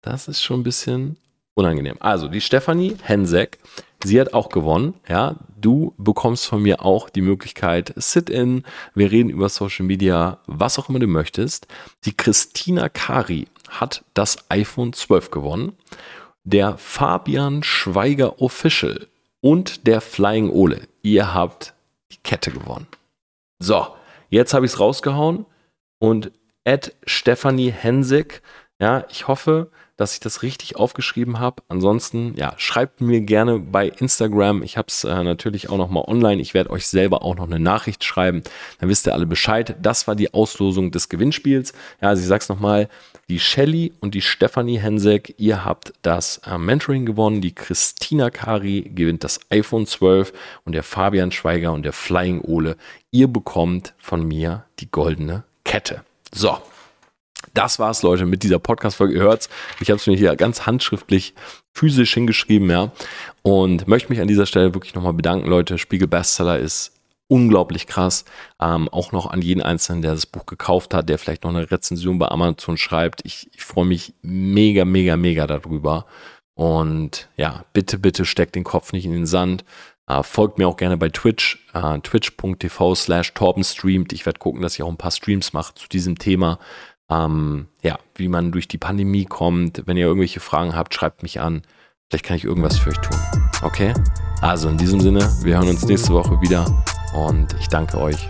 das 0.00 0.28
ist 0.28 0.42
schon 0.42 0.60
ein 0.60 0.64
bisschen 0.64 1.16
unangenehm. 1.54 1.96
Also, 2.00 2.28
die 2.28 2.40
Stefanie 2.40 2.96
Hensek, 3.02 3.58
sie 4.02 4.20
hat 4.20 4.34
auch 4.34 4.48
gewonnen. 4.48 4.94
Ja, 5.08 5.36
du 5.60 5.94
bekommst 5.98 6.46
von 6.46 6.62
mir 6.62 6.84
auch 6.84 7.10
die 7.10 7.20
Möglichkeit, 7.20 7.92
Sit-in, 7.96 8.64
wir 8.94 9.10
reden 9.10 9.30
über 9.30 9.48
Social 9.48 9.86
Media, 9.86 10.38
was 10.46 10.78
auch 10.78 10.88
immer 10.88 10.98
du 10.98 11.06
möchtest. 11.06 11.66
Die 12.04 12.16
Christina 12.16 12.88
Kari 12.88 13.46
hat 13.68 14.04
das 14.14 14.38
iPhone 14.50 14.92
12 14.92 15.30
gewonnen. 15.30 15.72
Der 16.44 16.76
Fabian 16.76 17.62
Schweiger 17.62 18.42
Official 18.42 19.06
und 19.40 19.86
der 19.86 20.00
Flying 20.00 20.50
Ole. 20.50 20.88
Ihr 21.02 21.34
habt 21.34 21.74
die 22.12 22.18
Kette 22.18 22.50
gewonnen. 22.50 22.86
So, 23.58 23.86
jetzt 24.30 24.54
habe 24.54 24.66
ich 24.66 24.72
es 24.72 24.80
rausgehauen 24.80 25.46
und 25.98 26.32
Ed 26.64 26.94
Stephanie 27.04 27.70
Hensig, 27.70 28.42
ja, 28.80 29.04
ich 29.10 29.28
hoffe, 29.28 29.70
dass 29.96 30.14
ich 30.14 30.20
das 30.20 30.42
richtig 30.42 30.76
aufgeschrieben 30.76 31.38
habe. 31.38 31.62
Ansonsten, 31.68 32.34
ja, 32.36 32.54
schreibt 32.56 33.00
mir 33.00 33.20
gerne 33.20 33.60
bei 33.60 33.88
Instagram. 33.88 34.62
Ich 34.62 34.76
habe 34.76 34.88
es 34.88 35.04
äh, 35.04 35.22
natürlich 35.22 35.70
auch 35.70 35.76
noch 35.76 35.90
mal 35.90 36.02
online. 36.08 36.42
Ich 36.42 36.54
werde 36.54 36.70
euch 36.70 36.88
selber 36.88 37.22
auch 37.22 37.36
noch 37.36 37.44
eine 37.44 37.60
Nachricht 37.60 38.02
schreiben. 38.02 38.42
Dann 38.80 38.88
wisst 38.88 39.06
ihr 39.06 39.14
alle 39.14 39.26
Bescheid. 39.26 39.76
Das 39.80 40.08
war 40.08 40.16
die 40.16 40.34
Auslosung 40.34 40.90
des 40.90 41.08
Gewinnspiels. 41.08 41.72
Ja, 42.00 42.08
also 42.08 42.22
ich 42.22 42.28
sag's 42.28 42.48
noch 42.48 42.58
mal 42.58 42.88
die 43.32 43.40
Shelly 43.40 43.94
und 44.00 44.14
die 44.14 44.20
Stefanie 44.20 44.78
Hensek, 44.78 45.34
ihr 45.38 45.64
habt 45.64 45.94
das 46.02 46.42
äh, 46.44 46.58
Mentoring 46.58 47.06
gewonnen. 47.06 47.40
Die 47.40 47.54
Christina 47.54 48.28
Kari 48.28 48.90
gewinnt 48.94 49.24
das 49.24 49.40
iPhone 49.48 49.86
12 49.86 50.34
und 50.66 50.74
der 50.74 50.82
Fabian 50.82 51.32
Schweiger 51.32 51.72
und 51.72 51.82
der 51.82 51.94
Flying 51.94 52.42
Ole, 52.42 52.76
ihr 53.10 53.28
bekommt 53.28 53.94
von 53.96 54.28
mir 54.28 54.66
die 54.80 54.90
goldene 54.90 55.44
Kette. 55.64 56.04
So, 56.30 56.58
das 57.54 57.78
war's, 57.78 58.02
Leute, 58.02 58.26
mit 58.26 58.42
dieser 58.42 58.58
Podcast-Folge. 58.58 59.14
Ihr 59.14 59.22
hört's. 59.22 59.48
Ich 59.80 59.88
habe 59.88 59.98
es 59.98 60.06
mir 60.06 60.16
hier 60.16 60.36
ganz 60.36 60.66
handschriftlich 60.66 61.32
physisch 61.72 62.12
hingeschrieben, 62.12 62.68
ja. 62.68 62.92
Und 63.40 63.88
möchte 63.88 64.10
mich 64.10 64.20
an 64.20 64.28
dieser 64.28 64.44
Stelle 64.44 64.74
wirklich 64.74 64.94
nochmal 64.94 65.14
bedanken, 65.14 65.48
Leute. 65.48 65.78
Spiegel 65.78 66.06
Bestseller 66.06 66.58
ist 66.58 66.92
unglaublich 67.32 67.86
krass. 67.86 68.26
Ähm, 68.60 68.90
auch 68.90 69.12
noch 69.12 69.26
an 69.26 69.40
jeden 69.40 69.62
Einzelnen, 69.62 70.02
der 70.02 70.12
das 70.12 70.26
Buch 70.26 70.44
gekauft 70.44 70.92
hat, 70.92 71.08
der 71.08 71.16
vielleicht 71.16 71.44
noch 71.44 71.50
eine 71.50 71.70
Rezension 71.70 72.18
bei 72.18 72.28
Amazon 72.28 72.76
schreibt. 72.76 73.22
Ich, 73.24 73.48
ich 73.54 73.64
freue 73.64 73.86
mich 73.86 74.12
mega, 74.20 74.84
mega, 74.84 75.16
mega 75.16 75.46
darüber. 75.46 76.04
Und 76.54 77.30
ja, 77.38 77.64
bitte, 77.72 77.98
bitte 77.98 78.26
steckt 78.26 78.54
den 78.54 78.64
Kopf 78.64 78.92
nicht 78.92 79.06
in 79.06 79.12
den 79.12 79.26
Sand. 79.26 79.64
Uh, 80.10 80.22
folgt 80.22 80.58
mir 80.58 80.68
auch 80.68 80.76
gerne 80.76 80.98
bei 80.98 81.08
Twitch, 81.08 81.64
uh, 81.74 81.96
twitch.tv 81.96 82.94
slash 82.96 83.32
torbenstreamt. 83.32 84.12
Ich 84.12 84.26
werde 84.26 84.38
gucken, 84.38 84.60
dass 84.60 84.74
ich 84.74 84.82
auch 84.82 84.90
ein 84.90 84.98
paar 84.98 85.12
Streams 85.12 85.54
mache 85.54 85.74
zu 85.74 85.88
diesem 85.88 86.18
Thema. 86.18 86.58
Um, 87.08 87.68
ja, 87.82 87.98
wie 88.16 88.28
man 88.28 88.52
durch 88.52 88.68
die 88.68 88.78
Pandemie 88.78 89.24
kommt. 89.24 89.84
Wenn 89.86 89.96
ihr 89.96 90.06
irgendwelche 90.06 90.40
Fragen 90.40 90.76
habt, 90.76 90.92
schreibt 90.92 91.22
mich 91.22 91.40
an. 91.40 91.62
Vielleicht 92.10 92.26
kann 92.26 92.36
ich 92.36 92.44
irgendwas 92.44 92.78
für 92.78 92.90
euch 92.90 92.98
tun. 92.98 93.18
Okay? 93.62 93.94
Also 94.42 94.68
in 94.68 94.76
diesem 94.76 95.00
Sinne, 95.00 95.20
wir 95.42 95.56
hören 95.56 95.68
uns 95.68 95.86
nächste 95.86 96.12
Woche 96.12 96.38
wieder 96.42 96.66
und 97.12 97.54
ich 97.60 97.68
danke 97.68 97.98
euch. 97.98 98.28